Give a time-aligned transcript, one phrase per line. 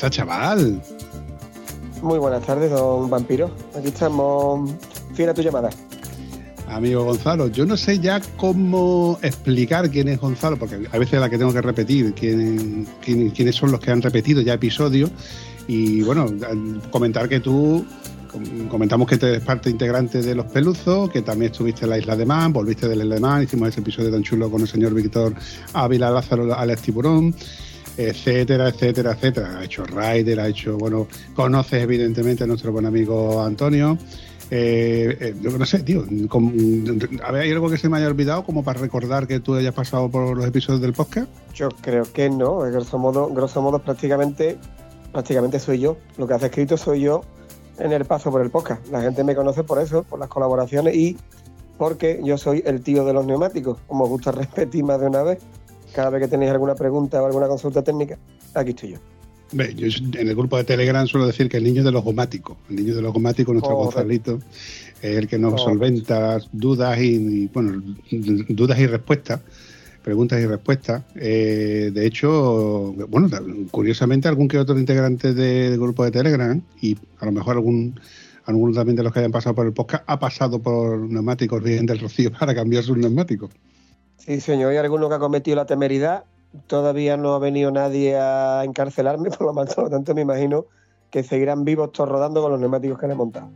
[0.00, 0.80] Pasa, chaval?
[2.02, 3.50] Muy buenas tardes, don Vampiro.
[3.76, 4.70] Aquí estamos.
[5.14, 5.68] Fiel a tu llamada.
[6.68, 11.28] Amigo Gonzalo, yo no sé ya cómo explicar quién es Gonzalo, porque a veces la
[11.28, 15.10] que tengo que repetir quién, quién- quiénes son los que han repetido ya episodios.
[15.66, 16.26] Y bueno,
[16.90, 17.84] comentar que tú,
[18.32, 22.14] com- comentamos que eres parte integrante de Los Peluzos, que también estuviste en la Isla
[22.16, 24.68] de Man, volviste de la Isla de Man, hicimos ese episodio tan chulo con el
[24.68, 25.34] señor Víctor
[25.74, 27.34] Ávila Lázaro Alex Tiburón,
[28.08, 29.58] etcétera, etcétera, etcétera.
[29.58, 33.98] Ha hecho Rider, ha hecho, bueno, conoces evidentemente a nuestro buen amigo Antonio.
[34.52, 36.04] Eh, eh, no sé, tío.
[37.22, 40.36] ¿hay algo que se me haya olvidado como para recordar que tú hayas pasado por
[40.36, 41.28] los episodios del podcast?
[41.54, 42.58] Yo creo que no.
[42.58, 44.58] Grosso modo, grosso modo prácticamente,
[45.12, 45.96] prácticamente soy yo.
[46.16, 47.22] Lo que hace escrito soy yo
[47.78, 48.86] en el paso por el podcast.
[48.88, 51.16] La gente me conoce por eso, por las colaboraciones y
[51.78, 53.78] porque yo soy el tío de los neumáticos.
[53.86, 55.38] Como gusta repetir más de una vez,
[55.94, 58.18] cada vez que tenéis alguna pregunta o alguna consulta técnica,
[58.54, 58.98] aquí estoy yo.
[59.52, 62.56] Ve, yo en el grupo de Telegram suelo decir que el niño de los gomáticos,
[62.68, 63.96] el niño de los gomáticos, nuestro Correcto.
[64.32, 64.38] Gonzalito,
[65.02, 65.70] es el que nos Correcto.
[65.70, 67.82] solventa dudas y, bueno,
[68.48, 69.40] dudas y respuestas,
[70.04, 71.02] preguntas y respuestas.
[71.16, 73.28] Eh, de hecho, bueno,
[73.72, 77.98] curiosamente algún que otro integrante de- del grupo de Telegram y a lo mejor algún
[78.46, 81.86] alguno también de los que hayan pasado por el podcast ha pasado por neumáticos bien
[81.86, 83.50] del Rocío para cambiar sus neumáticos.
[84.20, 86.24] Sí, señor, hay alguno que ha cometido la temeridad.
[86.66, 90.66] Todavía no ha venido nadie a encarcelarme, por lo tanto me imagino
[91.10, 93.48] que seguirán vivos todos rodando con los neumáticos que le he montado.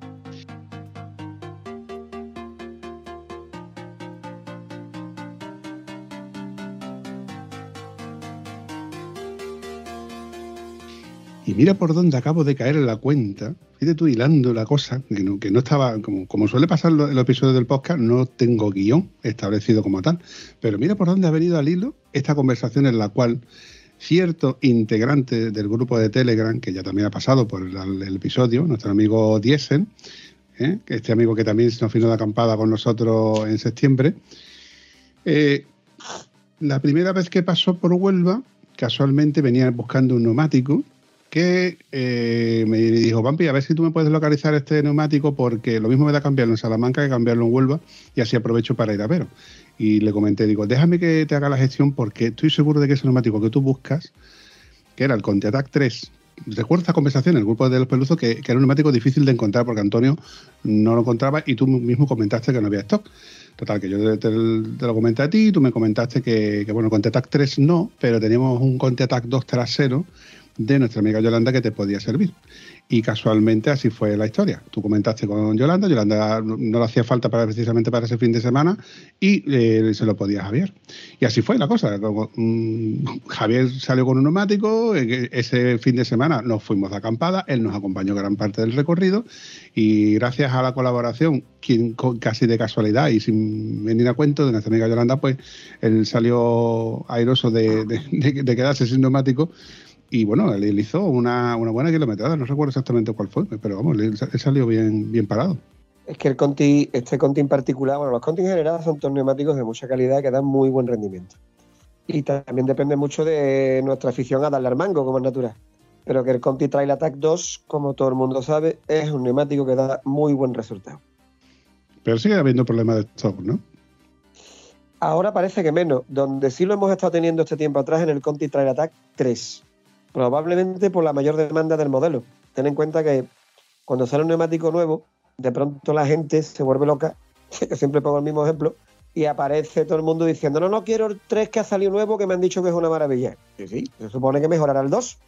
[11.56, 13.54] Mira por dónde acabo de caer en la cuenta.
[13.78, 17.16] Fíjate tú hilando la cosa, que no, que no estaba, como, suele pasar en los
[17.16, 20.18] episodios del podcast, no tengo guion establecido como tal.
[20.60, 23.40] Pero mira por dónde ha venido al hilo esta conversación en la cual
[23.98, 28.90] cierto integrante del grupo de Telegram, que ya también ha pasado por el, episodio, nuestro
[28.90, 29.86] amigo Diesen,
[30.58, 30.78] ¿eh?
[30.88, 34.14] este amigo que también nos vino de acampada con nosotros en septiembre,
[35.24, 35.64] eh,
[36.58, 38.42] la primera vez que pasó por Huelva,
[38.76, 40.82] casualmente venía buscando un neumático
[41.34, 45.80] que eh, me dijo, Vampi, a ver si tú me puedes localizar este neumático porque
[45.80, 47.80] lo mismo me da cambiarlo en Salamanca que cambiarlo en Huelva
[48.14, 49.26] y así aprovecho para ir a veros.
[49.76, 52.92] Y le comenté, digo, déjame que te haga la gestión porque estoy seguro de que
[52.92, 54.12] ese neumático que tú buscas,
[54.94, 56.12] que era el Conti Attack 3,
[56.46, 59.32] recuerdo esta conversación el grupo de los peluzos que, que era un neumático difícil de
[59.32, 60.16] encontrar porque Antonio
[60.62, 63.10] no lo encontraba y tú mismo comentaste que no había stock.
[63.56, 67.08] Total, que yo te, lo comenté a ti, tú me comentaste que, bueno, el Conti
[67.08, 70.04] Attack 3 no, pero teníamos un Conti Attack 2 trasero
[70.56, 72.32] de nuestra amiga Yolanda que te podía servir.
[72.86, 74.62] Y casualmente así fue la historia.
[74.70, 78.42] Tú comentaste con Yolanda, Yolanda no, le hacía falta para, precisamente para ese fin de
[78.42, 78.76] semana
[79.18, 80.74] y eh, se lo podía Javier.
[81.18, 81.98] Y así fue la cosa.
[82.36, 87.44] Mm, Javier salió con un neumático, eh, ese fin de semana nos fuimos de acampada,
[87.48, 89.24] él nos acompañó gran parte del recorrido
[89.74, 94.52] y gracias a la colaboración, quien, casi de casualidad y sin venir a cuento de
[94.52, 95.38] nuestra amiga Yolanda, pues
[95.80, 99.50] él salió airoso de- de quedarse sin neumático
[100.14, 103.98] y bueno, él, hizo una, una buena kilometrada, no recuerdo exactamente cuál fue, pero vamos,
[103.98, 105.56] él, él salió bien, bien parado.
[106.06, 109.12] Es que el Conti, este Conti en particular, bueno, los Conti en general son todos
[109.12, 111.34] neumáticos de mucha calidad que dan muy buen rendimiento.
[112.06, 115.54] Y también depende mucho de nuestra afición a darle al mango, como es natural.
[116.04, 119.66] Pero que el Conti Trail Attack 2, como todo el mundo sabe, es un neumático
[119.66, 121.00] que da muy buen resultado.
[122.04, 123.58] Pero sigue habiendo problemas de stock, ¿no?
[125.00, 128.20] Ahora parece que menos, donde sí lo hemos estado teniendo este tiempo atrás en el
[128.20, 129.63] Conti Trail Attack 3.
[130.14, 132.22] Probablemente por la mayor demanda del modelo.
[132.54, 133.24] Ten en cuenta que
[133.84, 135.02] cuando sale un neumático nuevo,
[135.36, 137.16] de pronto la gente se vuelve loca,
[137.68, 138.76] que siempre pongo el mismo ejemplo,
[139.12, 142.16] y aparece todo el mundo diciendo, no, no quiero el 3 que ha salido nuevo,
[142.16, 143.36] que me han dicho que es una maravilla.
[143.56, 145.18] Sí, sí, se supone que mejorará el 2.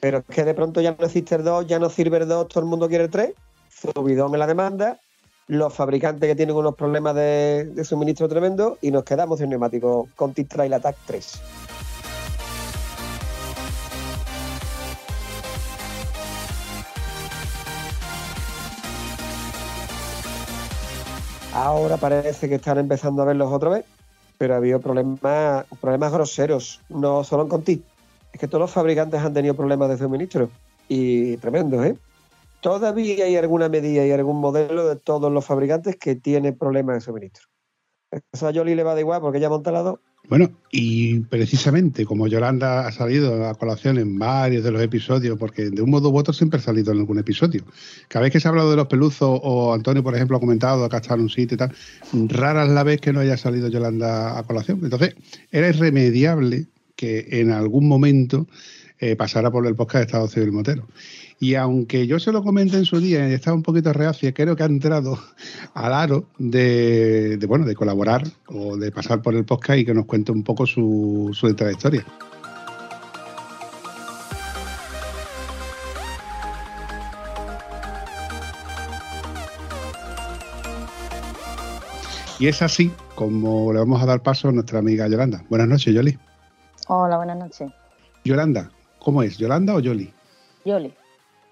[0.00, 2.48] Pero es que de pronto ya no existe el 2, ya no sirve el 2,
[2.48, 3.32] todo el mundo quiere el 3,
[3.70, 5.00] subidón en la demanda,
[5.46, 10.44] los fabricantes que tienen unos problemas de, suministro tremendo y nos quedamos sin neumático Conti
[10.44, 11.40] Trail Attack 3.
[21.52, 23.84] Ahora parece que están empezando a verlos otra vez.
[24.38, 27.84] pero ha habido problemas, problemas groseros, no solo en Conti.
[28.32, 30.48] Es que todos los fabricantes han tenido problemas de suministro
[30.88, 31.96] y tremendos, ¿eh?
[32.62, 37.00] Todavía hay alguna medida y algún modelo de todos los fabricantes que tiene problemas de
[37.02, 37.48] suministro.
[38.32, 39.98] Eso a Yoli le va de igual porque ella monta la dos
[40.28, 45.70] bueno, y precisamente como Yolanda ha salido a colación en varios de los episodios, porque
[45.70, 47.64] de un modo u otro siempre ha salido en algún episodio.
[48.06, 50.84] Cada vez que se ha hablado de los peluzos, o Antonio, por ejemplo, ha comentado
[50.84, 51.72] acá está en un sitio y tal,
[52.28, 54.80] rara es la vez que no haya salido Yolanda a colación.
[54.84, 55.16] Entonces,
[55.50, 58.46] era irremediable que en algún momento
[58.98, 60.86] eh, pasara por el podcast de Estado Civil Motero.
[61.42, 64.54] Y aunque yo se lo comenté en su día y estaba un poquito reacia, creo
[64.54, 65.18] que ha entrado
[65.72, 70.04] al aro de, bueno, de colaborar o de pasar por el podcast y que nos
[70.04, 72.04] cuente un poco su, su trayectoria.
[82.38, 85.42] Y es así como le vamos a dar paso a nuestra amiga Yolanda.
[85.48, 86.18] Buenas noches, Yoli.
[86.88, 87.70] Hola, buenas noches.
[88.26, 89.38] Yolanda, ¿cómo es?
[89.38, 90.12] ¿Yolanda o Yoli?
[90.66, 90.99] Yoli.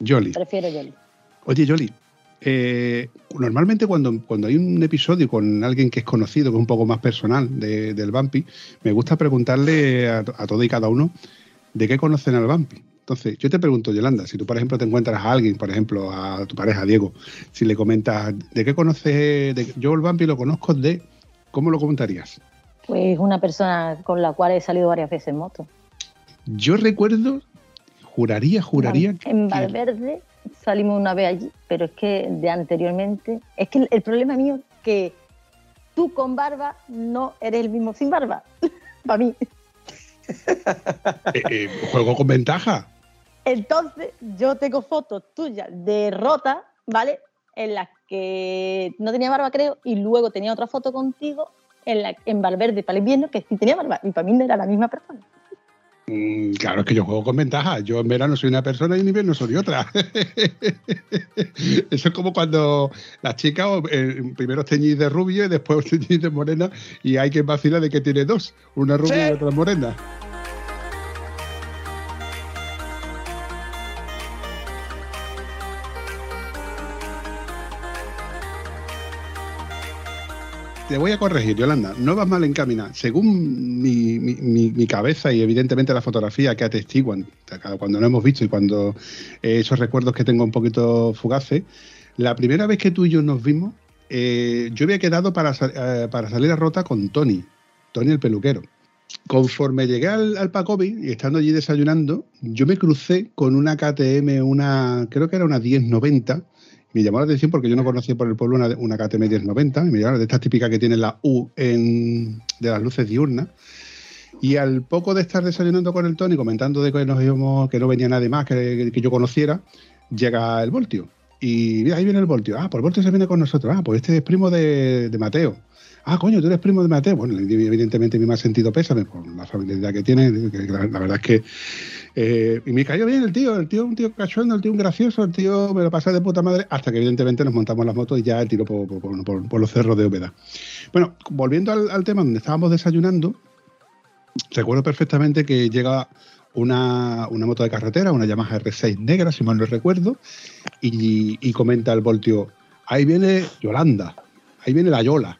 [0.00, 0.32] Yoli.
[0.32, 0.92] Prefiero Yoli.
[1.44, 1.90] Oye, Yoli,
[2.40, 6.66] eh, normalmente cuando, cuando hay un episodio con alguien que es conocido, que es un
[6.66, 8.44] poco más personal del Bumpy,
[8.82, 11.10] me gusta preguntarle a, todo y cada uno
[11.74, 12.82] de qué conocen al Bumpy.
[13.00, 16.12] Entonces, yo te pregunto, Yolanda, si tú, por ejemplo, te encuentras a alguien, por ejemplo,
[16.12, 17.12] a tu pareja, Diego,
[17.52, 19.54] si le comentas, ¿de qué conoces?
[19.54, 21.02] De, yo el Bumpy lo conozco de,
[21.50, 22.40] ¿cómo lo comentarías?
[22.86, 25.66] Pues una persona con la cual he salido varias veces en moto.
[26.46, 27.42] Yo recuerdo
[28.18, 29.14] Juraría, juraría.
[29.26, 30.22] En Valverde
[30.64, 33.38] salimos una vez allí, pero es que de anteriormente.
[33.56, 35.12] Es que el, problema mío es que
[35.94, 38.42] tú con barba no eres el mismo sin barba.
[39.06, 39.36] Para mí.
[41.32, 42.88] Eh, eh, juego con ventaja.
[43.44, 47.20] Entonces, yo tengo fotos tuyas de rota, ¿vale?
[47.54, 51.52] En las que no tenía barba, creo, y luego tenía otra foto contigo
[51.84, 54.44] en, la, en Valverde para el invierno que sí tenía barba, y para mí no
[54.44, 55.20] era la misma persona.
[56.08, 57.80] Mm, claro, es que yo juego con ventaja.
[57.80, 59.90] Yo en verano soy una persona y en invierno soy otra.
[61.90, 62.90] Eso es como cuando
[63.22, 66.70] las chicas eh, primero teñís de rubio y después teñís de morena
[67.02, 69.96] y hay que vacilar de que tiene dos, una rubia y otra morena.
[80.88, 82.94] Te voy a corregir, Yolanda, no vas mal encaminada.
[82.94, 87.26] Según mi, cabeza y evidentemente la fotografía que atestiguan
[87.78, 88.96] cuando no hemos visto y cuando
[89.42, 91.64] eh, esos recuerdos que tengo un poquito fugaces,
[92.16, 93.74] la primera vez que tú y yo nos vimos,
[94.08, 97.44] eh, yo había quedado para, eh, para salir a rota con Tony,
[97.92, 98.62] Tony el peluquero.
[99.26, 104.42] Conforme llegué al, al Pacobi y estando allí desayunando, yo me crucé con una KTM,
[104.42, 106.42] una, creo que era una 1090,
[106.92, 109.82] me llamó la atención porque yo no conocía por el pueblo una, una KTM 1090,
[109.82, 113.48] y me de estas típicas que tienen la U en, de las luces diurnas.
[114.40, 117.80] Y al poco de estar desayunando con el Tony, comentando de que, nos íbamos, que
[117.80, 119.60] no venía nadie más que, que yo conociera,
[120.10, 121.08] llega el Voltio.
[121.40, 122.56] Y mira, ahí viene el Voltio.
[122.58, 123.74] Ah, pues el Voltio se viene con nosotros.
[123.76, 125.56] Ah, pues este es primo de, de Mateo.
[126.10, 127.16] Ah, coño, tú eres primo de Mateo.
[127.16, 130.30] Bueno, evidentemente mi más sentido pésame por la familiaridad que tiene.
[130.30, 131.42] La, verdad es que
[132.14, 134.78] eh, y me cayó bien el tío, el tío un tío cachondo, el tío un
[134.78, 137.94] gracioso, el tío me lo pasé de puta madre, hasta que evidentemente nos montamos las
[137.94, 140.32] motos y ya el tiro por, los cerros de Óveda.
[140.94, 143.34] Bueno, volviendo al, tema donde estábamos desayunando,
[144.52, 146.08] recuerdo perfectamente que llega
[146.54, 150.16] una, moto de carretera, una Yamaha R6 negra, si mal no recuerdo,
[150.80, 152.48] y, y comenta el voltio,
[152.86, 154.16] ahí viene Yolanda,
[154.64, 155.38] ahí viene la Yola.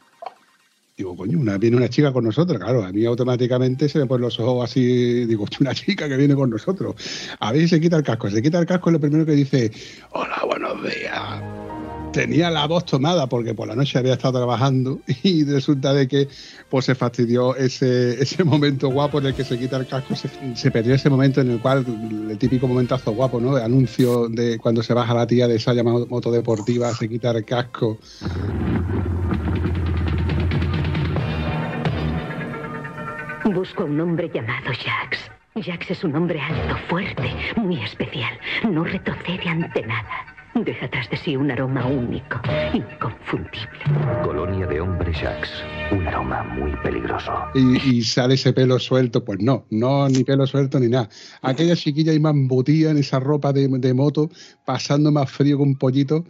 [0.99, 2.59] Digo, coño, una, viene una chica con nosotros.
[2.59, 5.27] Claro, a mí automáticamente se me ponen los ojos así.
[5.27, 6.97] Digo, una chica que viene con nosotros.
[7.39, 8.29] A ver si se quita el casco.
[8.29, 9.71] Se quita el casco y lo primero que dice,
[10.11, 11.41] hola, buenos días.
[12.13, 16.27] Tenía la voz tomada porque por la noche había estado trabajando y resulta de que
[16.69, 20.17] pues se fastidió ese, ese momento guapo en el que se quita el casco.
[20.17, 21.87] Se, perdió ese momento en el cual,
[22.29, 23.57] el típico momentazo guapo, ¿no?
[23.57, 27.31] El anuncio de cuando se baja la tía de esa llamada moto deportiva, se quita
[27.31, 28.01] el casco.
[33.55, 35.31] Busco a un hombre llamado Jax.
[35.57, 38.39] Jax es un hombre alto, fuerte, muy especial.
[38.71, 40.37] No retrocede ante nada.
[40.55, 42.41] Deja atrás de sí un aroma único,
[42.75, 43.79] inconfundible.
[44.23, 45.49] Colonia de hombres Jax.
[45.93, 47.33] Un aroma muy peligroso.
[47.55, 49.25] Y, sale ese pelo suelto.
[49.25, 51.09] Pues no, no, ni pelo suelto ni nada.
[51.41, 54.29] Aquella chiquilla y más embutida en esa ropa de, de moto,
[54.67, 56.25] pasando más frío que un pollito.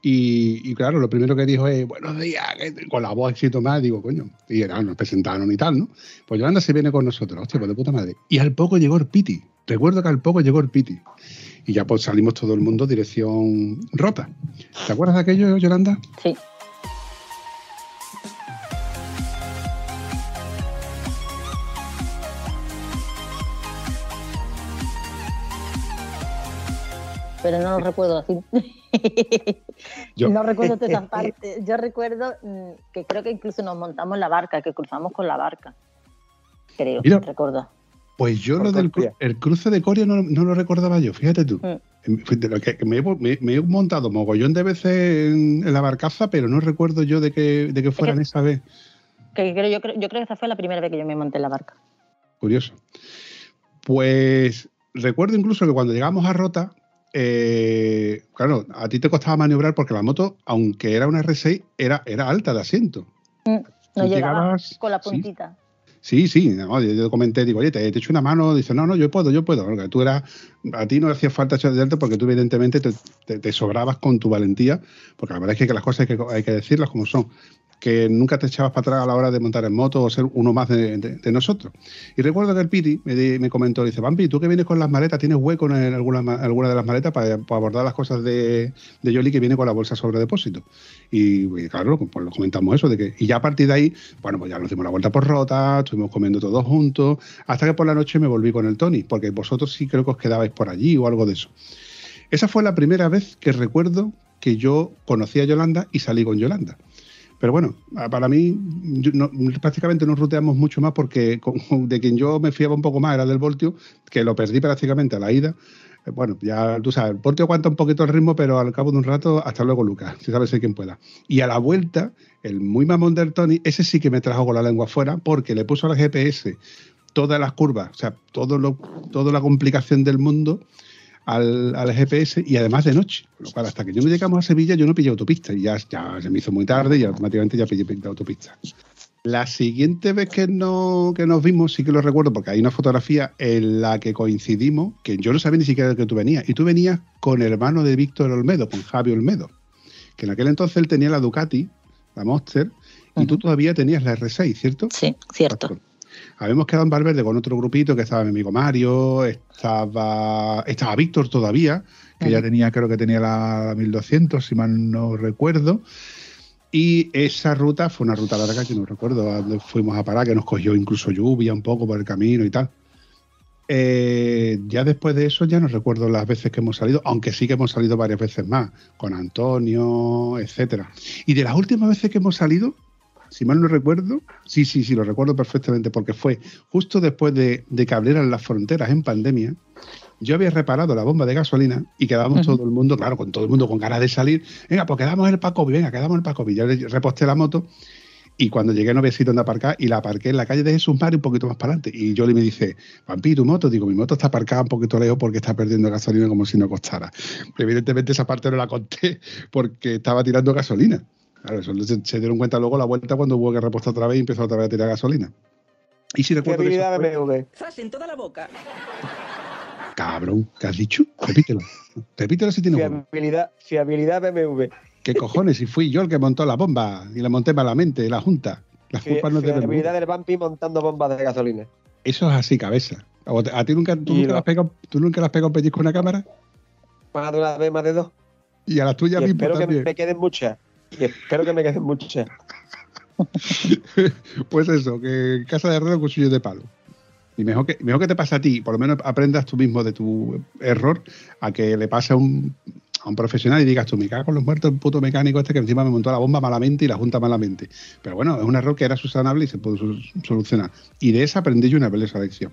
[0.00, 2.46] Y, claro, lo primero que dijo es, buenos días,
[2.88, 5.88] con la voz éxito más, digo, coño, y era, nos presentaron y tal, ¿no?
[6.26, 8.14] Pues Yolanda se viene con nosotros, hostia, pues de puta madre.
[8.28, 11.00] Y al poco llegó el Piti, recuerdo que al poco llegó el Piti.
[11.66, 14.30] Y ya pues salimos todo el mundo dirección rota.
[14.86, 15.98] ¿Te acuerdas de aquello, Yolanda?
[16.22, 16.34] Sí.
[27.42, 28.38] Pero no lo recuerdo así.
[30.16, 31.62] Yo- No recuerdo toda esa parte.
[31.64, 35.26] Yo recuerdo mm, que creo que incluso nos montamos en la barca, que cruzamos con
[35.26, 35.74] la barca.
[36.76, 37.18] Creo, Mira.
[37.20, 37.68] recuerdo.
[38.16, 41.12] Pues yo Por lo del cru- el cruce de Coria no, no lo recordaba yo,
[41.14, 41.60] fíjate tú.
[41.62, 42.14] Mm.
[42.36, 45.80] De lo que- me, he, me- me he montado mogollón de veces en, en la
[45.80, 48.60] barcaza, pero no recuerdo yo de que, de que fueran esa vez.
[49.34, 51.14] Que creo, yo, creo, yo creo que esa fue la primera vez que yo me
[51.14, 51.74] monté en la barca.
[52.40, 52.72] Curioso.
[53.84, 56.72] Pues recuerdo incluso que cuando llegamos a Rota,
[57.12, 62.02] eh, claro, a ti te costaba maniobrar porque la moto, aunque era una R6, era,
[62.06, 63.06] era alta de asiento.
[63.44, 63.62] No
[63.94, 65.10] Tú llegaba llegabas- con la sí.
[65.10, 65.56] puntita.
[66.00, 68.86] Sí, sí, no, yo, yo comenté, digo, oye, te, te echo una mano, dice, no,
[68.86, 69.64] no, yo puedo, yo puedo.
[69.64, 70.22] Porque tú eras,
[70.72, 72.92] a ti no hacía falta echar delante porque tú evidentemente te,
[73.26, 74.80] te- te sobrabas con tu valentía,
[75.16, 77.28] porque la verdad es que las cosas hay que, hay que decirlas como son,
[77.78, 80.24] que nunca te echabas para atrás a la hora de montar en moto o ser
[80.32, 81.72] uno más de, nosotros.
[82.16, 84.78] Y recuerdo que el Piti me, di- me comentó, dice, Vampi, tú que vienes con
[84.78, 88.72] las maletas, ¿tienes hueco en alguna, alguna de las maletas para, abordar las cosas de,
[89.02, 90.62] de que viene con la bolsa sobre depósito?
[91.10, 93.94] Y, y claro, pues lo comentamos eso, de que, y ya a partir de ahí,
[94.22, 97.74] bueno, pues ya nos dimos la vuelta por rota, estuvimos comiendo todos juntos, hasta que
[97.74, 100.50] por la noche me volví con el Tony, porque vosotros sí creo que os quedabais
[100.50, 101.48] por allí o algo de eso.
[102.30, 106.38] Esa fue la primera vez que recuerdo que yo conocí a Yolanda y salí con
[106.38, 106.76] Yolanda.
[107.38, 107.74] Pero bueno,
[108.10, 108.58] para mí
[109.00, 109.30] yo no-
[109.60, 113.14] prácticamente nos ruteamos mucho más porque con- de quien yo me fiaba un poco más
[113.14, 113.74] era del Voltio,
[114.10, 115.54] que lo perdí prácticamente a la ida.
[116.06, 118.90] Eh, Bueno, ya tú sabes, el Voltio aguanta un poquito el ritmo, pero al cabo
[118.92, 120.98] de un rato, hasta luego Lucas, si sabes de quién pueda.
[121.28, 124.54] Y a la vuelta, el muy mamón del Tony, ese sí que me trajo con
[124.54, 126.56] la lengua afuera porque le puso al GPS
[127.12, 128.76] todas las curvas, o sea, todo lo,
[129.12, 130.60] toda la complicación del mundo
[131.28, 133.26] al, al GPS y además de noche.
[133.36, 135.60] Con Lo cual, hasta que yo no llegamos a Sevilla, yo no pillé autopista y
[135.60, 138.58] ya, ya se me hizo muy tarde y automáticamente ya pillé autopista.
[139.24, 142.70] La siguiente vez que, no, que nos vimos, sí que lo recuerdo, porque hay una
[142.70, 146.54] fotografía en la que coincidimos, que yo no sabía ni siquiera que tú venías, y
[146.54, 149.50] tú venías con el hermano de Víctor Olmedo, con Javi Olmedo,
[150.16, 151.68] que en aquel entonces él tenía la Ducati,
[152.14, 152.70] la Monster,
[153.16, 153.42] y tú Ujú.
[153.42, 154.88] todavía tenías la R6, ¿cierto?
[154.90, 155.78] Sí, cierto.
[156.38, 161.28] Habíamos quedado en Valverde con otro grupito que estaba mi amigo Mario, estaba, estaba Víctor
[161.28, 161.82] todavía,
[162.20, 165.82] que ya tenía, creo que tenía la 1200, si mal no recuerdo.
[166.70, 170.26] Y esa ruta fue una ruta larga que no recuerdo a dónde fuimos a parar,
[170.26, 172.70] que nos cogió incluso lluvia un poco por el camino y tal.
[173.70, 177.46] Eh, ya después de eso ya no recuerdo las veces que hemos salido, aunque sí
[177.46, 180.90] que hemos salido varias veces más, con Antonio, etcétera.
[181.26, 182.74] Y de las últimas veces que hemos salido,
[183.30, 187.64] si mal no recuerdo, sí, sí, sí, lo recuerdo perfectamente, porque fue justo después de,
[187.68, 189.54] de que abrieran las fronteras en pandemia.
[190.20, 193.44] Yo había reparado la bomba de gasolina y quedábamos todo el mundo, claro, con todo
[193.44, 194.42] el mundo con ganas de salir.
[194.68, 196.54] Venga, pues quedamos en el Pacobi, venga, quedamos el Pacobi.
[196.54, 197.66] Ya le reposté la moto
[198.40, 200.70] y cuando llegué no había sitio donde aparcar y la aparqué en la calle de
[200.70, 201.90] Jesús Mario un poquito más para adelante.
[201.92, 203.68] Y Jolly me dice, Vampi, ¿tu moto?
[203.68, 206.68] Digo, mi moto está aparcada un poquito lejos porque está perdiendo gasolina como si no
[206.68, 207.10] costara.
[207.58, 209.20] Evidentemente esa parte no la conté
[209.50, 211.04] porque estaba tirando gasolina.
[211.42, 214.16] Claro, eso se, se dieron cuenta luego la vuelta cuando hubo que repostar otra vez
[214.16, 215.32] y empezó otra vez a tirar gasolina.
[216.14, 217.46] Y si ¿Qué recuerdo que eso fue- BMW?
[217.56, 218.48] ¡Zas en toda la boca!
[219.94, 221.04] Cabrón, ¿qué has dicho?
[221.26, 221.60] Repítelo.
[222.16, 222.76] Repítelo si tiene.
[222.78, 224.64] Fiabilidad, fiabilidad BMW.
[225.02, 225.56] ¿Qué cojones?
[225.56, 228.62] Si fui yo el que montó la bomba y la monté malamente, la junta.
[228.90, 231.66] Las Fi- culpas no tienen Fiabilidad del Bumpy montando bombas de gasolina.
[232.04, 233.04] Eso es así, cabeza.
[233.26, 235.30] ¿O te- ¿A ti nunca, tú nunca, lo- le has pegado, tú nunca le has
[235.32, 236.24] pegado un pellizco a una cámara?
[237.12, 238.10] Más de una vez, más de dos.
[238.66, 240.58] Y a las tuyas Y mismo espero que me queden muchas.
[241.00, 242.26] Y espero que me queden muchas.
[244.48, 246.62] Pues eso, que casa de herrero cuchillo de palo.
[247.36, 249.84] Y mejor que, mejor que te pase a ti, por lo menos aprendas tú mismo
[249.84, 251.02] de tu error,
[251.40, 252.54] a que le pase a un,
[253.04, 255.52] a un profesional y digas tú, me cago con los muertos, el puto mecánico este
[255.52, 257.68] que encima me montó la bomba malamente y la junta malamente.
[258.02, 260.72] Pero bueno, es un error que era subsanable y se pudo solucionar.
[260.98, 262.52] Y de esa aprendí yo una valiosa lección.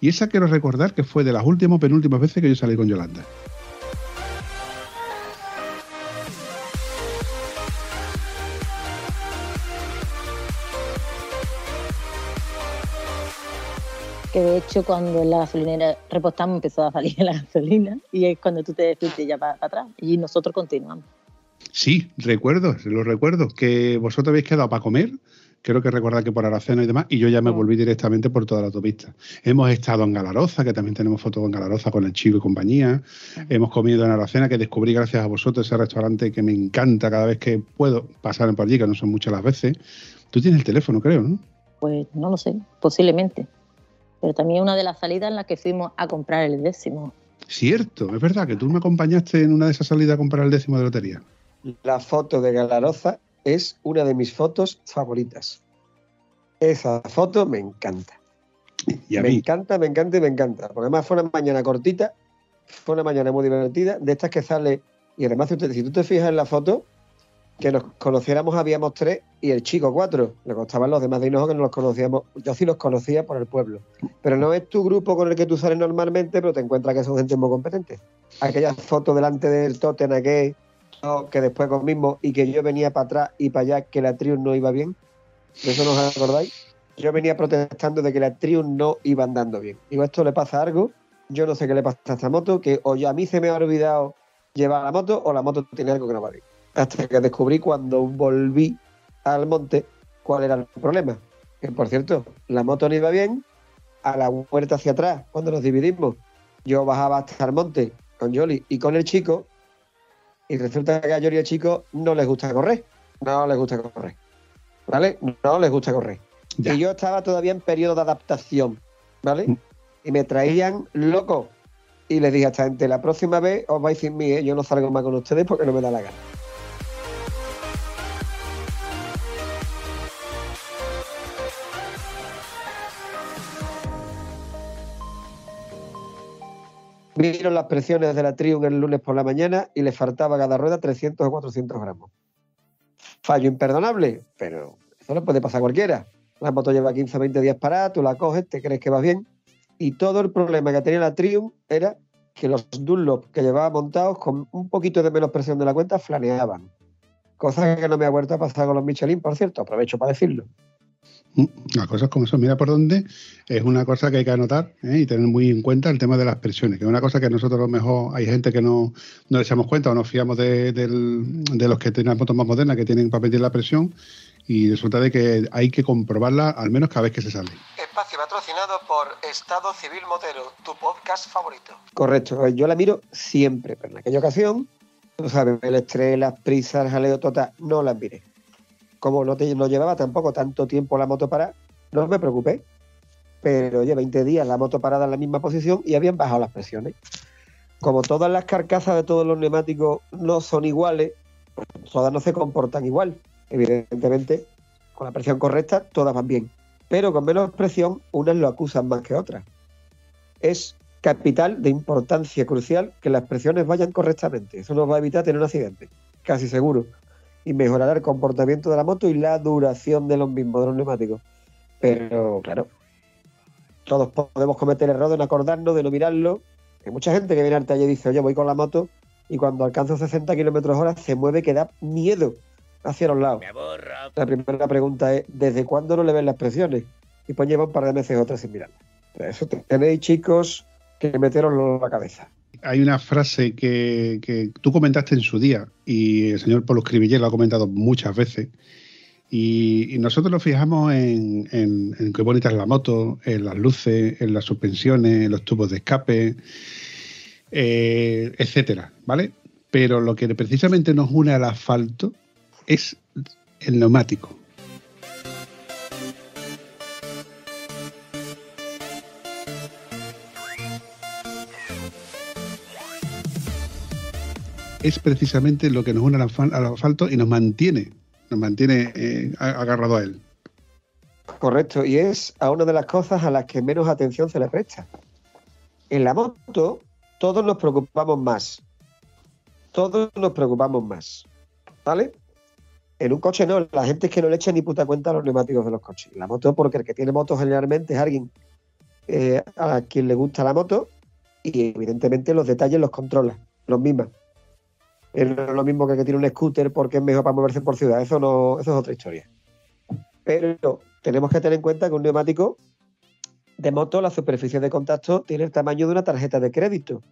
[0.00, 2.88] Y esa quiero recordar que fue de las últimas penúltimas veces que yo salí con
[2.88, 3.24] Yolanda.
[14.32, 18.38] Que de hecho cuando en la gasolinera repostamos empezó a salir la gasolina y es
[18.38, 21.04] cuando tú te fuiste ya para, atrás y nosotros continuamos.
[21.72, 25.10] Sí, recuerdo, lo recuerdo, que vosotros habéis quedado para comer,
[25.62, 27.54] creo que recordar que por Aracena y demás, y yo ya me Mm.
[27.54, 29.14] volví directamente por toda la autopista.
[29.44, 33.02] Hemos estado en Galaroza, que también tenemos fotos en Galaroza con el Chico y compañía.
[33.48, 37.26] Hemos comido en Aracena, que descubrí gracias a vosotros ese restaurante que me encanta cada
[37.26, 39.76] vez que puedo pasar por allí, que no son muchas las veces.
[40.30, 41.38] Tú tienes el teléfono, creo, ¿no?
[41.78, 43.46] Pues no lo sé, posiblemente.
[44.20, 47.12] Pero también una de las salidas en las que fuimos a comprar el décimo.
[47.48, 50.50] Cierto, es verdad que tú me acompañaste en una de esas salidas a comprar el
[50.50, 51.22] décimo de lotería.
[51.82, 55.62] La foto de Galaroza es una de mis fotos favoritas.
[56.60, 58.20] Esa foto me encanta.
[59.08, 60.68] Y a me mí, encanta, me encanta y me encanta.
[60.68, 62.12] Porque además fue una mañana cortita,
[62.66, 64.80] Fue una mañana muy divertida, de estas que sale,
[65.16, 66.84] y además si tú- si tú te fijas en la foto,
[67.60, 70.34] que nos conociéramos habíamos tres y el chico cuatro.
[70.46, 72.22] Le costaban los demás de Hinojo que no los conocíamos.
[72.36, 73.80] Yo sí los conocía por el pueblo.
[74.22, 77.04] Pero no es tu grupo con el que tú sales normalmente, pero te encuentras que
[77.04, 78.00] son gente muy competente.
[78.40, 80.56] Aquella foto delante del Totem aquel,
[81.30, 84.40] que después comimos y que yo venía para atrás y para allá, que la Triumph
[84.40, 84.96] no iba bien.
[85.62, 86.52] ¿De eso no os acordáis?
[86.96, 89.78] Yo venía protestando de que la Triumph no iba andando bien.
[89.90, 90.92] Digo, esto le pasa algo.
[91.28, 93.40] Yo no sé qué le pasa a esta moto, que o ya a mí se
[93.40, 94.14] me ha olvidado
[94.54, 96.42] llevar la moto o la moto tiene algo que no va bien.
[96.74, 98.78] Hasta que descubrí cuando volví
[99.24, 99.84] al monte
[100.22, 101.18] cuál era el problema.
[101.60, 103.44] Que por cierto, la moto no iba bien,
[104.02, 106.16] a la vuelta hacia atrás, cuando nos dividimos,
[106.64, 109.46] yo bajaba hasta el monte con Jolly y con el chico,
[110.48, 112.84] y resulta que a Jolly y el chico no les gusta correr.
[113.20, 114.16] No les gusta correr.
[114.86, 115.18] ¿Vale?
[115.44, 116.18] No les gusta correr.
[116.56, 116.74] Ya.
[116.74, 118.80] Y yo estaba todavía en periodo de adaptación,
[119.22, 119.46] ¿vale?
[119.46, 119.56] Mm.
[120.04, 121.48] Y me traían loco.
[122.08, 124.42] Y les dije a esta gente, la próxima vez os vais sin mí, ¿eh?
[124.42, 126.16] yo no salgo más con ustedes porque no me da la gana.
[137.16, 140.38] Vieron las presiones de la Triumph el lunes por la mañana y le faltaba a
[140.38, 142.10] cada rueda 300 o 400 gramos.
[143.22, 146.06] Fallo imperdonable, pero eso le puede pasar a cualquiera.
[146.40, 149.02] La moto lleva 15 o 20 días parada, tú la coges, te crees que vas
[149.02, 149.26] bien.
[149.76, 151.98] Y todo el problema que tenía la Triumph era
[152.34, 155.98] que los Dunlop que llevaba montados con un poquito de menos presión de la cuenta
[155.98, 156.70] flaneaban.
[157.36, 160.12] Cosa que no me ha vuelto a pasar con los Michelin, por cierto, aprovecho para
[160.12, 160.46] decirlo.
[161.76, 163.04] Las cosas como son, mira por dónde,
[163.46, 164.98] es una cosa que hay que anotar ¿eh?
[164.98, 167.30] y tener muy en cuenta el tema de las presiones, que es una cosa que
[167.30, 168.92] nosotros a lo mejor hay gente que no,
[169.28, 172.46] no le echamos cuenta o nos fiamos de, de los que tienen las motos más
[172.46, 173.94] modernas que tienen para medir la presión
[174.46, 177.50] y resulta de que hay que comprobarla al menos cada vez que se sale.
[177.80, 181.76] Espacio patrocinado por Estado Civil Motero, tu podcast favorito.
[181.94, 184.68] Correcto, yo la miro siempre, pero en aquella ocasión,
[185.16, 188.24] tú sabes, el estrés, las prisas, el jaleo total, no las miré.
[189.00, 191.54] Como no, te, no llevaba tampoco tanto tiempo la moto parada,
[191.90, 192.62] no me preocupé.
[193.42, 196.52] Pero oye, 20 días la moto parada en la misma posición y habían bajado las
[196.52, 196.94] presiones.
[197.80, 201.12] Como todas las carcasas de todos los neumáticos no son iguales,
[201.90, 203.16] todas no se comportan igual.
[203.48, 204.46] Evidentemente,
[204.94, 206.50] con la presión correcta, todas van bien
[206.90, 209.44] pero con menos presión unas lo acusan más que otras.
[210.40, 214.58] Es capital de importancia crucial que las presiones vayan correctamente.
[214.58, 215.88] Eso nos va a evitar tener un accidente,
[216.24, 216.86] casi seguro.
[217.44, 220.76] Y mejorará el comportamiento de la moto y la duración de los mismos, de los
[220.76, 221.20] neumáticos.
[221.80, 222.66] Pero, claro,
[223.84, 226.40] todos podemos cometer el error de no acordarnos, de no mirarlo.
[226.84, 228.88] Hay mucha gente que viene al taller y dice, oye, voy con la moto
[229.28, 232.34] y cuando alcanzo 60 kilómetros hora se mueve que da miedo
[232.82, 233.40] hacia los lados.
[234.16, 236.84] La primera pregunta es, ¿desde cuándo no le ven las presiones?
[237.28, 238.78] Y pues lleva un par de meses o tres sin mirarlas.
[239.14, 240.66] Eso te- tenéis, chicos,
[240.98, 242.28] que meteroslo en la cabeza.
[242.62, 247.20] Hay una frase que, que tú comentaste en su día y el señor Polo Escribiller
[247.20, 248.48] lo ha comentado muchas veces.
[249.30, 254.44] Y, nosotros nos fijamos en qué bonita es la moto, en las luces, en las
[254.44, 256.34] suspensiones, en los tubos de escape,
[257.52, 259.32] eh, etcétera, ¿vale?
[259.70, 262.12] Pero lo que precisamente nos une al asfalto
[262.66, 262.96] es
[263.60, 264.36] el neumático.
[274.82, 277.90] Es precisamente lo que nos une al, al asfalto y nos mantiene,
[278.30, 280.20] nos mantiene eh, agarrado a él.
[281.38, 284.48] Correcto, y es a una de las cosas a las que menos atención se le
[284.48, 284.86] presta.
[285.88, 286.80] En la moto,
[287.18, 288.62] todos nos preocupamos más.
[289.72, 291.24] Todos nos preocupamos más.
[291.84, 292.12] ¿Vale?
[292.98, 295.12] En un coche no, la gente es que no le echa ni puta cuenta a
[295.14, 296.12] los neumáticos de los coches.
[296.14, 298.30] La moto, porque el que tiene moto generalmente es alguien
[299.08, 300.88] eh, a quien le gusta la moto
[301.42, 304.08] y evidentemente los detalles los controla, los mima.
[305.12, 308.00] Es lo mismo que que tiene un scooter porque es mejor para moverse por ciudad.
[308.00, 309.28] Eso no, eso es otra historia.
[310.24, 312.56] Pero tenemos que tener en cuenta que un neumático
[313.58, 317.02] de moto, la superficie de contacto, tiene el tamaño de una tarjeta de crédito.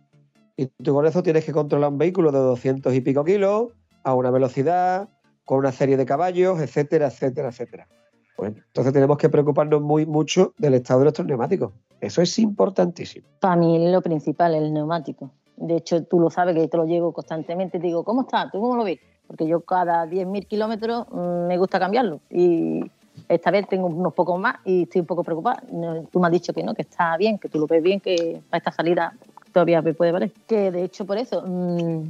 [0.56, 3.68] Y tú con eso tienes que controlar un vehículo de 200 y pico kilos,
[4.02, 5.08] a una velocidad,
[5.44, 7.88] con una serie de caballos, etcétera, etcétera, etcétera.
[8.37, 11.72] Bueno, entonces tenemos que preocuparnos muy mucho del estado de nuestros neumáticos.
[12.00, 13.26] Eso es importantísimo.
[13.40, 15.30] Para mí es lo principal, el neumático.
[15.61, 17.79] De hecho, tú lo sabes que te lo llevo constantemente.
[17.79, 18.51] Te digo, ¿cómo está?
[18.51, 18.99] ¿Tú cómo lo ves?
[19.27, 22.21] Porque yo cada 10.000 kilómetros mm, me gusta cambiarlo.
[22.31, 22.81] Y
[23.29, 25.62] esta vez tengo unos pocos más y estoy un poco preocupada.
[26.11, 28.40] Tú me has dicho que no, que está bien, que tú lo ves bien, que
[28.49, 29.12] para esta salida
[29.53, 30.33] todavía me puede valer.
[30.47, 32.03] Que de hecho, por eso, mm,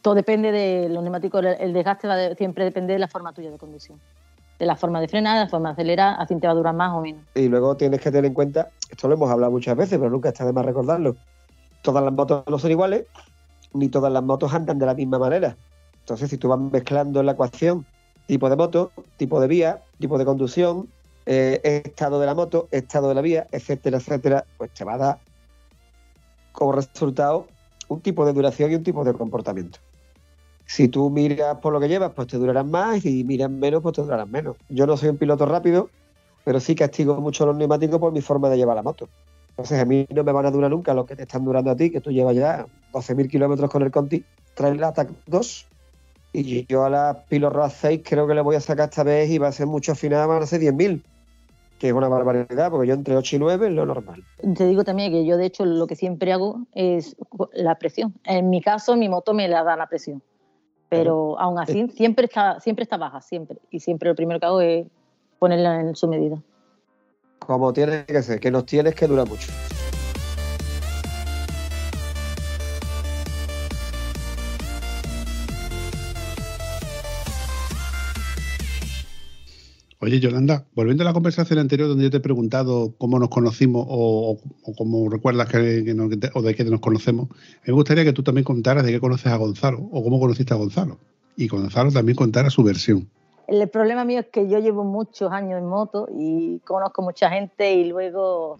[0.00, 1.44] todo depende de los neumáticos.
[1.60, 4.00] El, desgaste va de- siempre depende de la forma tuya de conducción.
[4.58, 6.56] De la forma de frenar, de la forma de acelerar, a ti te va a
[6.56, 7.20] durar más o menos.
[7.34, 10.28] Y luego tienes que tener en cuenta, esto lo hemos hablado muchas veces, pero nunca
[10.30, 11.16] está de más recordarlo,
[11.82, 13.06] todas las motos no son iguales,
[13.74, 15.56] ni todas las motos andan de la misma manera.
[16.00, 17.86] Entonces, si tú vas mezclando en la ecuación
[18.26, 20.88] tipo de moto, tipo de vía, tipo de conducción,
[21.26, 24.98] eh, estado de la moto, estado de la vía, etcétera, etcétera, pues te va a
[24.98, 25.18] dar
[26.52, 27.46] como resultado
[27.88, 29.78] un tipo de duración y un tipo de comportamiento.
[30.64, 33.82] Si tú miras por lo que llevas, pues te durarán más, y si miras menos,
[33.82, 34.56] pues te durarán menos.
[34.68, 35.90] Yo no soy un piloto rápido,
[36.44, 39.08] pero sí castigo mucho los neumáticos por mi forma de llevar la moto.
[39.52, 41.76] Entonces a mí no me van a durar nunca lo que te están durando a
[41.76, 45.66] ti, que tú llevas ya 12.000 kilómetros con el Conti, traes la ATAC 2
[46.32, 49.28] y yo a la Pilo Road 6 creo que le voy a sacar esta vez
[49.30, 51.02] y va a ser mucho final, van a ser 10.000,
[51.78, 54.24] que es una barbaridad, porque yo entre 8 y 9 es lo normal.
[54.56, 57.14] Te digo también que yo de hecho lo que siempre hago es
[57.52, 58.14] la presión.
[58.24, 60.22] En mi caso mi moto me la da la presión,
[60.88, 63.58] pero aún así siempre está, siempre está baja, siempre.
[63.70, 64.86] Y siempre lo primero que hago es
[65.38, 66.38] ponerla en su medida.
[67.46, 69.50] Como tiene que ser, que nos tienes que durar mucho.
[80.04, 83.86] Oye, Yolanda, volviendo a la conversación anterior donde yo te he preguntado cómo nos conocimos
[83.88, 84.40] o,
[84.76, 87.28] cómo recuerdas que, que nos, o de qué nos conocemos,
[87.64, 90.56] me gustaría que tú también contaras de qué conoces a Gonzalo o cómo conociste a
[90.56, 90.98] Gonzalo.
[91.36, 93.08] Y Gonzalo también contara su versión.
[93.46, 97.72] El problema mío es que yo llevo muchos años en moto y conozco mucha gente
[97.72, 98.58] y luego,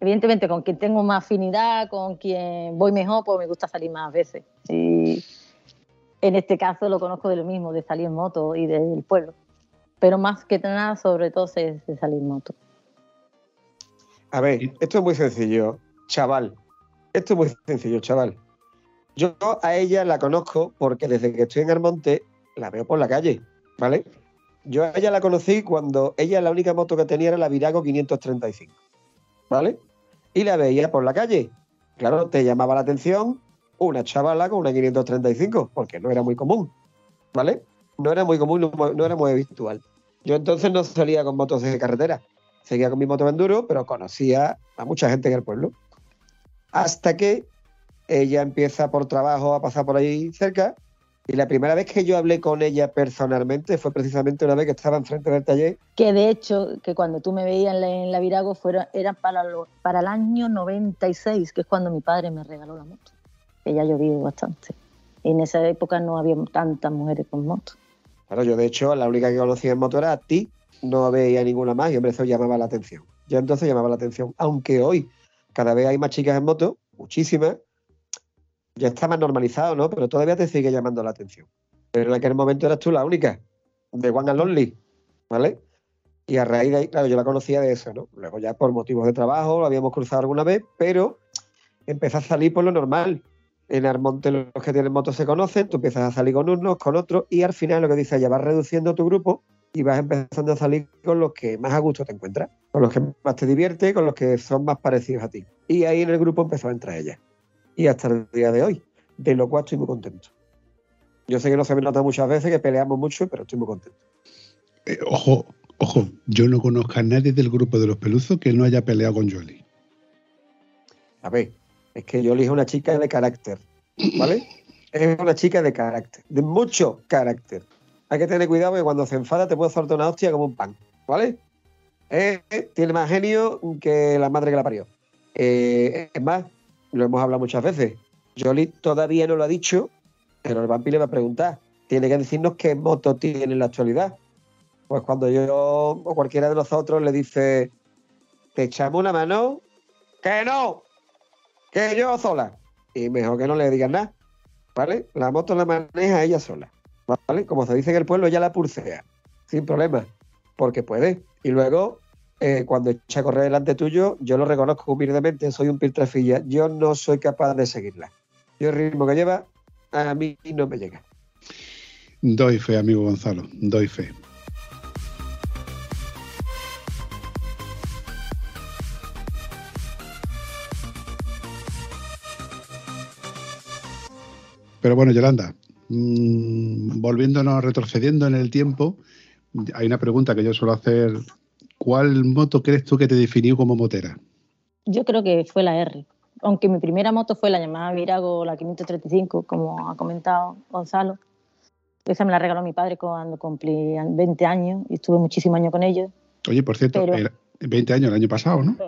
[0.00, 4.12] evidentemente, con quien tengo más afinidad, con quien voy mejor, pues me gusta salir más
[4.12, 4.44] veces.
[4.68, 5.24] Y
[6.20, 9.34] en este caso lo conozco de lo mismo, de salir en moto y del pueblo
[10.04, 12.54] pero más que nada, sobre todo, es de salir moto.
[14.32, 16.54] A ver, esto es muy sencillo, chaval.
[17.14, 18.36] Esto es muy sencillo, chaval.
[19.16, 22.22] Yo a ella la conozco porque desde que estoy en Armonte
[22.54, 23.40] la veo por la calle,
[23.78, 24.04] ¿vale?
[24.64, 27.82] Yo a ella la conocí cuando ella la única moto que tenía era la Virago
[27.82, 28.74] 535,
[29.50, 29.78] ¿vale?
[30.32, 31.50] Y la veía por la calle.
[31.98, 33.40] Claro, te llamaba la atención
[33.78, 36.72] una chavala con una 535, porque no era muy común,
[37.32, 37.62] ¿vale?
[37.98, 39.82] no era muy común, no, era muy habitual.
[40.24, 42.22] Yo entonces no salía con motos de carretera,
[42.62, 45.72] seguía con mi moto enduro, pero conocía a mucha gente en el pueblo.
[46.72, 47.46] Hasta que
[48.08, 50.74] ella empieza por trabajo a pasar por ahí cerca
[51.26, 54.72] y la primera vez que yo hablé con ella personalmente fue precisamente una vez que
[54.72, 55.78] estaba enfrente del taller.
[55.94, 59.42] Que de hecho, que cuando tú me veías en la, Virago fuera, era para,
[59.80, 63.12] para el año 96, que es cuando mi padre me regaló la moto.
[63.64, 64.74] Que ya llovido bastante.
[65.22, 67.72] Y en esa época no había tantas mujeres con moto.
[68.28, 70.50] Claro, yo de hecho la única que conocía en moto era a ti,
[70.82, 73.02] no veía ninguna más y hombre, eso llamaba la atención.
[73.28, 75.08] Ya entonces llamaba la atención, aunque hoy
[75.54, 77.56] cada vez hay más chicas en moto, muchísimas,
[78.76, 79.90] ya está más normalizado, ¿no?
[79.90, 81.46] Pero todavía te sigue llamando la atención.
[81.90, 83.40] Pero en aquel momento eras tú la única,
[83.92, 84.76] de One and Lonely,
[85.30, 85.60] ¿vale?
[86.26, 88.08] Y a raíz de ahí, claro, yo la conocía de eso, ¿no?
[88.14, 91.20] Luego ya por motivos de trabajo lo habíamos cruzado alguna vez, pero
[91.86, 93.22] empezó a salir por lo normal
[93.68, 96.96] en Armonte los que tienen motos se conocen, tú empiezas a salir con unos, con
[96.96, 100.52] otros, y al final lo que dice ya vas reduciendo tu grupo y vas empezando
[100.52, 103.46] a salir con los que más a gusto te encuentras, con los que más te
[103.46, 105.44] divierte, con los que son más parecidos a ti.
[105.66, 107.18] Y ahí en el grupo empezó a entrar ella.
[107.76, 108.82] Y hasta el día de hoy,
[109.16, 110.28] de lo cual estoy muy contento.
[111.26, 113.66] Yo sé que no se me nota muchas veces, que peleamos mucho, pero estoy muy
[113.66, 113.98] contento.
[114.86, 115.46] Eh, ojo,
[115.78, 119.14] ojo, yo no conozco a nadie del grupo de los peluzos que no haya peleado
[119.14, 119.64] con Jolie.
[121.22, 121.52] A ver,
[121.94, 123.58] es que yo es una chica de carácter,
[124.18, 124.46] ¿vale?
[124.92, 127.64] Es una chica de carácter, de mucho carácter.
[128.10, 130.54] Hay que tener cuidado porque cuando se enfada te puede soltar una hostia como un
[130.54, 130.76] pan,
[131.08, 131.36] ¿vale?
[132.10, 132.40] Eh,
[132.74, 134.86] tiene más genio que la madre que la parió.
[135.34, 136.44] Eh, es más,
[136.94, 137.94] lo hemos hablado muchas veces.
[138.38, 139.90] Jolie todavía no lo ha dicho,
[140.42, 141.58] pero el vampi le va a preguntar.
[141.88, 144.16] Tiene que decirnos qué moto tiene en la actualidad.
[144.88, 147.70] Pues cuando yo o cualquiera de nosotros le dice,
[148.54, 149.60] te echamos una mano,
[150.22, 150.82] que no,
[151.72, 152.56] que yo sola.
[152.94, 154.12] Y mejor que no le digan nada,
[154.74, 155.08] ¿vale?
[155.14, 156.70] La moto la maneja ella sola,
[157.06, 157.44] ¿vale?
[157.44, 159.04] Como se dice en el pueblo, ya la pulsea,
[159.46, 160.06] sin problema,
[160.56, 161.22] porque puede.
[161.42, 161.98] Y luego,
[162.40, 166.68] eh, cuando echa a correr delante tuyo, yo lo reconozco humildemente, soy un piltrafilla, yo
[166.68, 168.10] no soy capaz de seguirla.
[168.60, 169.46] Yo el ritmo que lleva,
[169.92, 171.02] a mí no me llega.
[172.22, 174.10] Doy fe, amigo Gonzalo, doy fe.
[184.80, 185.54] Pero bueno, Yolanda,
[185.88, 188.98] mmm, volviéndonos, retrocediendo en el tiempo,
[189.72, 191.12] hay una pregunta que yo suelo hacer.
[191.84, 194.18] ¿Cuál moto crees tú que te definió como motera?
[194.86, 196.06] Yo creo que fue la R.
[196.40, 201.18] Aunque mi primera moto fue la llamada Virago, la 535, como ha comentado Gonzalo.
[202.06, 205.82] Esa me la regaló mi padre cuando cumplí 20 años y estuve muchísimos años con
[205.82, 206.10] ellos.
[206.48, 207.28] Oye, por cierto, Pero,
[207.60, 208.78] 20 años el año pasado, ¿no?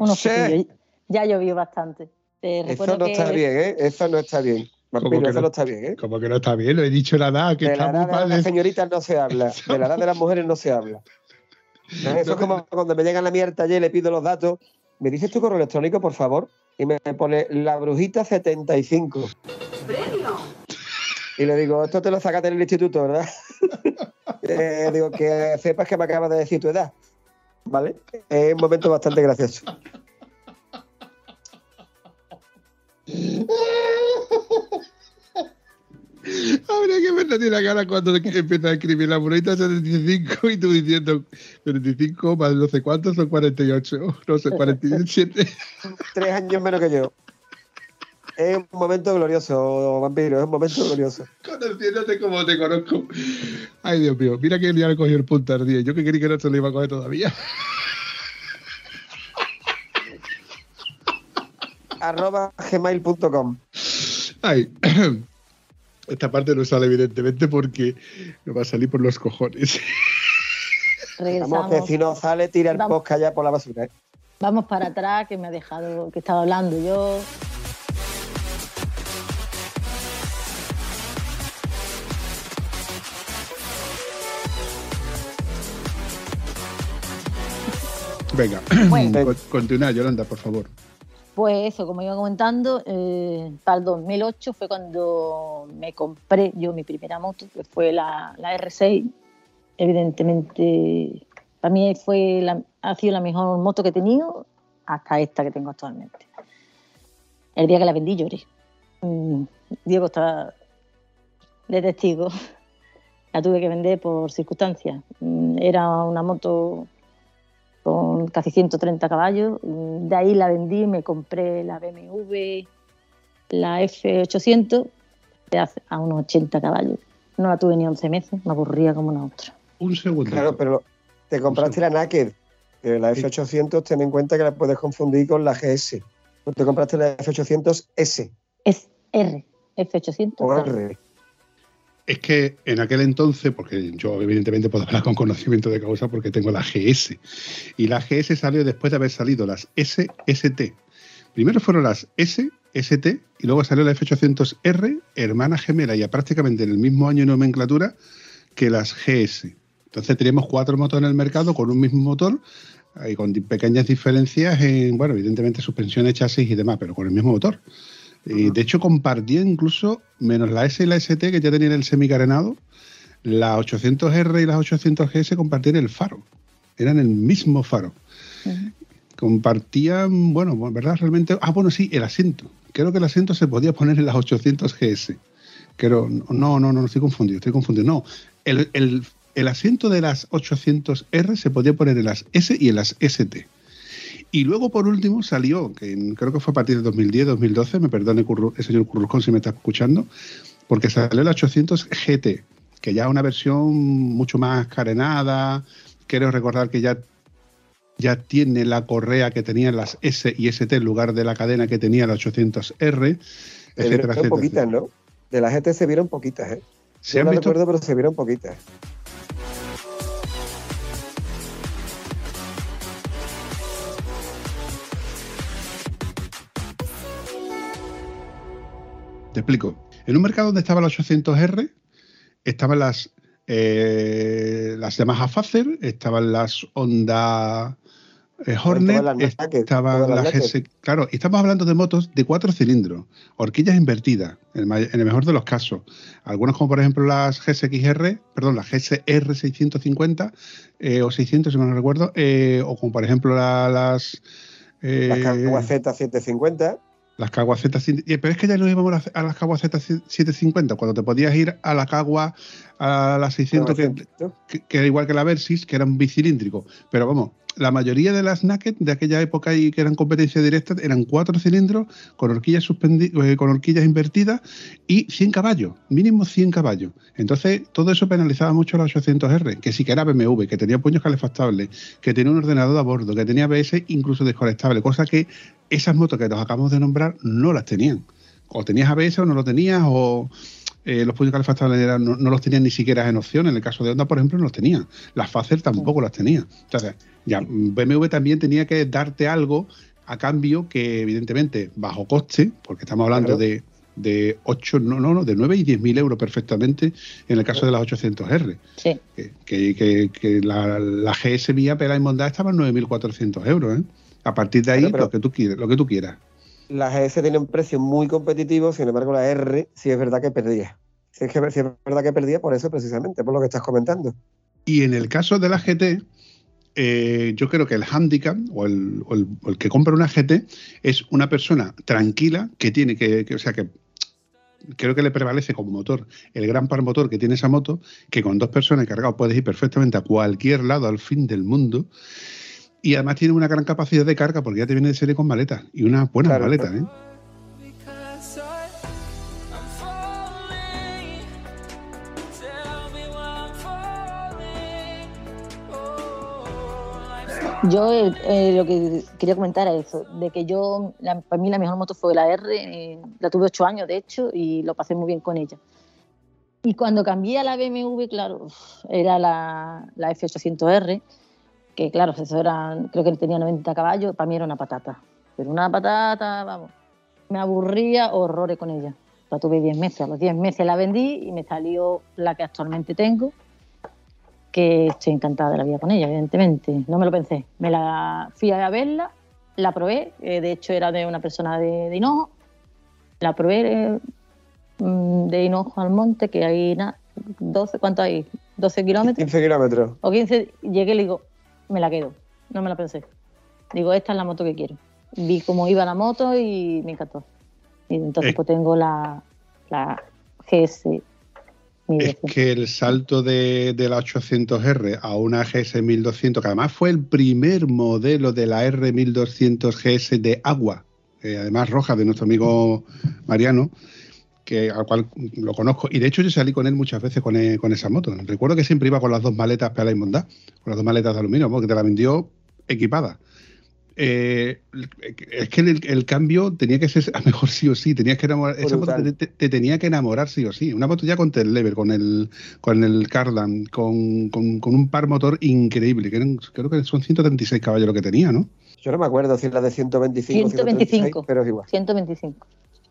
[0.00, 0.66] Unos sí.
[1.06, 2.08] Ya llovió bastante.
[2.40, 3.76] Te Eso no que está bien, ¿eh?
[3.78, 4.66] Eso no está bien.
[4.90, 5.42] Que eso no?
[5.42, 5.96] no está bien, ¿eh?
[5.96, 8.06] Como que no está bien, lo he dicho nada, que De está la muy edad
[8.08, 8.28] de mal.
[8.28, 9.52] las señoritas no se habla.
[9.68, 11.00] De la edad de las mujeres no se habla.
[11.90, 14.58] Eso es como cuando me llegan a mí al taller y le pido los datos.
[14.98, 16.48] ¿Me dices tu correo electrónico, por favor?
[16.78, 19.28] Y me pone la brujita 75.
[21.38, 23.28] Y le digo, esto te lo sacaste en el instituto, ¿verdad?
[24.42, 26.92] Eh, digo, que sepas que me acabas de decir tu edad.
[27.64, 27.96] ¿Vale?
[28.28, 29.64] Es un momento bastante gracioso.
[36.22, 40.70] Habría que verla tiene la cara cuando empieza a escribir la bonita 75 y tú
[40.72, 41.24] diciendo
[41.64, 45.48] 25 más no sé cuántos son 48, no sé, 47.
[46.14, 47.12] Tres años menos que yo.
[48.36, 51.26] Es un momento glorioso, vampiro, es un momento glorioso.
[51.44, 53.06] Conociéndote como te conozco.
[53.82, 55.80] Ay, Dios mío, mira que ya le cogió el punto al día.
[55.80, 57.32] Yo que quería que no se lo iba a coger todavía.
[62.00, 63.56] arroba gmail.com.
[64.42, 64.72] Ay,
[66.10, 67.94] esta parte no sale evidentemente porque
[68.44, 69.80] me va a salir por los cojones.
[71.18, 71.50] regresamos.
[71.70, 72.98] Vamos, que si no sale, tira el Vamos.
[72.98, 73.84] podcast ya por la basura.
[73.84, 73.90] ¿eh?
[74.40, 77.20] Vamos para atrás, que me ha dejado, que estaba hablando yo.
[88.36, 89.24] Venga, Bueno.
[89.24, 90.66] con- continúa, Yolanda, por favor.
[91.34, 96.82] Pues eso, como iba comentando, eh, para el 2008 fue cuando me compré yo mi
[96.84, 99.06] primera moto, que fue la, la R6.
[99.78, 101.26] Evidentemente,
[101.60, 104.46] para mí fue la- ha sido la mejor moto que he tenido
[104.86, 106.18] hasta esta que tengo actualmente.
[107.54, 108.40] El día que la vendí lloré.
[109.02, 109.44] Mm,
[109.84, 110.52] Diego está
[111.68, 112.28] de testigo.
[113.32, 115.00] La tuve que vender por circunstancias.
[115.20, 116.88] Mm, Era una moto
[117.82, 119.58] con casi 130 caballos.
[119.62, 122.66] De ahí la vendí me compré la BMW,
[123.50, 124.86] la F800,
[125.50, 126.98] de hace- a unos 80 caballos.
[127.36, 129.54] No la tuve ni 11 meses, me aburría como una otra.
[129.78, 130.30] Un segundo.
[130.30, 130.82] Claro, pero
[131.28, 132.32] te compraste la Naked.
[132.82, 136.02] La F800, ten en cuenta que la puedes confundir con la GS.
[136.54, 138.30] Te compraste la F800S
[138.64, 139.44] Es R,
[139.76, 140.34] F800.
[140.38, 140.76] o claro.
[140.78, 140.98] R.
[142.10, 146.32] Es que en aquel entonces, porque yo evidentemente puedo hablar con conocimiento de causa porque
[146.32, 147.16] tengo la GS,
[147.76, 150.74] y la GS salió después de haber salido las SST.
[151.32, 156.64] Primero fueron las S, ST, y luego salió la F800R, hermana gemela, y a prácticamente
[156.64, 157.94] en el mismo año de nomenclatura
[158.56, 159.54] que las GS.
[159.84, 162.40] Entonces teníamos cuatro motos en el mercado con un mismo motor,
[163.08, 167.30] y con pequeñas diferencias en, bueno, evidentemente suspensiones, chasis y demás, pero con el mismo
[167.30, 167.60] motor.
[168.26, 171.84] Y de hecho compartía incluso, menos la S y la ST que ya tenían el
[171.84, 172.56] semicarenado,
[173.22, 176.22] la 800R y las 800GS compartían el faro.
[176.76, 177.92] Eran el mismo faro.
[179.16, 180.96] Compartían, bueno, ¿verdad?
[180.98, 181.36] Realmente.
[181.42, 182.50] Ah, bueno, sí, el asiento.
[182.72, 185.16] Creo que el asiento se podía poner en las 800GS.
[185.76, 187.86] Creo, no, no, no, no estoy confundido, estoy confundido.
[187.86, 188.04] No,
[188.44, 189.04] el, el-
[189.36, 193.46] el asiento de las 800R se podía poner en las S y en las ST.
[194.32, 197.88] Y luego, por último, salió, que creo que fue a partir de 2010, 2012, me
[197.88, 200.06] perdone Curru- el señor Curruscón si me está escuchando,
[200.68, 202.44] porque salió la 800 GT,
[202.80, 205.64] que ya es una versión mucho más carenada.
[206.06, 206.98] Quiero recordar que ya,
[207.98, 211.66] ya tiene la correa que tenían las S y ST en lugar de la cadena
[211.66, 213.18] que tenía la 800R, Se vieron
[213.76, 214.28] etcétera, etcétera.
[214.28, 214.88] poquitas, ¿no?
[215.30, 216.62] De la GT se vieron poquitas, ¿eh?
[217.00, 217.48] ¿Se Yo han no visto?
[217.50, 218.56] recuerdo, pero se vieron poquitas.
[229.32, 229.76] Te explico.
[230.06, 231.70] En un mercado donde estaba la 800R,
[232.44, 233.10] estaban las,
[233.46, 237.76] eh, las Yamaha Fazer, estaban las Honda
[238.46, 240.34] eh, Hornet, Estaban las estaban las las.
[240.52, 240.62] GS.
[240.80, 243.04] Claro, y estamos hablando de motos de cuatro cilindros,
[243.36, 245.82] horquillas invertidas, en el, may- en el mejor de los casos.
[246.24, 250.32] Algunos, como por ejemplo las GSXR, perdón, las GSR 650
[250.80, 254.20] eh, o 600, si no recuerdo, eh, o como por ejemplo la- las.
[254.82, 256.78] eh, Las Kawa Z750.
[257.20, 257.78] Las Cagua Z,
[258.20, 261.56] pero es que ya no íbamos a las- Cagua Z 750, cuando te podías ir
[261.62, 262.34] a la Cagua
[262.78, 263.82] a la 600, que,
[264.48, 266.64] que- que era igual que la Versys, que era un bicilíndrico.
[266.90, 270.74] Pero vamos, la mayoría de las Naked de aquella época y que eran competencia directa
[270.82, 274.40] eran cuatro cilindros con horquillas eh, con horquillas invertidas
[274.86, 276.92] y 100 caballos, mínimo 100 caballos.
[277.16, 280.78] Entonces, todo eso penalizaba mucho a la 800R, que sí que era BMW, que tenía
[280.78, 281.68] puños calefactables,
[282.00, 285.26] que tenía un ordenador a bordo, que tenía ABS incluso desconectable, cosa que
[285.70, 288.04] esas motos que nos acabamos de nombrar no las tenían.
[288.48, 290.28] O tenías ABS o no lo tenías, o
[290.84, 293.46] eh, los puños calefactables no, no los tenían ni siquiera en opción.
[293.46, 294.86] En el caso de Honda, por ejemplo, no los tenían.
[295.14, 296.44] Las Facer tampoco las tenía.
[296.64, 299.68] Entonces, ya BMW también tenía que darte algo
[300.06, 303.62] a cambio que, evidentemente, bajo coste, porque estamos hablando de,
[303.94, 306.92] de 8, no, no, no, de 9 y 10 mil euros perfectamente
[307.28, 308.56] en el caso de las 800R.
[308.76, 308.98] Sí.
[309.14, 313.78] Que, que, que la, la, GS mía Pela y Mondá estaba en 9.400 euros.
[313.78, 313.82] ¿eh?
[314.30, 316.16] A partir de ahí, pero, pero, lo, que tú quieras, lo que tú quieras.
[316.68, 320.30] La GS tiene un precio muy competitivo, sin embargo, la R sí es verdad que
[320.30, 320.78] perdía.
[321.10, 323.62] Sí es, que, sí es verdad que perdía por eso precisamente, por lo que estás
[323.62, 324.14] comentando.
[324.64, 326.02] Y en el caso de la GT,
[326.76, 330.06] eh, yo creo que el handicap o el, o, el, o el, que compra una
[330.06, 330.46] GT
[330.82, 333.68] es una persona tranquila que tiene que, que, o sea, que
[334.76, 338.22] creo que le prevalece como motor el gran par motor que tiene esa moto, que
[338.22, 341.86] con dos personas cargadas puedes ir perfectamente a cualquier lado al fin del mundo.
[342.82, 345.26] Y además tiene una gran capacidad de carga porque ya te viene de serie con
[345.26, 346.84] maletas y una buena claro, maleta, ¿eh?
[357.68, 361.50] Yo eh, eh, lo que quería comentar es eso, de que yo, la, para mí
[361.50, 364.74] la mejor moto fue la R, eh, la tuve ocho años de hecho y lo
[364.74, 365.58] pasé muy bien con ella.
[366.62, 368.46] Y cuando cambié a la BMW, claro,
[368.88, 371.02] era la, la F800R,
[371.80, 374.98] que claro, eso era, creo que tenía 90 caballos, para mí era una patata.
[375.34, 376.70] Pero una patata, vamos,
[377.30, 378.92] me aburría horrores con ella.
[379.30, 382.42] La tuve 10 meses, a los 10 meses la vendí y me salió la que
[382.42, 383.32] actualmente tengo,
[384.52, 386.84] que estoy encantada de la vida con ella, evidentemente.
[386.86, 387.46] No me lo pensé.
[387.58, 389.12] Me la fui a verla,
[389.56, 392.28] la probé, eh, de hecho era de una persona de, de Hinojo,
[393.20, 393.98] la probé eh,
[394.80, 396.98] de Hinojo al monte, que hay nada,
[397.38, 398.26] 12, ¿cuánto hay?
[398.58, 399.16] 12 kilómetros.
[399.16, 399.92] 15 kilómetros.
[400.02, 401.22] O 15, llegué y le digo,
[401.70, 402.12] me la quedo,
[402.50, 403.02] no me la pensé.
[403.72, 404.76] Digo, esta es la moto que quiero.
[405.16, 407.24] Vi cómo iba la moto y me encantó.
[407.88, 408.34] Y entonces eh.
[408.36, 409.22] pues tengo la,
[409.70, 410.02] la
[410.50, 411.02] GS
[411.98, 416.90] es que el salto de, de, la 800R a una GS 1200, que además fue
[416.90, 420.84] el primer modelo de la R1200 GS de agua,
[421.22, 422.84] eh, además roja, de nuestro amigo
[423.26, 423.70] Mariano,
[424.50, 425.88] que, al cual lo conozco.
[425.92, 428.12] Y de hecho yo salí con él muchas veces con, e, con esa moto.
[428.26, 430.26] Recuerdo que siempre iba con las dos maletas para la inmundad,
[430.64, 432.28] con las dos maletas de aluminio, porque te la vendió
[432.66, 433.20] equipada.
[433.94, 434.60] Eh,
[435.30, 438.26] es que el, el, cambio tenía que ser a mejor sí o sí, tenías que
[438.26, 440.72] enamorar, esa moto te, te, te, tenía que enamorar sí o sí.
[440.72, 442.28] Una moto ya con el lever, con el
[442.60, 447.02] con el Cardan, con, con, con, un par motor increíble, que eran, creo que son
[447.02, 448.48] 136 caballos lo que tenía, ¿no?
[448.82, 451.68] Yo no me acuerdo si la de 125 125, pero es igual.
[451.68, 452.46] 125.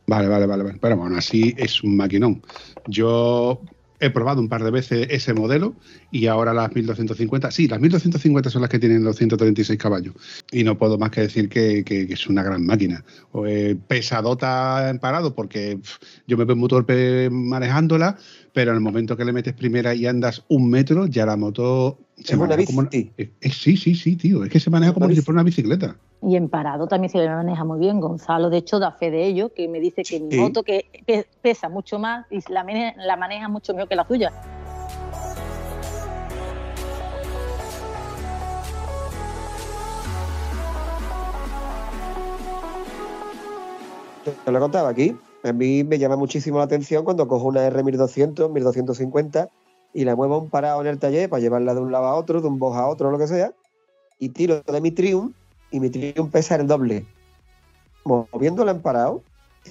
[0.10, 0.80] Vale, vale, vale, vale.
[0.82, 2.42] Pero bueno, así es un maquinón.
[2.88, 3.62] Yo
[4.00, 5.76] he probado un par de veces ese modelo
[6.10, 10.16] y ahora las 1250, sí, las 1250 son las que tienen los 136 caballos
[10.52, 13.04] y no puedo más que decir que, es una gran máquina.
[13.46, 15.80] Eh, pesadota en parado porque
[16.26, 18.18] yo me veo muy torpe manejándola,
[18.54, 21.98] pero en el momento que le metes primera y andas un metro, ya la moto
[22.18, 22.88] se es maneja como...
[22.92, 25.96] Es, sí, sí, sí, tío, es que se maneja como si fuera una bicicleta.
[26.22, 28.00] Y en parado también se maneja muy bien.
[28.00, 30.20] Gonzalo, de hecho, da fe de ello, que me dice que sí.
[30.20, 30.86] mi moto que
[31.42, 34.32] pesa mucho más y la maneja, la maneja mucho mejor que la suya.
[44.46, 45.16] Te lo contaba aquí.
[45.44, 49.50] A mí me llama muchísimo la atención cuando cojo una R1200, 1250
[49.94, 52.42] y la muevo un parado en el taller para llevarla de un lado a otro,
[52.42, 53.54] de un box a otro, lo que sea,
[54.20, 55.34] y tiro de mi Triumph
[55.72, 57.06] y mi Triumph pesa el doble.
[58.04, 59.24] Moviéndola en parado,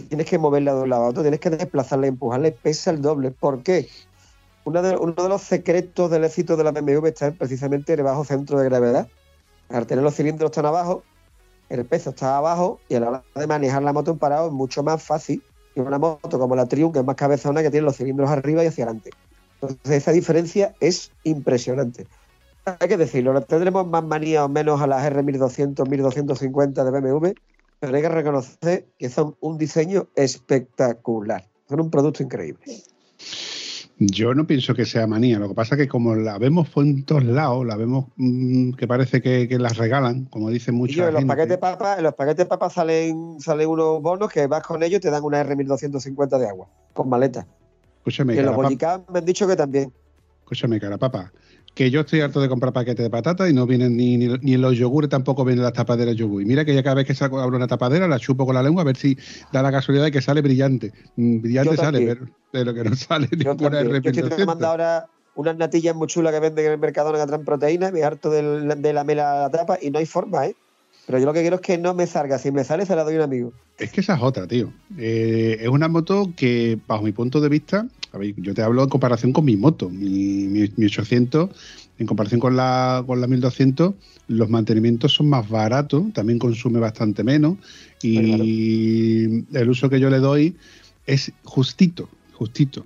[0.09, 2.91] tienes que moverla de un lado a otro, tienes que desplazarla y empujarla y pesa
[2.91, 3.31] el doble.
[3.31, 3.89] ¿Por qué?
[4.65, 8.05] Uno de, uno de los secretos del éxito de la BMW está precisamente en el
[8.05, 9.09] bajo centro de gravedad.
[9.69, 11.03] Al tener los cilindros tan abajo,
[11.69, 14.53] el peso está abajo y a la hora de manejar la moto en parado es
[14.53, 15.43] mucho más fácil
[15.87, 18.67] una moto como la Triumph, que es más cabezona, que tiene los cilindros arriba y
[18.67, 19.11] hacia adelante.
[19.61, 22.07] Entonces esa diferencia es impresionante.
[22.65, 27.29] Hay que decirlo, tendremos más manía o menos a las R1200, 1250 de BMW,
[27.81, 31.49] pero hay que reconocer que son un diseño espectacular.
[31.69, 32.83] Son un producto increíble.
[34.01, 36.85] Yo no pienso que sea manía, lo que pasa es que como la vemos por
[37.05, 41.09] todos lados, la vemos mmm, que parece que, que, las regalan, como dicen muchos.
[41.09, 44.63] En los paquetes de papas, en los paquetes papas salen, salen unos bonos que vas
[44.63, 47.45] con ellos y te dan una R1250 de agua, con maleta.
[47.97, 49.93] Escúchame, en los bollicán me han dicho que también.
[50.43, 51.33] Escúchame, cara papa,
[51.79, 54.55] que yo estoy harto de comprar paquetes de patatas y no vienen ni, ni, ni
[54.55, 56.43] en los yogures tampoco vienen las tapaderas yogur.
[56.43, 58.65] Y mira que ya cada vez que saco abro una tapadera la chupo con la
[58.65, 59.17] lengua a ver si
[59.53, 60.93] da la casualidad de que sale brillante.
[61.15, 65.07] Mm, brillante sale, pero, pero, que no sale yo ninguna Yo estoy ahora
[65.37, 68.75] unas natillas muy chulas que venden en el mercado que traen proteínas, me harto de,
[68.75, 70.57] de la mela la tapa y no hay forma, ¿eh?
[71.09, 72.39] Pero yo lo que quiero es que no me salga.
[72.39, 73.55] Si me sale, se la doy a un amigo.
[73.79, 74.71] Es que esa es otra, tío.
[74.99, 78.83] Eh, es una moto que, bajo mi punto de vista, a ver, yo te hablo
[78.83, 79.89] en comparación con mi moto.
[79.89, 81.49] Mi, mi, mi 800
[81.99, 83.95] en comparación con la, con la 1200,
[84.29, 87.57] los mantenimientos son más baratos, también consume bastante menos
[88.03, 90.57] y el uso que yo le doy
[91.07, 92.85] es justito, justito.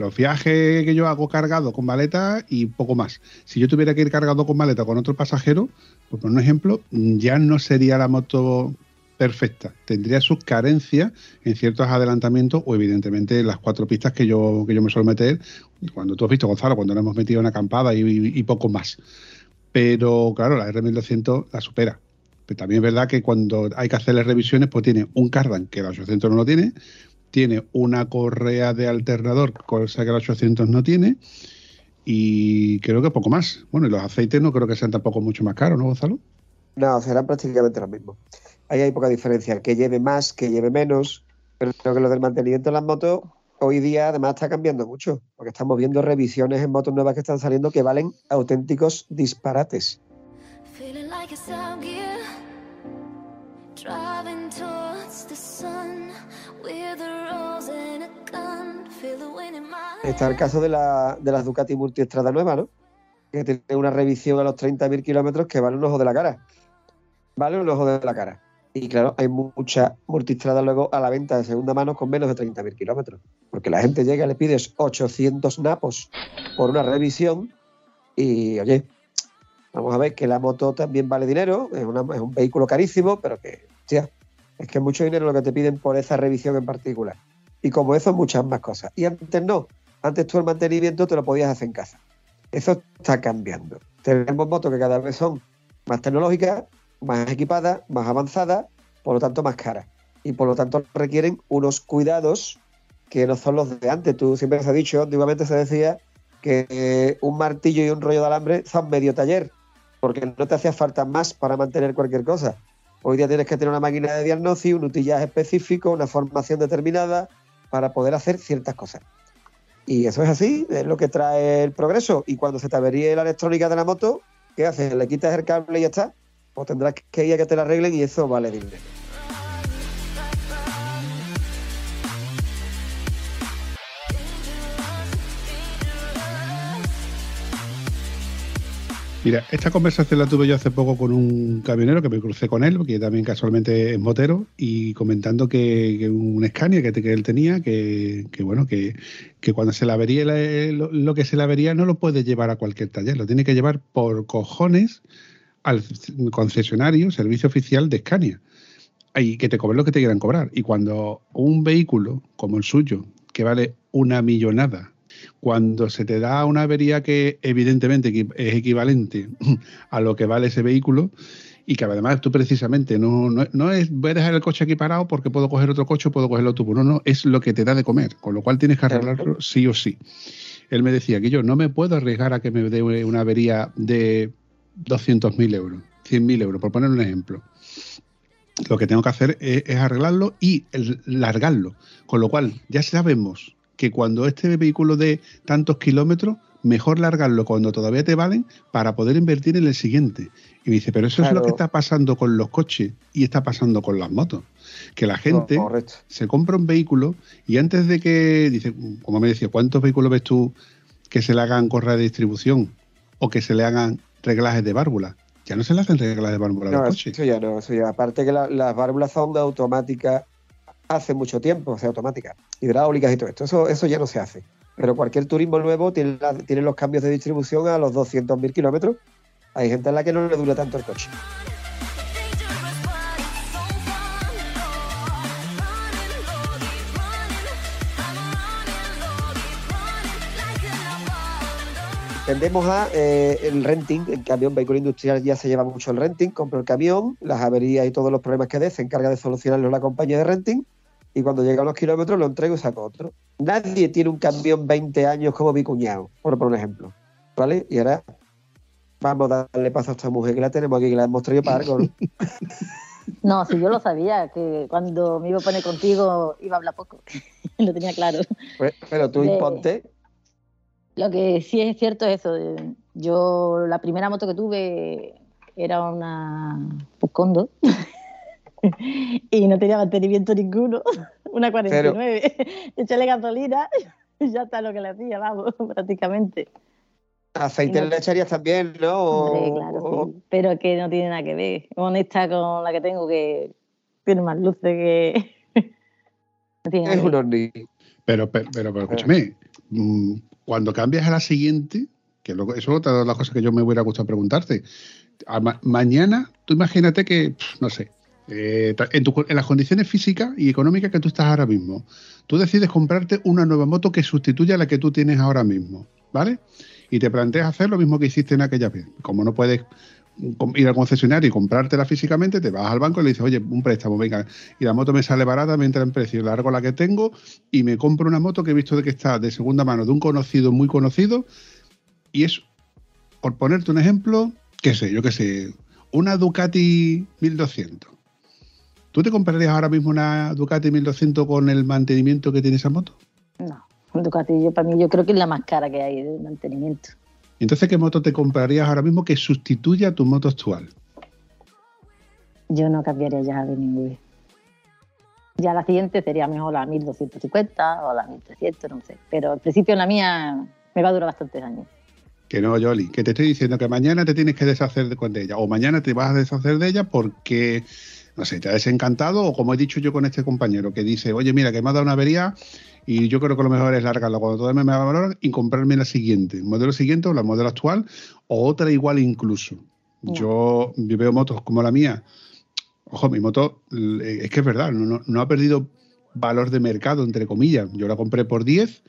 [0.00, 3.20] Los viajes que yo hago cargado con maleta y poco más.
[3.44, 5.68] Si yo tuviera que ir cargado con maleta con otro pasajero,
[6.08, 8.72] pues por un ejemplo, ya no sería la moto
[9.18, 9.74] perfecta.
[9.84, 11.12] Tendría sus carencias
[11.44, 15.38] en ciertos adelantamientos o evidentemente las cuatro pistas que yo, que yo me suelo meter,
[15.92, 18.96] cuando tú has visto, Gonzalo, cuando nos hemos metido una acampada y, poco más.
[19.70, 22.00] Pero claro, la R1200 la supera.
[22.46, 25.82] Pero también es verdad que cuando hay que hacerle revisiones, pues tiene un cardan que
[25.82, 26.72] la 800 no lo tiene,
[27.30, 31.16] tiene una correa de alternador, cosa que la 800 no tiene,
[32.04, 33.64] y creo que poco más.
[33.70, 36.18] Bueno, y los aceites no creo que sean tampoco mucho más caros, ¿no, Gonzalo?
[36.76, 38.16] No, serán prácticamente los mismos
[38.70, 39.52] ahí hay poca diferencia.
[39.52, 41.24] El que lleve más, que lleve menos,
[41.58, 43.20] pero creo que lo del mantenimiento de las motos
[43.58, 47.38] hoy día además está cambiando mucho, porque estamos viendo revisiones en motos nuevas que están
[47.38, 50.00] saliendo que valen auténticos disparates.
[60.10, 62.68] Está el caso de, la, de las Ducati Multiestrada nueva, ¿no?
[63.30, 66.44] Que tiene una revisión a los 30.000 kilómetros que vale un ojo de la cara.
[67.36, 68.42] Vale un ojo de la cara.
[68.74, 72.34] Y claro, hay mucha multistrada luego a la venta de segunda mano con menos de
[72.44, 73.20] 30.000 kilómetros.
[73.50, 76.10] Porque la gente llega y le pides 800 napos
[76.56, 77.54] por una revisión
[78.16, 78.88] y, oye,
[79.72, 83.68] vamos a ver que la moto también vale dinero, es, un vehículo carísimo, pero que,
[83.86, 84.10] tía,
[84.58, 87.16] es que es mucho dinero lo que te piden por esa revisión en particular.
[87.62, 88.90] Y como eso, muchas más cosas.
[88.96, 89.68] Y antes no,
[90.02, 92.00] antes tú el mantenimiento te lo podías hacer en casa.
[92.52, 93.78] Eso está cambiando.
[94.02, 95.40] Tenemos motos que cada vez son
[95.86, 96.64] más tecnológicas,
[97.00, 98.68] más equipada, más avanzada,
[99.02, 99.86] por lo tanto más cara.
[100.22, 102.58] Y por lo tanto requieren unos cuidados
[103.08, 104.16] que no son los de antes.
[104.16, 105.98] Tú siempre has dicho, antiguamente se decía
[106.42, 109.50] que un martillo y un rollo de alambre son medio taller,
[110.00, 112.56] porque no te hacía falta más para mantener cualquier cosa.
[113.02, 117.28] Hoy día tienes que tener una máquina de diagnóstico, un utillaje específico, una formación determinada
[117.70, 119.02] para poder hacer ciertas cosas.
[119.90, 122.22] Y eso es así, es lo que trae el progreso.
[122.24, 124.20] Y cuando se te averíe la electrónica de la moto,
[124.54, 124.94] ¿qué haces?
[124.94, 126.14] Le quitas el cable y ya está
[126.54, 128.99] o tendrás que ir a que te la arreglen y eso vale dinero.
[139.22, 142.64] Mira, esta conversación la tuve yo hace poco con un camionero que me crucé con
[142.64, 147.60] él, que también casualmente es motero, y comentando que, un Scania que, que él tenía,
[147.60, 148.94] que, bueno, que,
[149.52, 150.24] cuando se la vería
[150.72, 153.52] lo, que se la vería no lo puede llevar a cualquier taller, lo tiene que
[153.52, 155.02] llevar por cojones
[155.64, 155.84] al
[156.30, 158.40] concesionario, servicio oficial de Scania,
[159.14, 160.50] y que te cobren lo que te quieran cobrar.
[160.54, 163.04] Y cuando un vehículo como el suyo,
[163.34, 164.92] que vale una millonada,
[165.40, 169.28] cuando se te da una avería que evidentemente es equivalente
[169.90, 171.10] a lo que vale ese vehículo,
[171.66, 175.06] y que además tú precisamente no, no, es voy a dejar el coche aquí parado
[175.06, 176.74] porque puedo coger otro coche o puedo coger el autobús.
[176.76, 179.40] No, no, es lo que te da de comer, con lo cual tienes que arreglarlo
[179.40, 179.96] sí o sí.
[180.70, 183.72] Él me decía que yo no me puedo arriesgar a que me dé una avería
[183.76, 184.32] de
[184.84, 187.42] 200.000 euros, 100.000 euros, por poner un ejemplo.
[188.68, 190.64] Lo que tengo que hacer es, arreglarlo y
[191.06, 191.74] largarlo.
[192.06, 197.72] Con lo cual, ya sabemos que cuando este vehículo de tantos kilómetros, mejor largarlo cuando
[197.72, 200.28] todavía te valen para poder invertir en el siguiente.
[200.66, 203.42] Y me dice, pero eso es lo que está pasando con los coches y está
[203.42, 204.42] pasando con las motos.
[204.94, 205.58] Que la gente
[206.08, 207.14] se compra un vehículo
[207.46, 210.52] y antes de que, dice, como me decía, ¿cuántos vehículos ves tú
[211.08, 212.74] que se le hagan correa de distribución
[213.18, 215.16] o que se le hagan reglajes de válvula.
[215.46, 217.88] Ya no se le hacen reglas de válvula no, Eso ya no, eso ya.
[217.88, 220.26] Aparte que las válvulas son de automática
[220.90, 223.44] hace mucho tiempo, o sea, automáticas, hidráulicas y todo esto.
[223.44, 224.42] Eso, eso ya no se hace.
[224.76, 226.18] Pero cualquier turismo nuevo tiene,
[226.48, 228.96] los cambios de distribución a los 200.000 kilómetros.
[229.54, 231.08] Hay gente en la que no le dura tanto el coche.
[242.26, 245.96] tendemos a eh, el renting, en cambio un vehículo industrial ya se lleva mucho el
[245.96, 249.16] renting, compro el camión, las averías y todos los problemas que dé, se encarga de
[249.16, 250.64] solucionarlo la compañía de renting
[251.14, 253.12] y cuando llega a unos kilómetros lo entrego y saco otro.
[253.38, 256.92] Nadie tiene un camión 20 años como mi cuñado, por, por un ejemplo.
[257.36, 257.66] ¿Vale?
[257.70, 258.04] Y ahora
[259.00, 261.42] vamos a darle paso a esta mujer que la tenemos aquí, que la hemos traído
[261.42, 261.88] para algo, ¿no?
[263.22, 266.76] No, si yo lo sabía, que cuando me iba a poner contigo iba a hablar
[266.76, 267.00] poco.
[267.58, 268.20] lo tenía claro.
[268.56, 269.82] Pues, pero tú imponte
[270.96, 272.36] lo que sí es cierto es eso.
[272.94, 275.14] Yo la primera moto que tuve
[275.56, 276.58] era una
[276.98, 277.48] Puscondo
[279.30, 280.82] y no tenía mantenimiento ninguno.
[281.32, 282.72] Una 49.
[282.76, 283.68] Echéle gasolina
[284.18, 286.48] y ya está lo que le hacía, vamos, prácticamente.
[287.34, 289.04] Aceite no- le echarías también, ¿no?
[289.04, 290.14] Hombre, claro, o- sí.
[290.28, 291.68] Pero que no tiene nada que ver.
[291.74, 293.52] Con esta, con la que tengo, que
[294.04, 295.34] tiene más luces que.
[296.64, 297.52] no tiene nada Es un hornillo.
[298.04, 299.34] Pero, pero, pero, pero escúchame,
[299.70, 301.86] mm, cuando cambias a la siguiente,
[302.22, 304.62] que luego, eso es otra de las cosas que yo me hubiera gustado preguntarte.
[305.26, 307.90] A ma- mañana, tú imagínate que, no sé,
[308.30, 311.84] eh, en, en las condiciones físicas y económicas que tú estás ahora mismo,
[312.26, 315.86] tú decides comprarte una nueva moto que sustituya a la que tú tienes ahora mismo,
[316.12, 316.38] ¿vale?
[316.90, 318.86] Y te planteas hacer lo mismo que hiciste en aquella vez.
[319.02, 319.62] Como no puedes
[320.36, 323.38] com- ir al concesionario y comprártela físicamente, te vas al banco y le dices, oye,
[323.38, 324.26] un préstamo, venga,
[324.58, 327.12] y la moto me sale barata, me entra en precio, largo la que tengo
[327.50, 329.92] y me compro una moto que he visto de que está de segunda mano de
[329.92, 331.26] un conocido muy conocido
[332.12, 332.42] y es,
[333.20, 335.54] por ponerte un ejemplo, qué sé, yo qué sé,
[335.92, 337.90] una Ducati 1200.
[338.92, 342.94] ¿Tú te comprarías ahora mismo una Ducati 1200 con el mantenimiento que tiene esa moto?
[343.38, 343.64] No,
[343.94, 346.90] Ducati yo, para mí yo creo que es la más cara que hay de mantenimiento.
[347.38, 350.68] Entonces, ¿qué moto te comprarías ahora mismo que sustituya a tu moto actual?
[352.48, 353.96] Yo no cambiaría ya de ninguna.
[355.36, 358.98] Ya la siguiente sería mejor la 1250 o la 1300, no sé.
[359.10, 361.66] Pero al principio la mía me va a durar bastantes años.
[362.28, 365.22] Que no, Yoli, que te estoy diciendo que mañana te tienes que deshacer de, de
[365.22, 367.64] ella, o mañana te vas a deshacer de ella porque,
[368.20, 371.14] no sé, te ha desencantado, o como he dicho yo con este compañero, que dice,
[371.14, 372.34] oye, mira, que me ha dado una avería
[372.86, 375.30] y yo creo que lo mejor es largarla cuando todo me va a valorar y
[375.30, 377.86] comprarme la siguiente, el modelo siguiente o la modelo actual,
[378.26, 379.56] o otra igual incluso.
[380.02, 382.02] Yo, yo veo motos como la mía,
[382.84, 385.66] ojo, mi moto, eh, es que es verdad, no, no- no ha perdido
[386.14, 387.70] valor de mercado, entre comillas.
[387.72, 388.82] Yo la compré por 10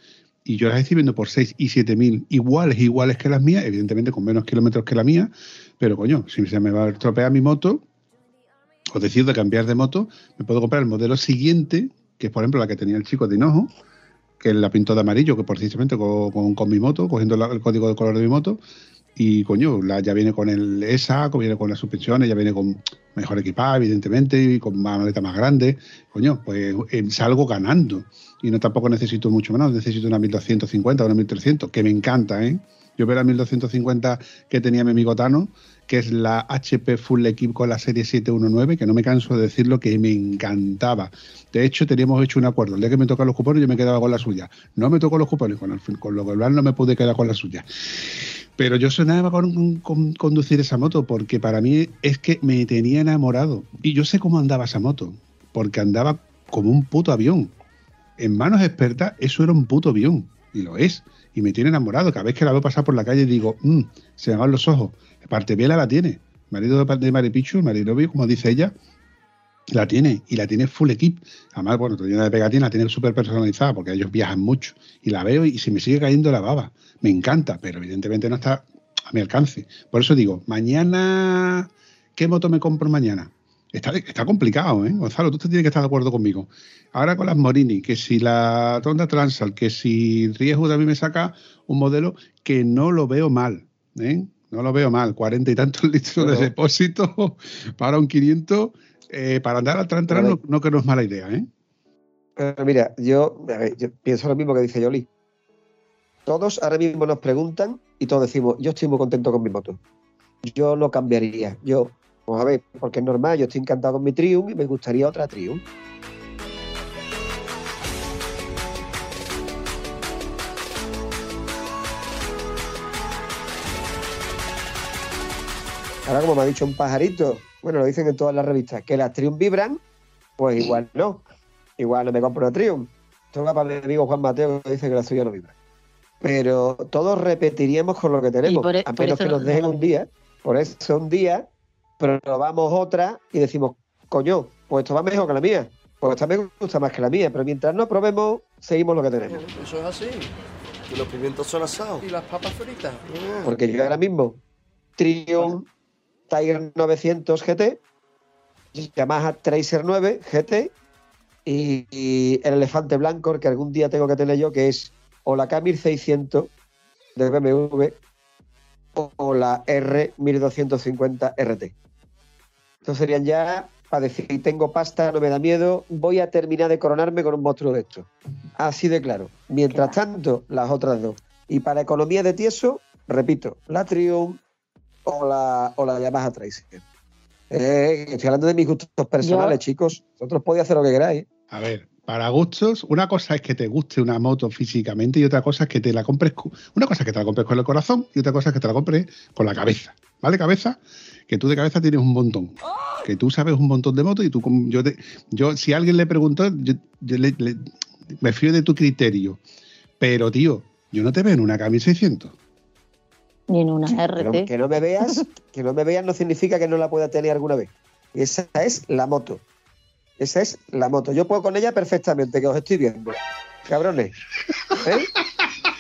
[0.43, 3.63] y yo las estoy viendo por 6 y 7 mil iguales, iguales que las mías,
[3.63, 5.29] evidentemente con menos kilómetros que la mía,
[5.77, 7.82] pero coño, si se me va a estropear mi moto
[8.94, 12.60] o decido cambiar de moto, me puedo comprar el modelo siguiente, que es por ejemplo
[12.60, 13.68] la que tenía el chico de Hinojo,
[14.39, 17.96] que la pintó de amarillo, que precisamente con, con- mi moto, cogiendo el código de
[17.96, 18.60] color de mi moto,
[19.16, 22.82] y coño, ya viene con el ESA, viene con las suspensiones, ya viene con
[23.16, 25.78] mejor equipada, evidentemente, y con una maleta más grande.
[26.12, 28.06] Coño, pues eh, salgo ganando.
[28.42, 32.44] Y no tampoco necesito mucho menos, necesito una 1250 o una 1300, que me encanta,
[32.44, 32.58] ¿eh?
[32.98, 34.20] Yo veo la 1250
[34.50, 35.50] que tenía mi amigo Tano,
[35.92, 39.42] que es la HP Full Equip con la serie 719, que no me canso de
[39.42, 41.12] decirlo, que me encantaba.
[41.52, 42.76] De hecho, teníamos hecho un acuerdo.
[42.76, 44.50] El día que me tocan los cupones, yo me quedaba con la suya.
[44.78, 47.28] No me tocó los cupones, con, el, con lo cual no me pude quedar con
[47.28, 47.66] la suya.
[48.56, 53.02] Pero yo sonaba con, con conducir esa moto porque para mí es que me tenía
[53.02, 53.66] enamorado.
[53.82, 55.12] Y yo sé cómo andaba esa moto,
[55.52, 57.52] porque andaba como un puto avión.
[58.18, 60.26] En manos expertas, eso era un puto avión.
[60.54, 61.04] Y lo es.
[61.34, 62.14] Y me tiene enamorado.
[62.14, 63.82] Cada vez que la veo pasar por la calle digo, "Mm,
[64.16, 64.92] se me van los ojos.
[65.30, 66.19] Parte Vela la tiene.
[66.49, 68.74] Marido de, Maripichu, marinovio, como dice ella,
[69.67, 70.22] la tiene.
[70.28, 71.19] Y la tiene full equip.
[71.53, 74.74] Además, bueno, llena de pegatina, la tiene súper personalizada porque ellos viajan mucho.
[75.01, 76.72] Y la veo y se me sigue cayendo la baba.
[76.99, 78.65] Me encanta, pero evidentemente no está
[79.05, 79.67] a mi alcance.
[79.89, 81.69] Por eso digo, mañana,
[82.15, 83.32] ¿qué moto me compro mañana?
[83.72, 84.91] Está, está complicado, ¿eh?
[84.91, 86.49] Gonzalo, tú te tienes que estar de acuerdo conmigo.
[86.91, 91.34] Ahora con las Morini, que si la Honda Transal, que si Riesgo también me saca
[91.67, 93.65] un modelo que no lo veo mal,
[93.97, 94.26] ¿eh?
[94.52, 95.16] No lo veo mal.
[95.16, 97.38] Cuarenta y tantos litros de depósito
[97.78, 98.70] para un 500.
[99.10, 101.45] eh, para andar al tran tran no, no que no es mala idea, ¿eh?
[102.36, 105.08] Pero mira, yo, a ver, yo pienso lo mismo que dice Yoli.
[106.24, 109.78] Todos ahora mismo nos preguntan y todos decimos, yo estoy muy contento con mi moto.
[110.56, 111.58] Yo no cambiaría.
[111.64, 111.91] Yo,
[112.26, 115.08] vamos a ver, porque es normal, yo estoy encantado con mi Triumph y me gustaría
[115.08, 115.62] otra Triumph.
[126.12, 128.97] Ahora, como me ha dicho un pajarito, bueno, lo dicen en todas las revistas, que
[128.97, 129.80] las Triumph vibran,
[130.36, 131.22] pues igual no.
[131.78, 132.89] Igual no me compro una Triumph.
[133.28, 135.55] Esto va para mi amigo Juan Mateo que dice que la suya no vibra.
[136.20, 138.62] Pero todos repetiríamos con lo que tenemos.
[138.62, 140.09] por e- a menos que nos no- dejen no- un día.
[140.43, 141.47] Por eso un día
[141.97, 143.78] probamos otra y decimos,
[144.09, 145.70] coño, pues esto va mejor que la mía.
[145.97, 147.32] Pues esta me gusta más que la mía.
[147.32, 149.41] Pero mientras no probemos, seguimos lo que tenemos.
[149.64, 150.09] Eso es así.
[150.93, 152.03] Y los pimientos son asados.
[152.03, 152.91] Y las papas fritas.
[153.45, 154.36] Porque yo ahora mismo,
[154.97, 155.66] Triumph
[156.32, 157.79] Tiger 900 GT,
[158.95, 160.71] Yamaha Tracer 9 GT
[161.43, 164.93] y, y el elefante blanco que algún día tengo que tener yo, que es
[165.25, 166.47] o la K1600
[167.17, 167.88] de BMW
[168.93, 171.63] o, o la R1250 RT.
[172.79, 176.79] Estos serían ya para decir, tengo pasta, no me da miedo, voy a terminar de
[176.79, 178.05] coronarme con un monstruo de estos.
[178.55, 179.29] Así de claro.
[179.49, 181.15] Mientras tanto, las otras dos.
[181.49, 182.79] Y para economía de tieso,
[183.09, 184.39] repito, la Triumph
[185.04, 186.82] o la, o la Yamaha Tracer.
[187.49, 190.04] Eh, estoy hablando de mis gustos personales, Yo- chicos.
[190.20, 191.26] Vosotros podéis hacer lo que queráis.
[191.49, 195.41] A ver, para gustos, una cosa es que te guste una moto físicamente y otra
[195.41, 196.34] cosa es que te la compres.
[196.76, 198.60] Una cosa es que te la compres con el corazón y otra cosa es que
[198.60, 199.93] te la compres con la cabeza.
[200.22, 200.80] ¿Vale, cabeza?
[201.28, 202.54] Que tú de cabeza tienes un montón.
[203.06, 204.82] Que tú sabes un montón de motos y tú, yo,
[205.32, 206.74] yo si alguien le preguntó, yo,
[208.20, 209.39] me fío de tu criterio.
[209.99, 212.30] Pero, tío, yo no te veo en una K1600.
[213.52, 214.45] Ni en una RT.
[214.45, 217.32] que no me veas, que no me veas no significa que no la pueda tener
[217.32, 217.70] alguna vez.
[218.14, 219.39] Esa es la moto.
[220.20, 221.12] Esa es la moto.
[221.12, 223.12] Yo puedo con ella perfectamente, que os estoy viendo.
[223.68, 224.16] Cabrones.
[224.88, 225.06] ¿Eh?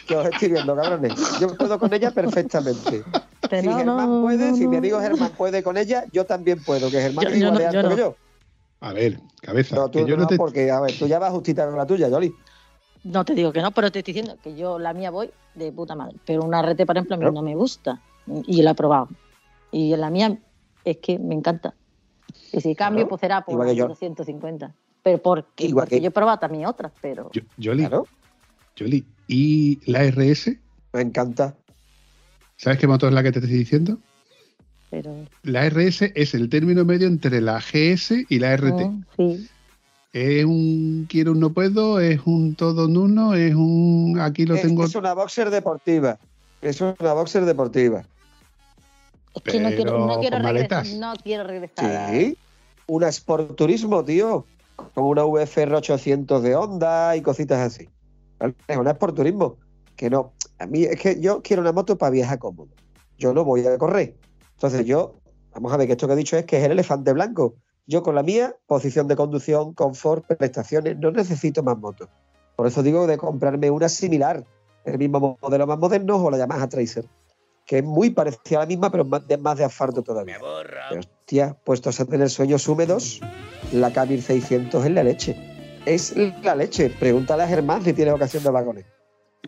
[0.05, 1.13] Que os estoy viendo, cabrones.
[1.39, 3.03] Yo puedo con ella perfectamente.
[3.49, 7.27] si Germán puede, si mi amigo Germán puede con ella, yo también puedo, que Germán
[7.27, 8.15] es igual de alto que yo.
[8.81, 9.75] A ver, cabeza.
[9.75, 10.35] No, tú yo no, te...
[10.35, 12.33] porque, a ver, tú ya vas justita con la tuya, Yoli.
[13.03, 15.71] No te digo que no, pero te estoy diciendo que yo la mía voy de
[15.71, 16.17] puta madre.
[16.25, 17.99] Pero una RT, por ejemplo, a mí no, me gusta.
[18.45, 19.09] Y la he probado.
[19.71, 20.37] Y la mía
[20.83, 21.73] es que me encanta.
[22.51, 24.73] Y si cambio, pues será por 250.
[25.03, 27.31] Pero porque, porque yo he probado también otras, pero.
[27.57, 27.87] Yoli,
[28.75, 30.57] Yoli, ¿y la RS?
[30.93, 31.55] Me encanta.
[32.57, 33.97] ¿Sabes qué motor es la que te estoy diciendo?
[34.91, 35.25] Pero...
[35.43, 38.87] La RS es el término medio entre la GS y la RT.
[38.87, 39.49] Mm, sí.
[40.13, 44.55] Es un quiero un no puedo, es un todo en uno, es un aquí lo
[44.55, 44.83] tengo.
[44.83, 46.19] Es una boxer deportiva.
[46.61, 48.03] Es una boxer deportiva.
[49.33, 50.85] Es que no quiero, no quiero regresar.
[50.97, 52.11] No quiero regresar.
[52.11, 52.37] Sí.
[52.87, 54.45] Una Sport Turismo, tío.
[54.93, 57.87] Como una VFR 800 de Honda y cositas así.
[58.67, 59.57] Es una Sport Turismo.
[59.95, 60.33] Que no.
[60.59, 62.69] A mí es que yo quiero una moto para viajar cómodo.
[63.17, 64.15] Yo no voy a correr.
[64.55, 65.15] Entonces yo,
[65.53, 67.55] vamos a ver que esto que he dicho es que es el elefante blanco.
[67.91, 72.07] Yo con la mía, posición de conducción, confort, prestaciones, no necesito más motos.
[72.55, 74.45] Por eso digo de comprarme una similar,
[74.85, 77.03] el mismo modelo más moderno o la Yamaha Tracer,
[77.65, 80.37] que es muy parecida a la misma, pero más de, más de asfalto todavía.
[80.89, 83.19] Me hostia, puestos a tener sueños húmedos,
[83.73, 85.35] la K1600 es la leche.
[85.85, 86.91] Es la leche.
[86.97, 88.85] Pregúntale a Germán si tiene ocasión de vagones.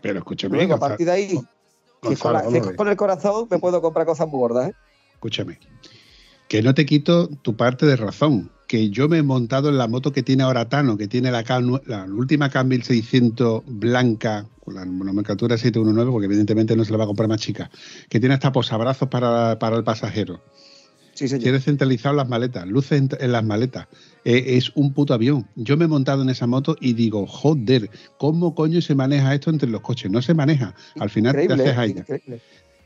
[0.02, 0.70] Pero escúchame.
[0.70, 1.40] a partir de ahí,
[2.00, 2.14] con,
[2.76, 4.68] con, el corazón me puedo comprar cosas muy gordas.
[4.68, 4.74] ¿eh?
[5.14, 5.58] Escúchame
[6.48, 9.88] que no te quito tu parte de razón, que yo me he montado en la
[9.88, 11.44] moto que tiene ahora Tano, que tiene la,
[11.86, 17.06] la última K1600 blanca, con la nomenclatura 719, porque evidentemente no se la va a
[17.06, 17.70] comprar más chica,
[18.08, 20.40] que tiene hasta posabrazos para, para el pasajero.
[21.12, 21.44] Sí, señor.
[21.44, 23.86] Tiene centralizado las maletas, luces en, las maletas.
[24.24, 25.46] Eh, es un puto avión.
[25.54, 27.88] Yo me he montado en esa moto y digo, joder,
[28.18, 30.10] ¿cómo coño se maneja esto entre los coches?
[30.10, 30.74] No se maneja.
[30.98, 31.94] Al final te haces ahí.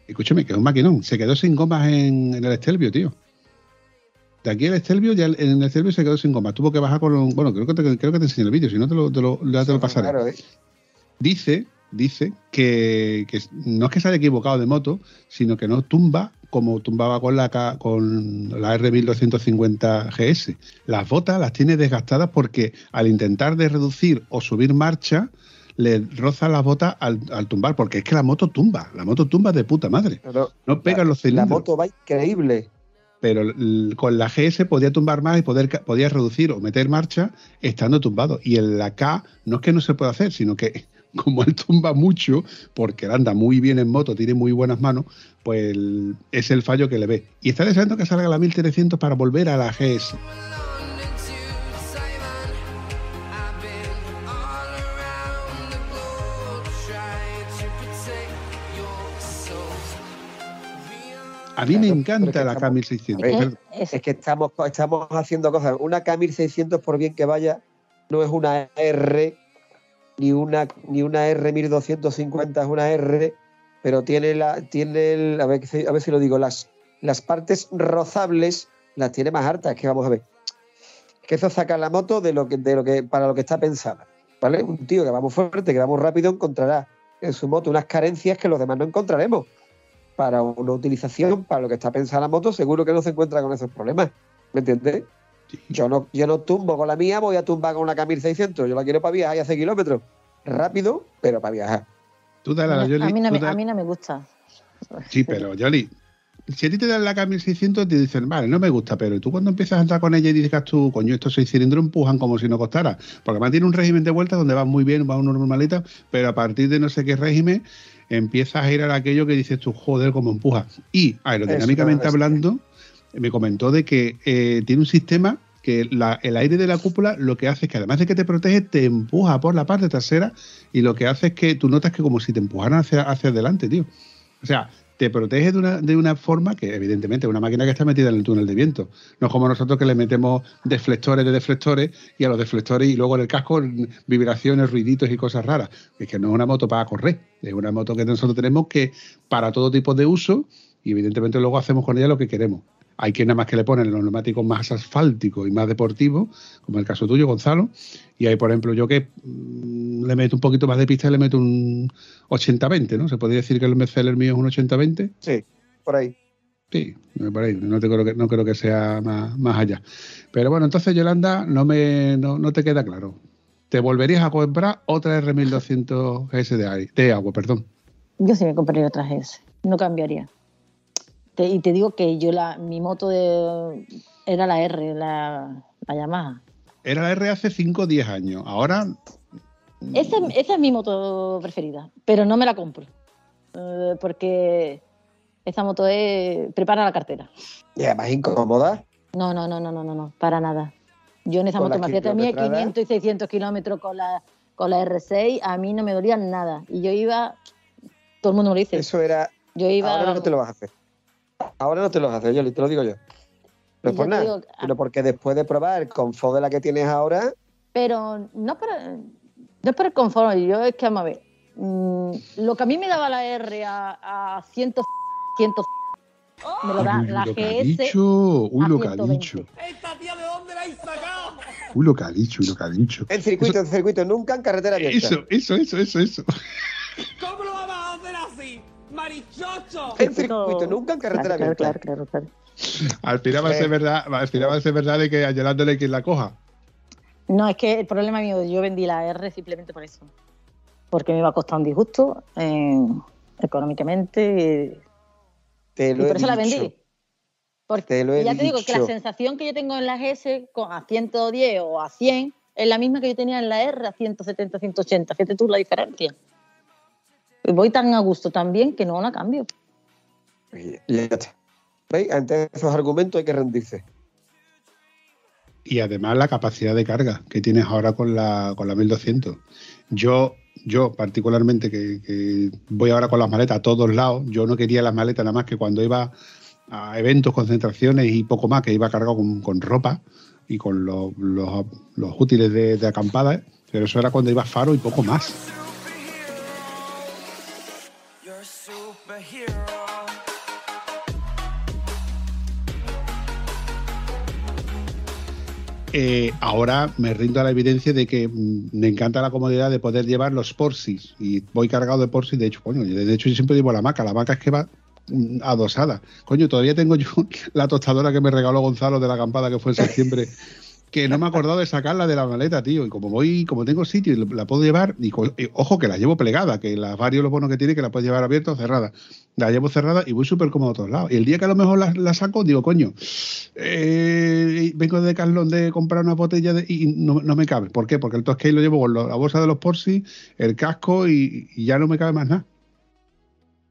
[0.07, 1.03] Escúchame, que es un maquinón.
[1.03, 3.15] Se quedó sin gomas en, en el Estelvio, tío
[4.49, 6.55] de aquí el Estelvio, ya en el Estelvio se quedó sin goma.
[6.55, 7.31] Tuvo que bajar con.
[7.31, 9.21] Bueno, creo que te, creo que te enseñé el vídeo, si no te lo, te
[9.21, 10.31] lo, te lo pasaré.
[10.31, 10.35] ¿eh?
[11.19, 13.27] Dice, dice que,
[13.67, 17.37] no es que se haya equivocado de moto, sino que no tumba como tumbaba con
[17.37, 20.57] la, con la R1250 GS.
[20.87, 25.29] Las botas las tiene desgastadas porque al intentar de reducir o subir marcha,
[25.77, 29.53] le roza las botas al, tumbar, porque es que la moto tumba, la moto tumba
[29.53, 30.23] de puta madre.
[30.65, 31.51] no pega los cilindros.
[31.51, 32.71] La moto va increíble
[33.21, 33.43] pero
[33.97, 38.41] con la GS podía tumbar más y poder, podía reducir o meter marcha estando tumbado.
[38.43, 41.55] Y en la K no es que no se pueda hacer, sino que como él
[41.55, 42.45] tumba mucho,
[42.75, 45.07] porque anda muy bien en moto, tiene muy buenas manos,
[45.43, 45.77] pues
[46.33, 47.25] es el fallo que le ve.
[47.43, 50.15] Y está deseando que salga la 1300 para volver a la GS.
[61.59, 63.59] A mí me encanta la K1600.
[63.73, 65.75] Es, que estamos, estamos haciendo cosas.
[65.81, 67.65] Una K1600, por bien que vaya,
[68.11, 69.37] no es una R,
[70.19, 73.35] ni una, ni una R1250, es una R,
[73.83, 77.67] pero tiene la, tiene el, a ver, a ver si lo digo, las, las partes
[77.73, 80.23] rozables las tiene más hartas, que vamos a ver.
[81.27, 83.59] Que eso saca la moto de lo que, de lo que, para lo que está
[83.59, 84.07] pensada.
[84.41, 84.63] ¿Vale?
[84.63, 86.87] Un tío que va muy fuerte, que va muy rápido, encontrará
[87.21, 89.45] en su moto unas carencias que los demás no encontraremos
[90.19, 93.41] para una utilización, para lo que está pensada la moto, seguro que no se encuentra
[93.41, 94.11] con esos problemas.
[94.53, 95.05] ¿Me entiendes?
[95.69, 98.67] Yo no, yo no tumbo con la mía, voy a tumbar con una K1600.
[98.67, 100.03] Yo la quiero para viajar y hacer kilómetros.
[100.45, 101.87] Rápido, pero para viajar.
[102.43, 103.05] Tú dale a la Yoli.
[103.05, 104.27] A mí, no me, a mí no me gusta.
[105.09, 105.89] Sí, pero Yoli,
[106.49, 109.31] si a ti te dan la K1600, te dicen, vale, no me gusta, pero tú
[109.31, 112.41] cuando empiezas a entrar con ella y dices, tú, coño, estos seis cilindros empujan como
[112.41, 112.99] si no costara.
[113.23, 116.35] Porque mantiene un régimen de vuelta donde va muy bien, va uno normalita, pero a
[116.35, 117.63] partir de no sé qué régimen
[118.09, 120.67] empiezas a ir a aquello que dices tú, joder, cómo empuja.
[120.93, 122.59] Y aerodinámicamente hablando,
[123.13, 127.37] me comentó de que eh, tiene un sistema que el aire de la cúpula lo
[127.37, 130.33] que hace es que además de que te protege, te empuja por la parte trasera
[130.73, 133.31] y lo que hace es que tú notas que como si te empujaran hacia, hacia
[133.31, 133.85] adelante, tío.
[134.43, 137.71] O sea, te protege de una, de una forma que, evidentemente, es una máquina que
[137.71, 138.91] está metida en el túnel de viento.
[139.21, 142.97] No es como nosotros que le metemos deflectores de deflectores y a los deflectores y
[142.97, 143.63] luego en el casco
[144.07, 145.71] vibraciones, ruiditos y cosas raras.
[146.01, 148.93] Es que no es una moto para correr, es una moto que nosotros tenemos que
[149.29, 150.47] para todo tipo de uso
[150.83, 152.63] y evidentemente luego hacemos con ella lo que queremos.
[153.01, 156.29] Hay quien nada más que le ponen los neumáticos más asfálticos y más deportivos,
[156.63, 157.69] como el caso tuyo, Gonzalo.
[158.19, 161.13] Y hay, por ejemplo, yo que mm, le meto un poquito más de pista y
[161.13, 161.89] le meto un
[162.29, 163.09] 80-20, ¿no?
[163.09, 165.13] ¿Se podría decir que el Mercedes mío es un 80-20?
[165.21, 165.45] Sí,
[165.85, 166.17] por ahí.
[166.73, 166.97] Sí,
[167.33, 167.55] por ahí.
[167.55, 169.81] No, te creo, que, no creo que sea más, más allá.
[170.33, 173.15] Pero bueno, entonces, Yolanda, no, me, no, te queda claro.
[173.69, 177.33] ¿Te volverías a comprar otra R1200 GS de, de agua?
[177.33, 177.65] Perdón.
[178.19, 179.41] Yo sí me compraría otra GS.
[179.63, 180.29] No cambiaría
[181.47, 183.87] y te digo que yo la, mi moto de,
[184.27, 186.43] era la R, la, la Yamaha.
[186.85, 188.43] Era la R hace 5 o 10 años.
[188.47, 188.87] Ahora.
[189.95, 192.87] Esa, esa, es mi moto preferida, pero no me la compro.
[193.55, 194.83] Eh, porque
[195.45, 196.53] esa moto es.
[196.55, 197.31] prepara la cartera.
[197.77, 198.85] ¿Y además incómoda?
[199.17, 200.73] No, no, no, no, no, no, para nada.
[201.25, 204.23] Yo en esa moto me hacía también 500 y 600 kilómetros con la,
[204.55, 206.65] con la R6, a mí no me dolía nada.
[206.69, 207.35] Y yo iba.
[208.21, 208.79] Todo el mundo me lo dice.
[208.79, 209.31] Eso era.
[209.55, 209.99] Yo iba.
[209.99, 210.71] Ahora no te lo vas a hacer.
[211.59, 212.95] Ahora no te lo haces, yo te lo digo yo.
[213.83, 216.87] No es por nada, pero porque después de probar el confort de la que tienes
[216.87, 217.33] ahora.
[217.73, 218.69] Pero no por,
[219.63, 221.23] no por el confort, yo es que, vamos a ver,
[221.57, 224.75] mm, lo que a mí me daba la R a, a 100,
[225.37, 225.53] 100
[226.65, 227.95] me lo da la GS.
[228.51, 229.39] Uy, lo que ha dicho.
[229.39, 231.39] ¿Esta tía de dónde la has sacado?
[231.75, 233.07] Uy, lo que ha dicho, uy, lo que ha dicho.
[233.09, 234.97] En circuito, en circuito, nunca en carretera abierta.
[234.97, 236.25] Eso, eso, eso, eso, eso.
[237.21, 237.58] ¿Cómo lo
[239.09, 239.95] ¡Marichocho!
[239.99, 242.27] En circuito, nunca en carretera claro, Claro, claro, claro.
[243.03, 246.33] Aspiraba a ser verdad, aspiraba a ser verdad de que ayelándole quien la coja.
[247.29, 250.01] No, es que el problema mío, yo vendí la R simplemente por eso.
[250.91, 252.87] Porque me iba a costar un disgusto eh,
[253.41, 254.81] económicamente.
[255.75, 256.75] Te lo y por eso la vendí.
[257.67, 261.61] Porque ya te digo que la sensación que yo tengo en la S a 110
[261.63, 265.15] o a 100 es la misma que yo tenía en la R a 170, 180.
[265.15, 266.15] Fíjate tú la diferencia
[267.53, 269.47] voy tan a gusto también que no la cambio.
[270.53, 271.35] Ya está.
[271.91, 272.11] ¿Veis?
[272.11, 273.85] Ante esos argumentos hay que rendirse.
[275.65, 279.37] Y además la capacidad de carga que tienes ahora con la, con la 1200.
[279.91, 280.35] Yo,
[280.65, 284.95] yo particularmente, que, voy ahora con las maletas a todos lados, yo no quería las
[284.95, 286.13] maletas nada más que cuando iba
[286.71, 290.01] a eventos, concentraciones y poco más, que iba cargado con, ropa
[290.47, 291.13] y con los,
[292.19, 295.35] útiles de, de acampada, pero eso era cuando iba a faro y poco más.
[305.93, 309.79] Eh, ahora me rindo a la evidencia de que mm, me encanta la comodidad de
[309.79, 312.39] poder llevar los Porsis y voy cargado de Porsis.
[312.39, 314.05] De hecho, coño, de hecho yo siempre llevo la maca.
[314.05, 314.69] La maca es que va
[315.09, 316.03] mm, adosada.
[316.25, 317.09] Coño, todavía tengo yo
[317.55, 320.29] la tostadora que me regaló Gonzalo de la acampada que fue en septiembre
[320.91, 322.87] que no me he acordado de sacarla de la maleta, tío.
[322.87, 325.13] Y como voy, como tengo sitio y la puedo llevar, y,
[325.53, 328.07] ojo que la llevo plegada, que las varios lo bueno que tiene que la puedes
[328.07, 328.93] llevar abierta o cerrada.
[329.37, 331.11] La llevo cerrada y voy súper cómodo a todos lados.
[331.13, 332.93] Y el día que a lo mejor la, saco, digo, coño,
[333.55, 337.71] eh, vengo de Carlón de comprar una botella de, y no, me cabe.
[337.71, 337.99] ¿Por qué?
[337.99, 340.05] Porque el Toscay lo llevo con la bolsa de los Porsi,
[340.39, 342.45] el casco y ya no me cabe más nada.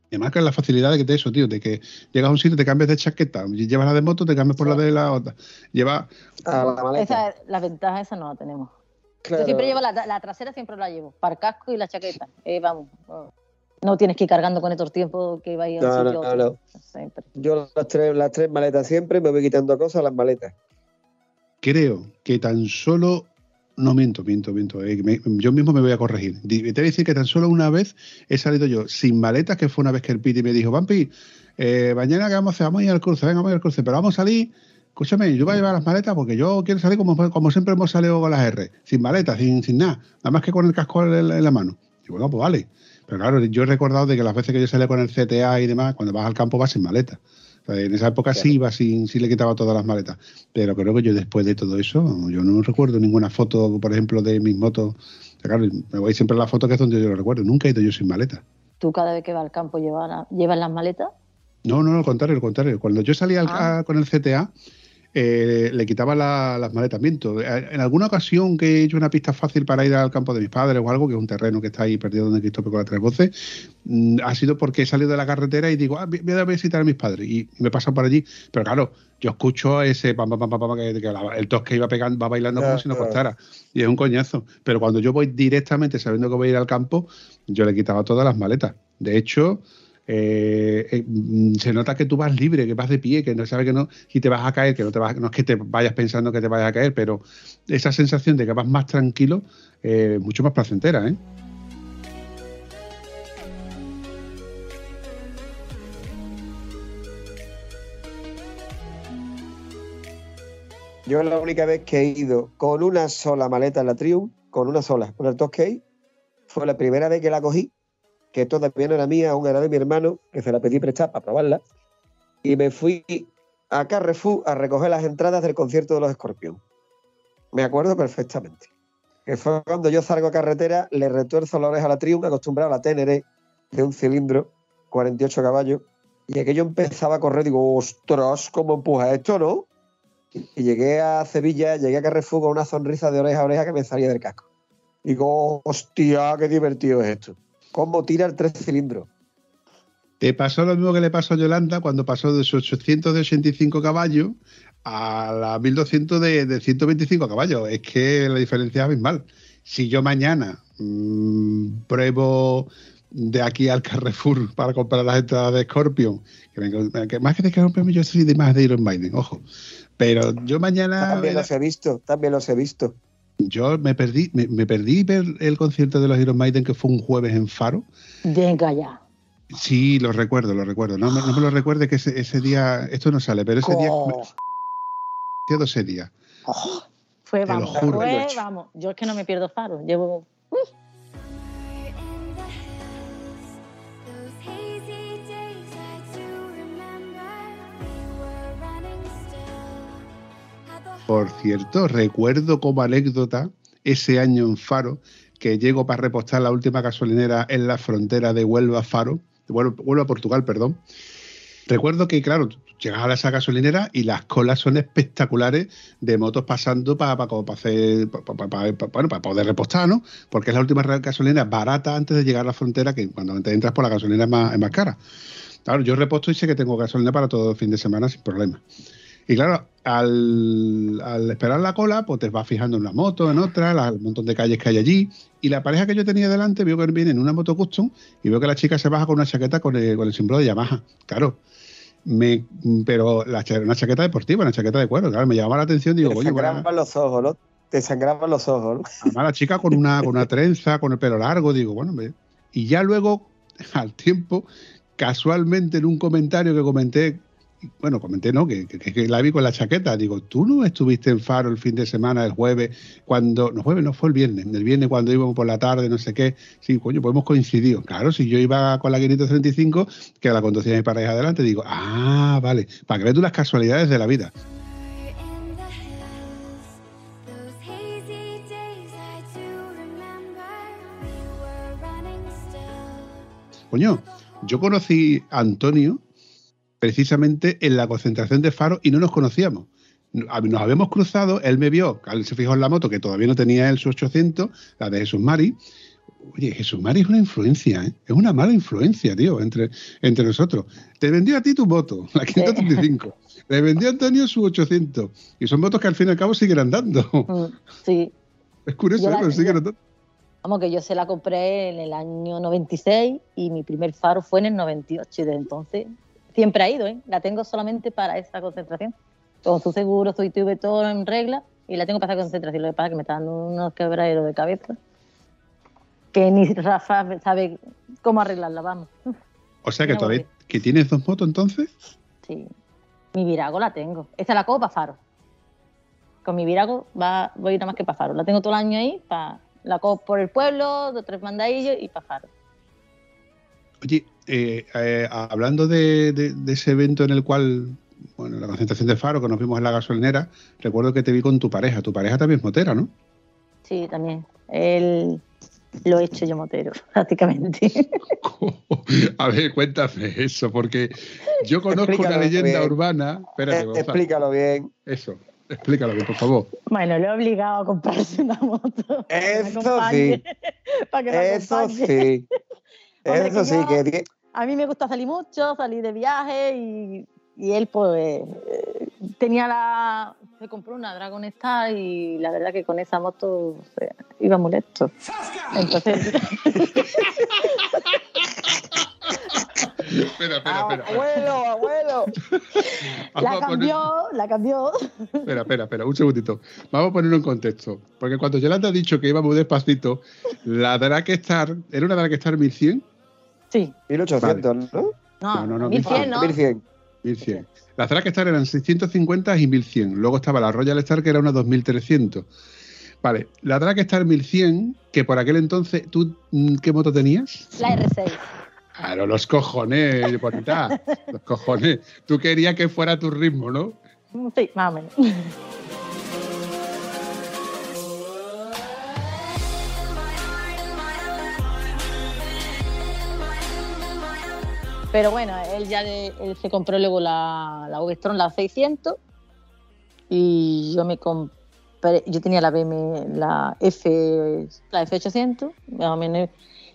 [0.09, 1.81] Además que la facilidad de que te eso, tío, de que
[2.11, 4.67] llegas a un sitio, te cambias de chaqueta, llevas la de moto, te cambias por
[4.67, 5.35] la de la otra.
[5.73, 6.07] Lleva.
[6.45, 8.69] la esa, la ventaja esa no la tenemos.
[9.29, 12.27] Yo siempre llevo la, trasera, siempre la llevo, para el casco y la chaqueta.
[12.45, 12.87] Eh, vamos.
[13.81, 16.23] No tienes que ir cargando con estos tiempos que vaya a un sitio.
[16.23, 16.59] No, no,
[17.35, 20.53] Yo las tres, las tres maletas siempre me voy quitando cosas a las maletas.
[21.59, 23.25] Creo que tan solo
[23.77, 24.83] no miento, miento, miento.
[24.83, 26.41] Eh, yo mismo me voy a corregir.
[26.41, 27.95] Te voy a decir que tan solo una vez
[28.27, 31.09] he salido yo sin maletas, que fue una vez que el Piti me dijo, Vampi,
[31.57, 33.55] eh, mañana que vamos a hacer, vamos a ir al cruce, venga, vamos a ir
[33.55, 34.51] al cruce, pero vamos a salir,
[34.87, 37.91] escúchame, yo voy a llevar las maletas porque yo quiero salir como, como siempre hemos
[37.91, 41.05] salido con las R, sin maletas, sin, sin nada, nada más que con el casco
[41.05, 41.77] en, la mano.
[42.07, 42.67] Y bueno, pues vale.
[43.05, 45.61] Pero claro, yo he recordado de que las veces que yo salí con el CTA
[45.61, 47.19] y demás, cuando vas al campo vas sin maletas
[47.67, 50.17] en esa época sí iba sin, sí le quitaba todas las maletas.
[50.53, 54.21] Pero creo que yo después de todo eso, yo no recuerdo ninguna foto, por ejemplo,
[54.21, 54.95] de mis motos.
[55.41, 57.43] Claro, me voy siempre a la foto que es donde yo lo recuerdo.
[57.43, 58.43] Nunca he ido yo sin maleta.
[58.79, 61.09] ¿Tú cada vez que vas al campo llevas, llevas las maletas?
[61.63, 62.79] No, no, al contrario, al contrario.
[62.79, 63.83] Cuando yo salía ah.
[63.85, 64.51] con el CTA,
[65.13, 67.01] eh, le quitaba las maletas.
[67.01, 67.41] Miento.
[67.41, 70.41] Eh, en alguna ocasión que he hecho una pista fácil para ir al campo de
[70.41, 72.79] mis padres o algo, que es un terreno que está ahí perdido donde Cristóbal con
[72.79, 76.05] las tres voces, mm, ha sido porque he salido de la carretera y digo, ah,
[76.05, 77.27] voy a visitar a mis padres.
[77.27, 78.25] Y me pasan por allí.
[78.51, 80.89] Pero claro, yo escucho ese pam, pam, pam, pam, que,
[81.37, 83.35] el tos que iba pegando, va bailando como si no costara.
[83.73, 84.45] Y es un coñazo.
[84.63, 87.07] Pero cuando yo voy directamente sabiendo que voy a ir al campo,
[87.47, 88.75] yo le quitaba todas las maletas.
[88.99, 89.61] De hecho,
[90.07, 93.45] eh, eh, mm, se nota que tú vas libre, que vas de pie, que no
[93.45, 95.43] sabes que no, y te vas a caer, que no te vas, no es que
[95.43, 97.21] te vayas pensando que te vayas a caer, pero
[97.67, 99.43] esa sensación de que vas más tranquilo,
[99.83, 101.15] eh, mucho más placentera, ¿eh?
[111.05, 114.67] Yo la única vez que he ido con una sola maleta en la Triumph, con
[114.67, 115.81] una sola, con el Toscade,
[116.47, 117.71] fue la primera vez que la cogí,
[118.37, 121.11] que todavía no era mía, aún era de mi hermano, que se la pedí prestar
[121.11, 121.59] para probarla,
[122.43, 123.03] y me fui
[123.71, 126.61] a Carrefour a recoger las entradas del concierto de los Escorpión.
[127.51, 128.67] Me acuerdo perfectamente.
[129.25, 132.71] Que fue cuando yo salgo a carretera, le retuerzo la oreja a la Triumph, acostumbrado
[132.71, 133.23] a la Ténere
[133.71, 134.51] de un cilindro,
[134.91, 135.81] 48 caballos,
[136.27, 139.65] y aquello empezaba a correr, digo, ostras, ¿cómo empuja esto, no?
[140.31, 143.73] Y llegué a Sevilla, llegué a Carrefour con una sonrisa de oreja a oreja que
[143.73, 144.45] me salía del casco.
[145.03, 147.35] Digo, hostia, qué divertido es esto.
[147.77, 149.07] ¿Cómo tira el tres cilindros?
[150.17, 154.31] Te pasó lo mismo que le pasó a Yolanda cuando pasó de sus 885 caballos
[154.83, 157.69] a la 1200 de, de 125 caballos.
[157.69, 159.25] Es que la diferencia es abismal.
[159.61, 162.67] Si yo mañana mmm, pruebo
[163.11, 166.23] de aquí al Carrefour para comprar las entradas de Scorpion,
[166.55, 169.39] que, me, que más que de Scorpion yo soy de más de Iron Maiden, ojo.
[169.97, 171.09] Pero yo mañana.
[171.09, 172.95] También los he visto, también los he visto.
[173.39, 176.91] Yo me perdí, me, me, perdí ver el concierto de los Iron Maiden que fue
[176.91, 177.83] un jueves en Faro.
[178.23, 179.01] Venga ya.
[179.55, 180.97] Sí, lo recuerdo, lo recuerdo.
[180.97, 184.23] No, no me lo recuerde que ese, ese, día, esto no sale, pero ese oh.
[185.47, 186.11] día, ese día.
[186.45, 186.83] Oh.
[187.23, 188.67] Fue, vamos, fue, vamos.
[188.73, 189.85] Yo es que no me pierdo Faro.
[189.85, 190.25] Llevo.
[190.49, 190.55] Uh.
[201.07, 203.49] Por cierto, recuerdo como anécdota
[203.85, 204.99] ese año en Faro
[205.39, 210.05] que llego para repostar la última gasolinera en la frontera de Huelva Faro, de Huelva,
[210.05, 210.77] Portugal, perdón.
[211.67, 215.69] Recuerdo que, claro, llegas a esa gasolinera y las colas son espectaculares
[216.01, 218.33] de motos pasando para pa, pa hacer, pa,
[218.91, 220.03] bueno, para poder repostar, ¿no?
[220.29, 223.71] Porque es la última gasolinera barata antes de llegar a la frontera, que cuando entras
[223.71, 224.97] por la gasolina es más, es más cara.
[225.63, 228.23] Claro, yo reposto y sé que tengo gasolina para todo el fin de semana sin
[228.23, 228.61] problema.
[229.27, 233.39] Y claro, al, al, esperar la cola, pues te vas fijando en una moto, en
[233.39, 235.09] otra, la, el montón de calles que hay allí.
[235.41, 237.89] Y la pareja que yo tenía delante vio que viene en una moto custom
[238.23, 240.39] y veo que la chica se baja con una chaqueta con el, con el símbolo
[240.39, 240.83] de Yamaha.
[241.05, 241.37] Claro.
[242.05, 242.45] Me,
[242.85, 245.09] pero la, una chaqueta deportiva, una chaqueta de cuero.
[245.09, 245.95] Claro, me llamaba la atención.
[245.95, 247.37] Digo, te sangraban los ojos, ¿no?
[247.69, 248.83] Te sangraban los ojos, ¿no?
[249.01, 251.51] Además, la chica con una, con una trenza, con el pelo largo.
[251.51, 252.13] Digo, bueno, me...
[252.53, 253.27] y ya luego,
[253.73, 254.45] al tiempo,
[254.95, 257.19] casualmente en un comentario que comenté
[257.79, 258.45] bueno, comenté, ¿no?
[258.45, 259.97] Que, que, la vi con la chaqueta.
[259.97, 263.51] Digo, ¿tú no estuviste en Faro el fin de semana, el jueves, cuando.
[263.51, 266.13] No, jueves no fue el viernes, el viernes cuando íbamos por la tarde, no sé
[266.13, 266.35] qué.
[266.59, 267.81] Sí, coño, pues hemos coincidido.
[267.81, 269.87] Claro, si yo iba con la 535,
[270.19, 273.89] que la conducía mi pareja adelante, digo, ah, vale, para que veas tú las casualidades
[273.89, 274.31] de la vida.
[283.69, 284.01] Coño,
[284.43, 285.99] yo conocí a Antonio
[286.79, 289.65] precisamente en la concentración de Faro y no nos conocíamos.
[290.13, 293.35] Nos habíamos cruzado, él me vio, él se fijó en la moto que todavía no
[293.35, 294.49] tenía él su 800,
[294.79, 295.55] la de Jesús Mari.
[296.33, 297.93] Oye, Jesús Mari es una influencia, ¿eh?
[298.05, 299.69] es una mala influencia, tío, entre,
[300.01, 300.65] entre nosotros.
[300.99, 303.15] Te vendió a ti tu moto, la 535.
[303.49, 305.09] Le vendió a Antonio su 800.
[305.39, 307.03] Y son motos que al fin y al cabo siguen andando.
[307.13, 307.53] Mm,
[307.83, 308.11] sí.
[308.65, 309.79] Es curioso, la, pero siguen andando.
[310.43, 314.39] Vamos, que yo se la compré en el año 96 y mi primer faro fue
[314.39, 315.87] en el 98 y desde entonces
[316.37, 316.97] siempre ha ido, ¿eh?
[317.07, 318.93] La tengo solamente para esa concentración.
[319.43, 322.61] Con su seguro, su ITV, todo en regla, y la tengo para esa concentración.
[322.61, 324.75] Lo que pasa es que me está dando unos quebraderos de cabeza
[326.11, 327.59] que ni Rafa sabe
[328.01, 328.87] cómo arreglarla, vamos.
[329.63, 331.69] O sea que no todavía que tienes dos motos entonces.
[332.25, 332.47] Sí.
[333.13, 334.07] Mi Virago la tengo.
[334.15, 334.97] Esta la cojo para Faro.
[336.23, 338.13] Con mi Virago va, voy nada más que para Faro.
[338.13, 341.75] La tengo todo el año ahí, para, la cojo por el pueblo, dos tres mandadillos
[341.79, 342.27] y para Faro.
[343.83, 347.77] Oye, eh, eh, hablando de, de, de, ese evento en el cual,
[348.17, 351.21] bueno, la concentración de Faro que nos vimos en la gasolinera, recuerdo que te vi
[351.21, 351.81] con tu pareja.
[351.81, 352.87] Tu pareja también es motera, ¿no?
[353.63, 354.25] Sí, también.
[354.49, 355.21] Él
[355.83, 357.71] lo he hecho yo motero, prácticamente.
[359.17, 360.89] A ver, cuéntame eso, porque
[361.45, 362.71] yo conozco explícalo una leyenda bien.
[362.71, 363.21] urbana.
[363.29, 364.71] Espérate, eh, explícalo bien.
[364.85, 365.17] Eso.
[365.49, 366.47] Explícalo bien, por favor.
[366.69, 369.05] Bueno, lo he obligado a comprarse una moto.
[369.07, 370.23] Eso sí.
[371.05, 372.27] Eso sí.
[373.13, 374.03] Eso sí, que
[374.33, 378.21] a mí me gusta salir mucho, salir de viaje y, y él pues
[379.17, 380.15] tenía la...
[380.39, 384.37] Se compró una Dragon Star y la verdad que con esa moto o sea, iba
[384.37, 384.91] molesto.
[385.55, 386.13] Entonces...
[389.87, 390.83] espera, espera, espera.
[390.87, 392.05] Abuelo, abuelo.
[393.15, 394.71] La poner- cambió, la cambió.
[395.13, 396.39] Espera, espera, espera, un segundito.
[396.71, 397.81] Vamos a ponerlo en contexto.
[397.99, 400.01] Porque cuando Yolanda ha dicho que iba muy despacito,
[400.45, 402.83] la Dragstar, ¿era una Dragstar 1100?
[403.49, 403.73] Sí.
[403.89, 404.67] 1800, ¿no?
[404.73, 404.91] No,
[405.21, 406.21] No, no, no, 1100, ¿no?
[406.21, 406.61] 1100.
[407.03, 407.47] 1100.
[407.77, 409.93] Las Dragstar eran 650 y 1100.
[409.95, 412.25] Luego estaba la Royal Star, que era una 2300.
[413.01, 417.47] Vale, la Dragstar 1100, que por aquel entonces, ¿tú mm, qué moto tenías?
[417.59, 418.11] La R6.
[418.75, 420.81] Claro, los cojones, bonita.
[421.11, 421.79] Los cojones.
[422.05, 423.73] Tú querías que fuera tu ritmo, ¿no?
[424.35, 424.93] Sí, más o menos.
[434.91, 438.95] Pero bueno, él ya le- él se compró luego la, la Vestron, la 600,
[440.09, 446.29] y yo me compré, yo tenía la BM, la F, la F800, más o menos,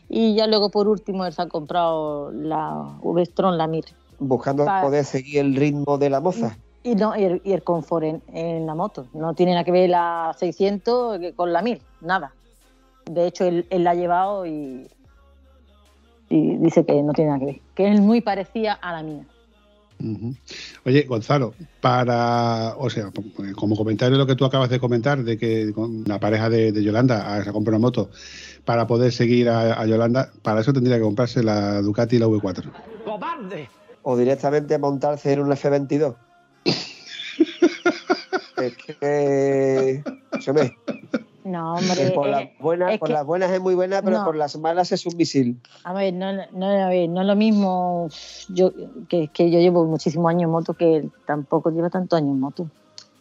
[0.09, 3.87] y ya luego por último él se ha comprado la Vestron, la Mir.
[4.19, 6.57] Buscando Pa- poder seguir el ritmo de la moza.
[6.85, 9.07] Y, no, y, el, y el confort en, en la moto.
[9.15, 12.35] No tiene nada que ver la 600 que con la 1000, nada.
[13.07, 14.89] De hecho, él, él la ha llevado y,
[16.33, 17.61] y dice que no tiene nada que ver.
[17.75, 19.27] Que es muy parecida a la mía.
[20.85, 23.13] Oye, Gonzalo, para, o sea,
[23.55, 26.83] como comentario lo que tú acabas de comentar, de que con la pareja de, de
[26.83, 28.11] Yolanda ah, se compró una moto
[28.65, 32.27] para poder seguir a, a Yolanda, para eso tendría que comprarse la Ducati y la
[32.27, 32.73] V4.
[34.03, 36.17] O directamente montarse en un F22.
[38.57, 40.03] es que.
[41.45, 42.11] No, que hombre.
[42.13, 44.25] por, las buenas, es por que- las buenas es muy buena, pero No.
[44.25, 45.57] por las malas es un misil.
[45.85, 48.09] a ver, no, no, a ver, no es lo mismo
[48.49, 48.73] yo
[49.09, 52.41] que, que yo llevo muchísimos años en moto que él tampoco lleva tantos años en
[52.41, 52.67] moto.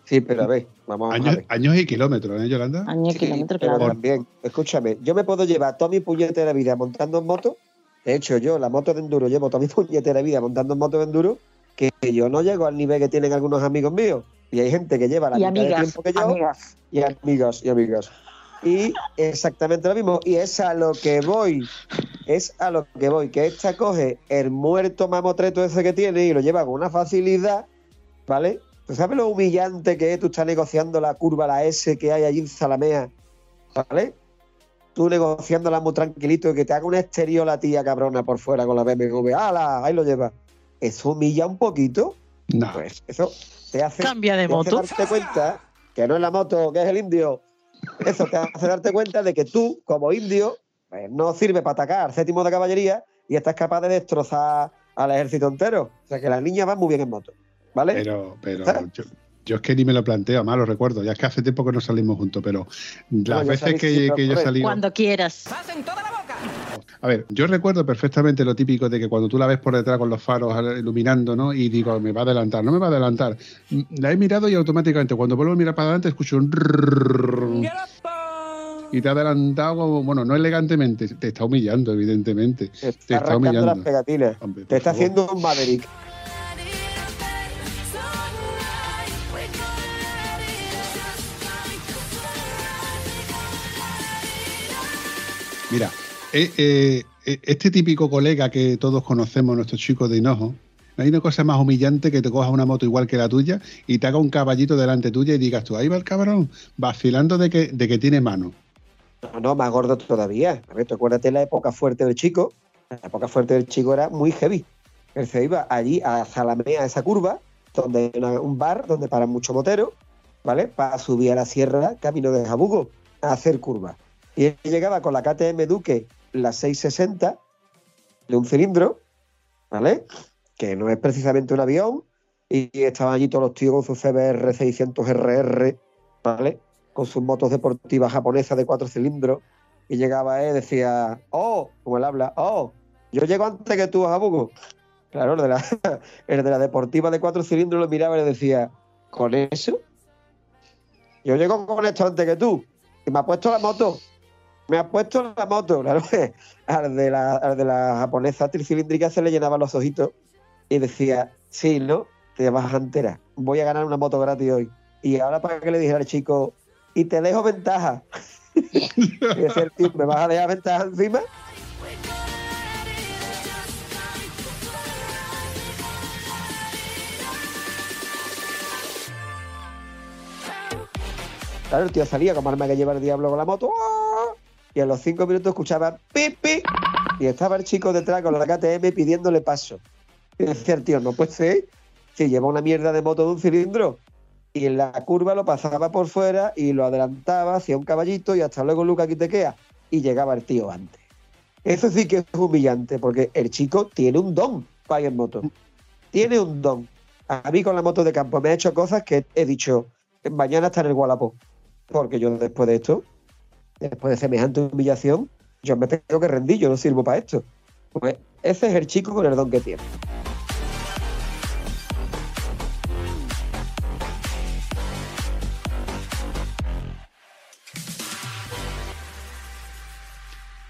[0.05, 1.45] Sí, pero a ver, vamos a Años, ver.
[1.47, 2.83] años y kilómetros, ¿eh, Yolanda?
[2.87, 3.93] Años, Sí, kilómetros, pero claro.
[3.93, 7.55] también, escúchame, yo me puedo llevar toda mi puñetera vida montando en moto.
[8.03, 10.97] De hecho, yo la moto de enduro llevo toda mi puñetera vida montando en moto
[10.97, 11.37] de enduro,
[11.77, 14.23] que yo no llego al nivel que tienen algunos amigos míos.
[14.51, 16.19] Y hay gente que lleva la Y mitad de tiempo que yo.
[16.21, 16.77] amigas.
[16.91, 18.11] y amigas y amigas.
[18.63, 20.19] Y exactamente lo mismo.
[20.23, 21.67] Y es a lo que voy.
[22.27, 23.29] Es a lo que voy.
[23.29, 27.65] Que esta coge el muerto mamotreto ese que tiene y lo lleva con una facilidad,
[28.27, 28.59] ¿vale?
[28.85, 32.23] ¿Tú sabes lo humillante que es tú estás negociando la curva, la S que hay
[32.25, 33.09] allí en Zalamea?
[33.73, 34.13] ¿Vale?
[34.93, 38.65] Tú negociándola muy tranquilito y que te haga un exterior la tía cabrona por fuera
[38.65, 39.33] con la BMW.
[39.33, 39.83] ¡Hala!
[39.85, 40.33] Ahí lo lleva.
[40.81, 42.15] Eso humilla un poquito.
[42.53, 42.71] No.
[42.73, 43.31] Pues eso
[43.71, 44.75] te hace, Cambia de te hace moto.
[44.77, 45.61] darte cuenta
[45.93, 47.41] que no es la moto, que es el indio.
[48.05, 50.57] Eso te hace darte cuenta de que tú, como indio,
[50.89, 55.11] pues, no sirve para atacar al séptimo de caballería y estás capaz de destrozar al
[55.11, 55.91] ejército entero.
[56.03, 57.31] O sea que las niñas van muy bien en moto.
[57.73, 57.93] ¿Vale?
[57.93, 59.03] Pero, pero yo,
[59.45, 61.03] yo es que ni me lo planteo, más lo recuerdo.
[61.03, 62.67] Ya es que hace tiempo que no salimos juntos, pero
[63.09, 64.65] las veces salí que, yo salido.
[64.65, 64.93] Cuando
[67.01, 69.97] A ver, yo recuerdo perfectamente lo típico de que cuando tú la ves por detrás
[69.97, 71.53] con los faros iluminando, ¿no?
[71.53, 73.37] Y digo, me va a adelantar, no me va a adelantar.
[73.69, 77.67] Mm, La he mirado y automáticamente cuando vuelvo a mirar para adelante escucho un
[78.93, 82.67] y te ha adelantado, bueno, no elegantemente, te está humillando, evidentemente.
[82.67, 83.83] Te Te está está arrancando las humillando.
[83.83, 84.35] pegatinas.
[84.41, 85.01] Hombre, Te está favor.
[85.05, 85.87] haciendo un Maverick.
[95.71, 95.89] Mira,
[96.33, 100.55] eh, eh, eh, este típico colega que todos conocemos, nuestros chicos de Hinojo,
[100.95, 103.61] no hay una cosa más humillante que te cojas una moto igual que la tuya
[103.85, 107.37] y te haga un caballito delante tuya y digas tú, ahí va el cabrón, vacilando
[107.37, 108.53] de que, de que tiene mano.
[109.33, 110.61] No, no, más gordo todavía.
[110.69, 112.53] A ver, acuérdate la época fuerte del chico.
[112.89, 114.65] La época fuerte del chico era muy heavy.
[115.15, 117.39] Él se iba allí a Zalamea, a esa curva,
[117.73, 119.89] donde hay un bar donde paran muchos moteros,
[120.43, 120.67] ¿vale?
[120.67, 122.89] Para subir a la sierra, camino de Jabugo,
[123.21, 123.95] a hacer curvas.
[124.35, 127.39] Y él llegaba con la KTM Duque, la 660,
[128.27, 128.99] de un cilindro,
[129.69, 130.05] ¿vale?
[130.57, 132.03] Que no es precisamente un avión.
[132.49, 135.79] Y estaban allí todos los tíos con sus CBR 600 RR,
[136.23, 136.59] ¿vale?
[136.93, 139.41] con sus motos deportivas japonesas de cuatro cilindros
[139.87, 142.73] y llegaba él decía, oh, como él habla, oh,
[143.11, 144.51] yo llego antes que tú, Jabugo.
[145.09, 145.63] Claro, el de, la,
[146.27, 148.71] el de la deportiva de cuatro cilindros lo miraba y le decía,
[149.09, 149.79] ¿con eso?
[151.25, 152.63] Yo llego con esto antes que tú.
[153.05, 153.97] Y me ha puesto la moto.
[154.67, 155.81] Me ha puesto la moto.
[155.81, 156.01] Claro,
[156.67, 160.11] al de la, al de la japonesa tricilíndrica se le llenaban los ojitos
[160.69, 162.07] y decía, sí, ¿no?
[162.37, 163.19] Te vas entera.
[163.35, 164.71] Voy a ganar una moto gratis hoy.
[165.01, 166.53] Y ahora para que le dijera al chico,
[166.93, 168.03] y te dejo ventaja.
[169.95, 171.21] ¿me vas a dejar ventaja encima?
[181.69, 183.71] Claro, el tío salía como arma que lleva el diablo con la moto.
[183.73, 184.00] ¡ah!
[184.73, 186.63] Y a los cinco minutos escuchaba pipi.
[187.19, 189.79] Y estaba el chico detrás con la KTM pidiéndole paso.
[190.37, 191.65] Y decía el tío, no puede ser,
[192.13, 193.99] si lleva una mierda de moto de un cilindro.
[194.53, 198.41] Y en la curva lo pasaba por fuera y lo adelantaba, hacía un caballito y
[198.41, 199.55] hasta luego Luca aquí te queda.
[199.89, 200.99] Y llegaba el tío antes.
[201.63, 205.41] Eso sí que es humillante, porque el chico tiene un don para ir en moto.
[206.09, 206.87] Tiene un don.
[207.27, 209.85] A mí con la moto de campo me ha hecho cosas que he dicho,
[210.29, 211.35] mañana está en el Gualapó.
[211.87, 213.03] Porque yo después de esto,
[213.89, 215.29] después de semejante humillación,
[215.63, 217.43] yo me tengo que rendir, yo no sirvo para esto.
[217.91, 219.81] Pues ese es el chico con el don que tiene.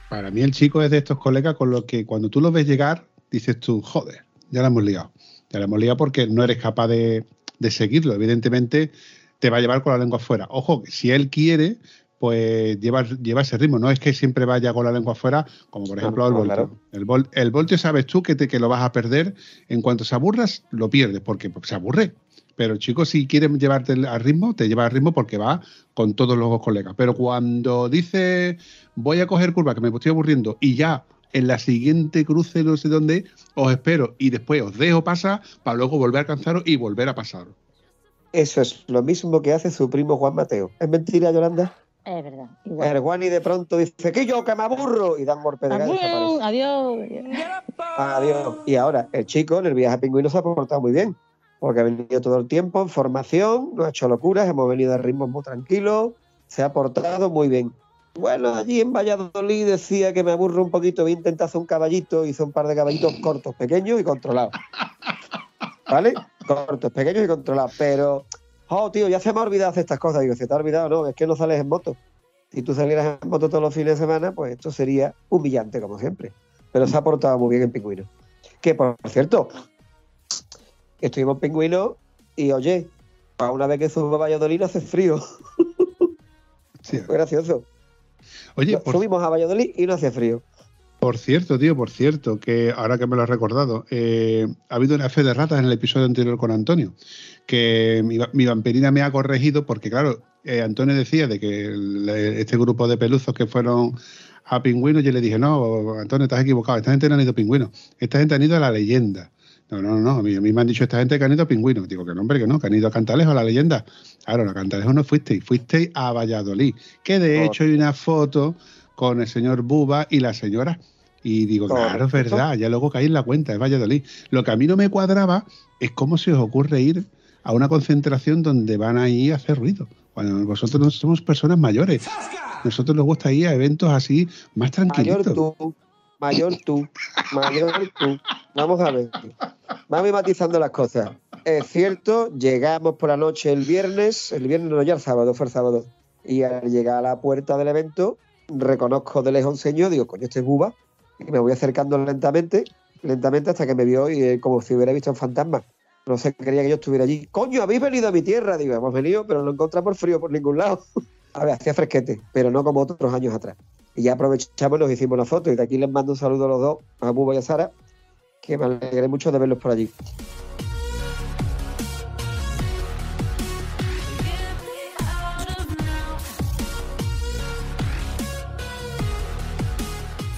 [0.10, 2.68] Para mí el chico es de estos colegas con los que cuando tú lo ves
[2.68, 5.12] llegar, dices tú, joder, ya la hemos liado.
[5.50, 7.26] Ya la hemos liado porque no eres capaz de,
[7.60, 8.14] de seguirlo.
[8.14, 8.92] Evidentemente
[9.40, 10.48] te va a llevar con la lengua afuera.
[10.50, 11.78] Ojo, si él quiere,
[12.22, 13.80] pues lleva, lleva ese ritmo.
[13.80, 16.80] No es que siempre vaya con la lengua afuera, como por ejemplo el voltio.
[16.92, 19.34] El, vol, el sabes tú que, te, que lo vas a perder.
[19.70, 22.14] En cuanto se aburras, lo pierdes, porque se aburre.
[22.56, 25.62] Pero el chico, si quiere llevarte al ritmo, te lleva al ritmo porque va
[25.96, 26.94] con todos los colegas.
[26.96, 28.60] Pero cuando dice
[28.94, 31.04] voy a coger curva, que me estoy aburriendo, y ya
[31.34, 35.76] en la siguiente cruce, no sé dónde, os espero y después os dejo pasar para
[35.76, 37.56] luego volver a alcanzaros y volver a pasaros.
[38.32, 40.70] Eso es lo mismo que hace su primo Juan Mateo.
[40.80, 41.76] ¿Es mentira, Yolanda?
[42.04, 42.50] Es verdad.
[42.66, 45.76] El Juan y de pronto dice que yo que me aburro y dan golpe de
[45.76, 47.00] adiós, adiós.
[47.98, 48.58] Adiós.
[48.66, 51.16] Y ahora, el chico en el viaje a Pingüino se ha portado muy bien
[51.62, 54.98] porque ha venido todo el tiempo en formación, no ha hecho locuras, hemos venido a
[54.98, 56.14] ritmos muy tranquilos,
[56.48, 57.72] se ha portado muy bien.
[58.16, 61.68] Bueno, allí en Valladolid decía que me aburro un poquito, voy a intentar hacer un
[61.68, 64.52] caballito, hizo un par de caballitos cortos, pequeños y controlados.
[65.88, 66.16] ¿Vale?
[66.48, 67.76] Cortos, pequeños y controlados.
[67.78, 68.26] Pero,
[68.72, 70.22] oh, tío, ya se me ha olvidado hacer estas cosas.
[70.22, 71.96] Digo, se te ha olvidado, no, es que no sales en moto.
[72.52, 76.00] Si tú salieras en moto todos los fines de semana, pues esto sería humillante, como
[76.00, 76.32] siempre.
[76.72, 78.06] Pero se ha portado muy bien en Pingüino.
[78.62, 79.50] Que, por cierto,
[81.02, 81.98] estuvimos en Pingüino
[82.36, 82.88] y, oye,
[83.36, 85.20] para una vez que subo a Valladolid hace frío.
[86.82, 86.98] Sí.
[87.06, 87.64] Fue gracioso.
[88.56, 88.94] Oye, por...
[88.94, 90.42] subimos a Valladolid y no hacía frío.
[91.02, 94.94] Por cierto, tío, por cierto, que ahora que me lo has recordado, eh, ha habido
[94.94, 96.94] una fe de ratas en el episodio anterior con Antonio,
[97.48, 102.08] que mi, mi vampirina me ha corregido porque, claro, eh, Antonio decía de que el,
[102.08, 103.96] este grupo de peluzos que fueron
[104.46, 107.36] a pingüinos, yo le dije, no, Antonio, estás equivocado, esta gente no han ido a
[107.36, 109.32] pingüinos, esta gente han ido a la leyenda.
[109.72, 111.44] No, no, no, a mí, a mí me han dicho esta gente que han ido
[111.44, 111.88] a pingüinos.
[111.88, 113.86] Digo que no, hombre, que no, que han ido a Cantalejo, a la leyenda.
[114.24, 118.54] Claro, a Cantalejo no fuisteis, fuisteis a Valladolid, que de hecho hay una foto
[119.02, 120.80] con el señor Buba y la señora.
[121.24, 124.06] Y digo, claro, es verdad, ya luego caí en la cuenta, es Valladolid.
[124.30, 125.44] Lo que a mí no me cuadraba
[125.80, 127.08] es cómo se os ocurre ir
[127.42, 129.88] a una concentración donde van a ir a hacer ruido.
[130.14, 132.08] Cuando vosotros no somos personas mayores.
[132.64, 135.26] Nosotros nos gusta ir a eventos así más tranquilitos.
[135.26, 135.76] Mayor tú,
[136.20, 136.88] mayor tú,
[137.32, 138.20] mayor tú.
[138.54, 139.10] Vamos a ver.
[139.90, 141.10] Vamos matizando las cosas.
[141.44, 145.48] Es cierto, llegamos por la noche el viernes, el viernes no, ya el sábado, fue
[145.48, 145.86] el sábado.
[146.24, 148.20] Y al llegar a la puerta del evento,
[148.58, 150.74] reconozco de lejos un señor, digo, coño, este es Buba.
[151.20, 152.64] Y me voy acercando lentamente,
[153.04, 155.64] lentamente hasta que me vio y eh, como si hubiera visto un fantasma.
[156.06, 157.28] No sé, quería que yo estuviera allí.
[157.32, 158.58] Coño, habéis venido a mi tierra.
[158.58, 160.84] Digo, hemos venido, pero no encontramos frío por ningún lado.
[161.34, 163.56] a ver, hacía fresquete, pero no como otros años atrás.
[163.96, 165.52] Y ya aprovechamos y nos hicimos la foto.
[165.52, 167.72] Y de aquí les mando un saludo a los dos, a Buba y a Sara,
[168.42, 169.92] que me alegré mucho de verlos por allí.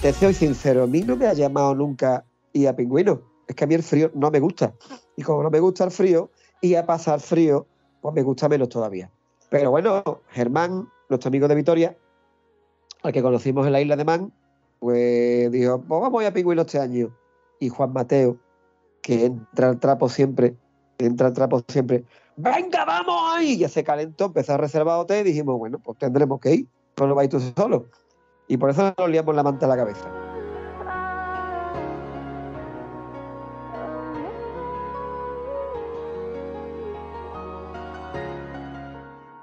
[0.04, 3.22] Te soy sincero, a mí no me ha llamado nunca ir a pingüino.
[3.48, 4.74] Es que a mí el frío no me gusta.
[5.16, 7.66] Y como no me gusta el frío, y a pasar frío,
[8.02, 9.10] pues me gusta menos todavía.
[9.48, 11.96] Pero bueno, Germán, nuestro amigo de Vitoria,
[13.02, 14.30] al que conocimos en la isla de Man,
[14.78, 17.10] pues dijo, pues vamos a ir a pingüino este año.
[17.58, 18.36] Y Juan Mateo,
[19.00, 20.54] que entra al trapo siempre,
[20.98, 22.04] entra al trapo siempre,
[22.36, 23.56] venga, vamos ahí.
[23.56, 26.66] Ya se calentó, empezó a reservar hotel y dijimos, bueno, pues tendremos que ir,
[26.98, 27.86] no lo vais tú solo.
[28.46, 30.10] Y por eso nos liamos la manta a la cabeza.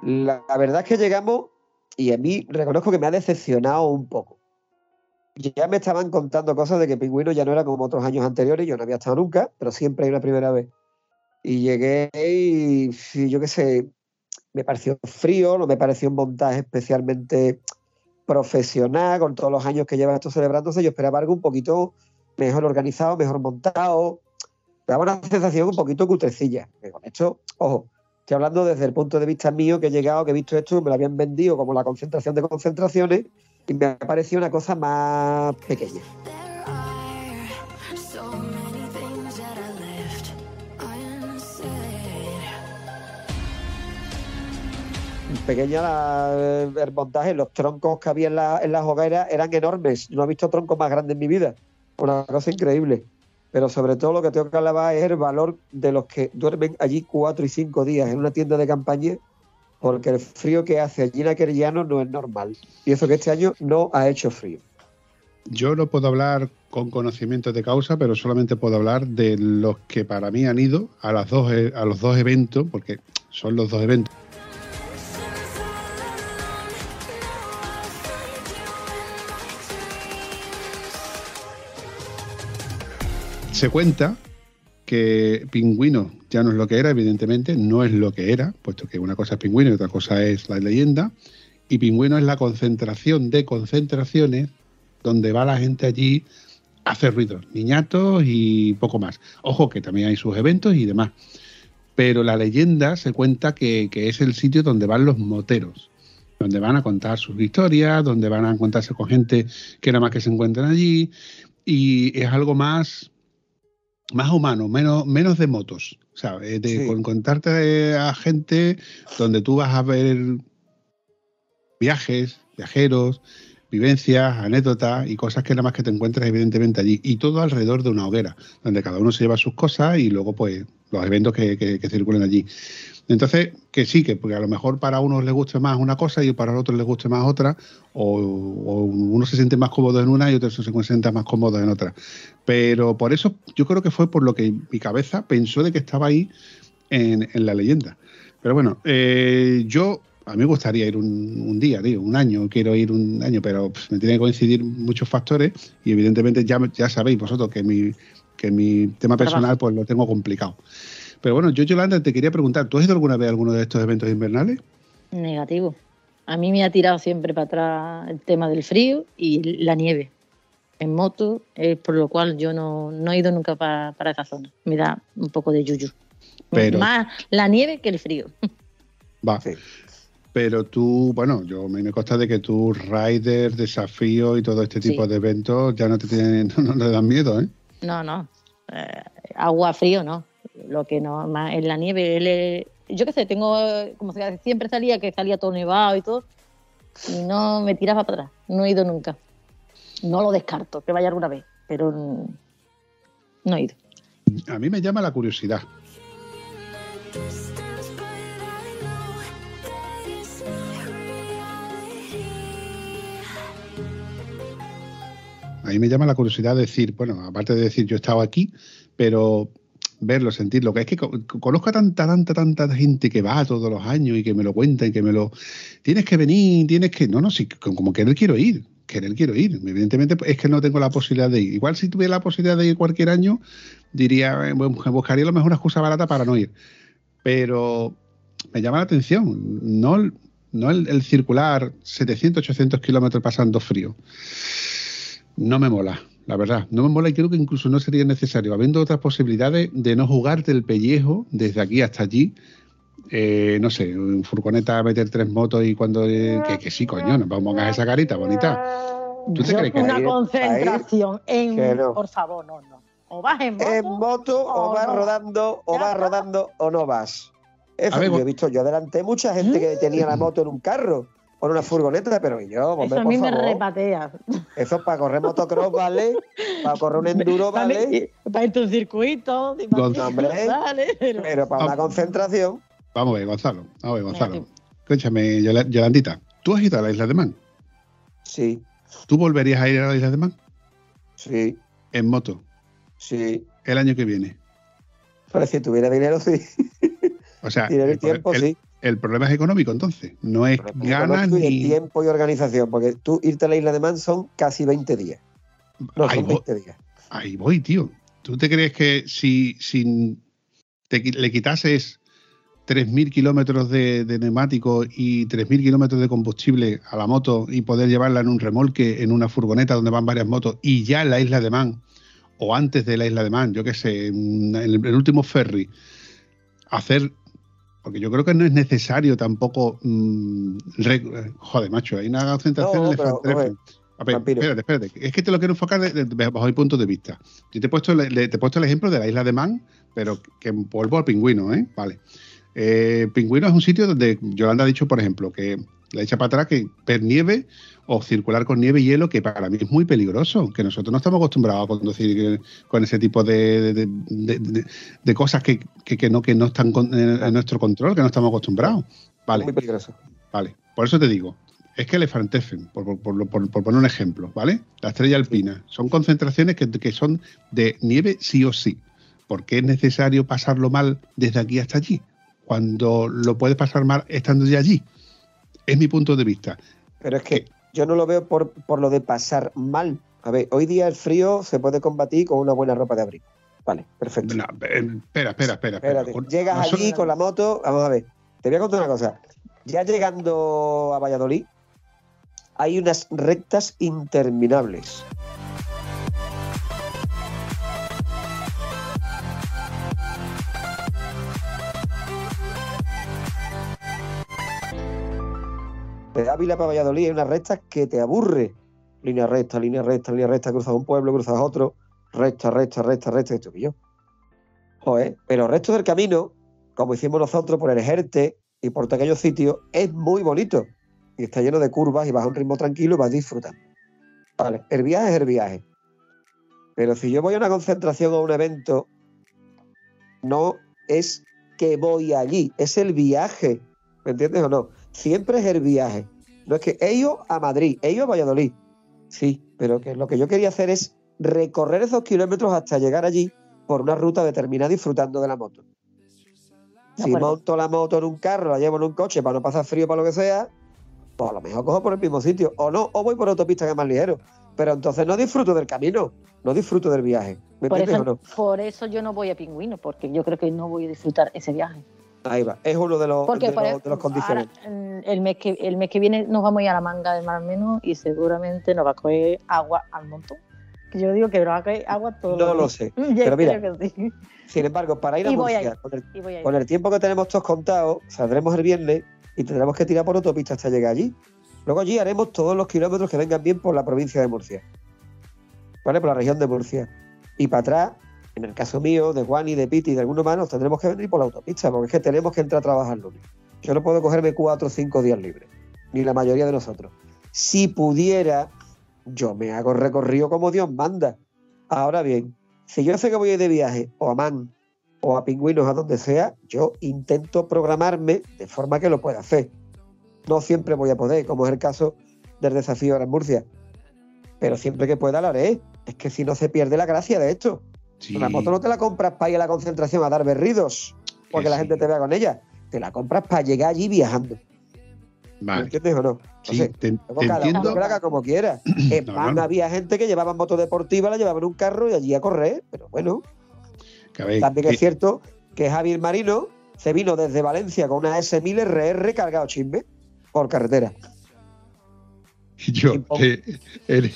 [0.04, 1.46] La, verdad es que llegamos
[1.96, 4.38] y a mí reconozco que me ha decepcionado un poco.
[5.36, 8.68] Ya me estaban contando cosas de que Pingüino ya no era como otros años anteriores,
[8.68, 10.68] yo no había estado nunca, pero siempre hay una primera vez.
[11.44, 13.90] Y llegué y, y yo qué sé,
[14.54, 17.62] me pareció frío, no me pareció un montaje especialmente
[18.32, 21.94] profesional, con todos los años que lleva esto celebrándose, yo esperaba algo un poquito
[22.38, 24.22] mejor organizado, mejor montado.
[24.88, 26.70] Daba una sensación un poquito cutrecilla.
[26.94, 27.88] Con esto, ojo,
[28.22, 30.82] estoy hablando desde el punto de vista mío que he llegado, que he visto esto,
[30.82, 33.26] me lo habían vendido como la concentración de concentraciones
[33.68, 36.02] y me ha parecido una cosa más pequeña.
[45.40, 50.10] Pequeña la- el montaje, los troncos que había en, la- en las hogueras eran enormes.
[50.12, 51.56] No he visto troncos más grandes en mi vida.
[51.98, 53.04] Una cosa increíble.
[53.52, 56.76] Pero sobre todo lo que tengo que alabar es el valor de los que duermen
[56.80, 59.18] allí cuatro y cinco días en una tienda de campaña,
[59.80, 62.56] porque el frío que hace allí en aquel llano no es normal.
[62.86, 64.60] Y eso que este año no ha hecho frío.
[65.46, 70.06] Yo no puedo hablar con conocimiento de causa, pero solamente puedo hablar de los que
[70.06, 73.00] para mí han ido a, las dos, e- a los dos eventos, porque
[73.32, 74.16] son los dos eventos.
[83.52, 84.18] Se cuenta
[84.86, 88.88] que Pingüino ya no es lo que era, evidentemente, no es lo que era, puesto
[88.88, 91.12] que una cosa es Pingüino y otra cosa es la leyenda.
[91.70, 94.50] Y Pingüino es la concentración de concentraciones
[95.04, 96.26] donde va la gente allí
[96.86, 99.20] a hacer ruidos, niñatos y poco más.
[99.44, 101.12] Ojo que también hay sus eventos y demás.
[101.96, 105.90] Pero la leyenda se cuenta que, es el sitio donde van los moteros,
[106.40, 109.46] donde van a contar sus historias, donde van a encontrarse con gente
[109.80, 111.12] que nada más que se encuentran allí.
[111.64, 113.11] Y es algo más,
[114.14, 115.98] más humano, menos, menos de motos.
[116.14, 116.88] O sea, eh, de Sí.
[116.88, 118.78] con- contarte a gente
[119.18, 120.18] donde tú vas a ver
[121.80, 123.22] viajes, viajeros,
[123.72, 127.00] vivencias, anécdotas y cosas que nada más que te encuentras evidentemente allí.
[127.04, 130.34] Y todo alrededor de una hoguera, donde cada uno se lleva sus cosas y luego
[130.34, 132.46] pues los eventos que, que- circulen allí.
[133.08, 136.24] Entonces, que sí, que porque a lo mejor para unos les guste más una cosa
[136.24, 137.58] y para otros les guste más otra,
[137.94, 141.60] o, o uno se siente más cómodo en una y otro se siente más cómodo
[141.60, 141.94] en otra.
[142.46, 145.80] Pero por eso yo creo que fue por lo que mi cabeza pensó de que
[145.80, 146.30] estaba ahí
[146.90, 147.98] en, en la leyenda.
[148.42, 150.02] Pero bueno, eh, yo
[150.32, 151.06] a mí me gustaría ir un,
[151.48, 154.64] un día, tío, un año, quiero ir un año, pero pff, me tienen que coincidir
[154.64, 155.52] muchos factores
[155.86, 157.92] y evidentemente ya, ya sabéis vosotros que mi,
[158.38, 160.56] que mi tema personal pues lo tengo complicado.
[161.22, 163.62] Pero bueno, yo Yolanda te quería preguntar, ¿tú has ido alguna vez a alguno de
[163.62, 164.60] estos eventos invernales?
[165.12, 165.76] Negativo.
[166.26, 170.10] A mí me ha tirado siempre para atrás el tema del frío y la nieve
[170.80, 174.26] en moto, eh, por lo cual yo no, no he ido nunca pa- para esa
[174.26, 174.50] zona.
[174.66, 175.90] Me da un poco de yuyu.
[176.50, 178.26] Pero- Más la nieve que el frío.
[179.28, 179.40] Va.
[179.42, 179.52] Sí.
[180.34, 185.04] Pero tú, bueno, yo me, consta de que tú, Rider, desafío y todo este tipo
[185.04, 185.10] Sí.
[185.10, 187.48] de eventos ya no te tienen, no, no te dan miedo, ¿eh?
[187.82, 188.28] No, no.
[188.72, 189.04] Eh,
[189.36, 190.24] agua frío no.
[190.68, 192.18] Lo que no, más en la nieve.
[192.60, 192.68] es-
[192.98, 193.58] yo qué sé, tengo,
[193.98, 196.24] como se- siempre salía, que salía todo nevado y todo,
[197.10, 198.32] y no me tiraba para atrás.
[198.48, 199.18] No he ido nunca.
[200.04, 201.92] No lo descarto, que vaya alguna vez, pero
[203.44, 203.76] no he ido.
[204.48, 205.62] A mí me llama la curiosidad.
[215.64, 218.52] A mí me llama la curiosidad decir, bueno, aparte de decir yo he estado aquí,
[218.96, 219.50] pero
[220.00, 223.70] verlo, sentirlo, que es que co- conozco a tanta, tanta, tanta gente que va todos
[223.70, 225.32] los años y que me lo cuenta y que me lo...
[225.84, 227.08] Tienes que venir, tienes que...
[227.08, 229.60] No, no, sí, como querer quiero ir, querer quiero ir.
[229.64, 231.54] Evidentemente es que no tengo la posibilidad de ir.
[231.54, 233.40] Igual si tuviera la posibilidad de ir cualquier año,
[233.94, 236.52] diría, eh, bueno, buscaría lo mejor una excusa barata para no ir.
[237.22, 237.96] Pero
[238.52, 240.12] me llama la atención, no,
[240.52, 243.96] no el, el circular 700, 800 kilómetros pasando frío.
[245.38, 246.68] No me mola, la verdad.
[246.72, 250.08] No me mola y creo que incluso no sería necesario, habiendo otras posibilidades de no
[250.08, 252.34] jugarte el pellejo desde aquí hasta allí.
[253.10, 256.06] Eh, no sé, en furgoneta meter tres motos y cuando...
[256.08, 258.64] eh, que, que sí, coño, nos vamos a hacer esa carita bonita.
[259.36, 261.78] ¿Tú te crees que una ahí- concentración en...
[261.78, 261.94] no.
[261.94, 262.82] Por favor, no, no.
[263.10, 264.96] O vas en moto, En moto o o vas no.
[264.96, 267.32] rodando, o vas rodando o no vas.
[267.78, 270.48] Eso A ver, yo he visto, yo adelanté mucha gente que tenía la moto en
[270.48, 271.08] un carro
[271.44, 274.12] o en una furgoneta, pero yo, hombre, Eso a por mí me favor, repatea.
[274.56, 276.14] eso es para correr motocross, ¿vale?
[276.64, 278.14] Para correr un enduro, ¿vale?
[278.32, 282.62] Para irte a un circuito, vale, pero- para una concentración,
[282.94, 283.64] Vamos a ver, Gonzalo.
[283.82, 284.46] Vamos a ver, Gonzalo.
[284.84, 286.20] Escúchame, Yola- Yolandita.
[286.44, 287.36] ¿Tú has ido a la isla de Man?
[288.24, 288.62] sí,
[289.08, 290.34] ¿Tú volverías a ir a la isla de Man?
[291.16, 291.58] sí,
[291.94, 292.44] En moto.
[292.98, 293.48] sí.
[293.64, 294.38] El año que viene.
[295.32, 296.42] Pero si tuviera dinero, sí.
[297.42, 298.58] O sea, el tiempo, el- sí.
[298.82, 300.14] El problema es económico, entonces.
[300.22, 301.64] No es ganas y el ni.
[301.64, 305.20] tiempo y organización, porque tú irte a la isla de Man son casi 20 días.
[305.96, 306.78] No, Ahí son voy, 20 días.
[307.10, 307.92] ahí voy, tío.
[308.22, 310.18] ¿Tú te crees que si, si
[310.88, 312.00] te le quitases
[312.68, 317.90] 3.000 kilómetros de, de neumático y 3.000 kilómetros de combustible a la moto y poder
[317.90, 321.20] llevarla en un remolque, en una furgoneta donde van varias motos y ya en la
[321.20, 321.82] isla de Man
[322.38, 325.70] o antes de la isla de Man, yo qué sé, en el, el último ferry,
[326.70, 327.12] hacer...
[327.84, 329.80] Porque yo creo que no es necesario tampoco...
[329.84, 333.52] mm, re- joder, macho, hay una concentración No, en el pero, Fantrefel.
[333.52, 333.58] oye,
[333.98, 334.42] A ver, Vampiro.
[334.42, 335.08] espérate, espérate.
[335.08, 337.20] Es que te lo quiero enfocar de- de- bajo mi punto de vista.
[337.52, 339.62] Yo te he puesto, le- te he puesto el ejemplo de la isla de Man,
[339.94, 341.68] pero que vuelvo al pingüino, ¿eh?
[341.76, 342.00] Vale.
[342.54, 345.58] Eh, Pingüino es un sitio donde Yolanda ha dicho, por ejemplo, que
[345.94, 347.48] la echa para atrás que ver nieve
[347.94, 350.98] o circular con nieve y hielo, que para mí es muy peligroso, que nosotros no
[350.98, 352.40] estamos acostumbrados a conducir
[352.70, 357.94] con ese tipo de, de, cosas que, que, no, que no están en, nuestro control,
[357.94, 358.86] que no estamos acostumbrados.
[359.28, 359.44] Vale.
[359.44, 359.94] Muy peligroso.
[360.32, 361.36] Vale, por eso te digo,
[361.76, 364.62] es que el Efantefen, por, por, por, poner un ejemplo, ¿vale?
[364.80, 367.20] La estrella alpina, son concentraciones que, que son
[367.52, 368.78] de nieve sí o sí.
[369.28, 372.02] ¿Por qué es necesario pasarlo mal desde aquí hasta allí?
[372.46, 374.82] Cuando lo puedes pasar mal estando ya allí.
[375.66, 376.58] Es mi punto de vista.
[377.02, 380.00] Pero es que yo no lo veo por, lo de pasar mal.
[380.24, 383.26] A ver, hoy día el frío se puede combatir con una buena ropa de abrigo.
[383.66, 384.34] Vale, perfecto.
[384.34, 386.04] espera, espera, espera.
[386.28, 388.06] Llegas allí con la moto, vamos a ver.
[388.42, 389.20] Te voy a contar una cosa.
[389.66, 391.46] Ya llegando a Valladolid,
[392.56, 395.04] hay unas rectas interminables.
[406.14, 408.54] De Ávila para Valladolid hay una recta que te aburre.
[409.04, 411.76] Línea recta, línea recta, línea recta, cruzas un pueblo, cruzas otro,
[412.14, 413.76] recta, recta, recta, recta, esto que yo.
[415.28, 416.34] Pero el resto del camino,
[416.76, 420.66] como hicimos nosotros por el Ejerte y por aquellos sitios, es muy bonito.
[421.18, 423.60] Y está lleno de curvas y vas a un ritmo tranquilo y vas disfrutando.
[424.38, 425.64] Vale, el viaje es el viaje.
[426.76, 428.88] Pero si yo voy a una concentración o a un evento,
[430.24, 430.56] no
[430.88, 431.24] es
[431.58, 433.62] que voy allí, es el viaje.
[434.04, 434.70] ¿Me entiendes o no?
[434.92, 436.08] Siempre es el viaje.
[436.46, 438.52] No es que ellos a Madrid, ellos a Valladolid.
[439.08, 443.32] Sí, pero que lo que yo quería hacer es recorrer esos kilómetros hasta llegar allí
[443.68, 445.64] por una ruta determinada disfrutando de la moto.
[446.98, 449.66] si monto la moto en un carro, la llevo en un coche para no pasar
[449.66, 450.50] frío para lo que sea,
[451.16, 452.54] pues a lo mejor cojo por el mismo sitio.
[452.58, 454.18] O no, o voy por autopista que es más ligero.
[454.56, 456.12] Pero entonces no disfruto del camino,
[456.44, 457.38] no disfruto del viaje.
[457.60, 458.20] ¿Me por, eso, o no?
[458.36, 461.32] por eso yo no voy a Pingüino, porque yo creo que no voy a disfrutar
[461.34, 461.84] ese viaje.
[462.24, 464.48] Ahí va, es uno de los, de, los, condiciones.
[464.64, 467.24] el, mes que, el mes que viene nos vamos a ir a la manga de
[467.24, 470.38] mar menos y seguramente nos va a coger agua al montón.
[470.94, 472.38] Yo digo que nos va a coger agua todo.
[472.38, 472.94] No lo sé.
[472.96, 473.60] pero mira,
[474.46, 478.64] sin embargo, para ir a Murcia, con, el, tiempo que tenemos todos contados, saldremos el
[478.64, 479.04] viernes
[479.36, 481.16] y tendremos que tirar por autopista hasta llegar allí.
[481.66, 484.62] Luego allí haremos todos los kilómetros que vengan bien por la provincia de Murcia.
[485.86, 486.02] ¿Vale?
[486.02, 486.90] Por la región de Murcia.
[487.38, 487.92] Y para atrás
[488.36, 490.80] en el caso mío, de Juan y de Piti y de algunos más, nos tendremos
[490.80, 493.22] que venir por la autopista, porque es que tenemos que entrar a trabajar lunes.
[493.62, 495.48] Yo no puedo cogerme cuatro o cinco días libres,
[495.94, 496.92] ni la mayoría de nosotros.
[497.32, 498.50] Si pudiera,
[499.06, 501.18] yo me hago recorrido como Dios manda.
[501.70, 502.36] Ahora bien,
[502.66, 504.52] si yo sé que voy de viaje, o a Man,
[505.02, 509.52] o a Pingüinos, a donde sea, yo intento programarme de forma que lo pueda hacer.
[510.28, 511.96] No siempre voy a poder, como es el caso
[512.40, 513.46] del desafío ahora en Murcia.
[514.40, 515.62] Pero siempre que pueda lo haré.
[515.86, 517.62] Es que si no se pierde la gracia de esto.
[518.16, 520.96] Una moto no te la compras para ir a la concentración a dar berridos,
[521.32, 522.42] porque la gente te vea con ella.
[522.70, 524.38] Te la compras para llegar allí viajando.
[525.42, 525.62] Vale.
[525.62, 526.20] ¿Me entiendes o no?
[526.44, 526.98] Sí, te,
[527.28, 528.62] cada uno haga como quiera.
[528.92, 532.14] En no, había gente que llevaba moto deportiva, la llevaba en un carro y allí
[532.14, 533.22] a correr, pero bueno.
[534.40, 535.22] También es cierto
[535.56, 536.48] que Javier Marino
[536.78, 539.84] se vino desde Valencia con una S1000 RR cargado chisme
[540.32, 540.94] por carretera.
[542.68, 543.42] yo, te,
[543.88, 544.14] eres,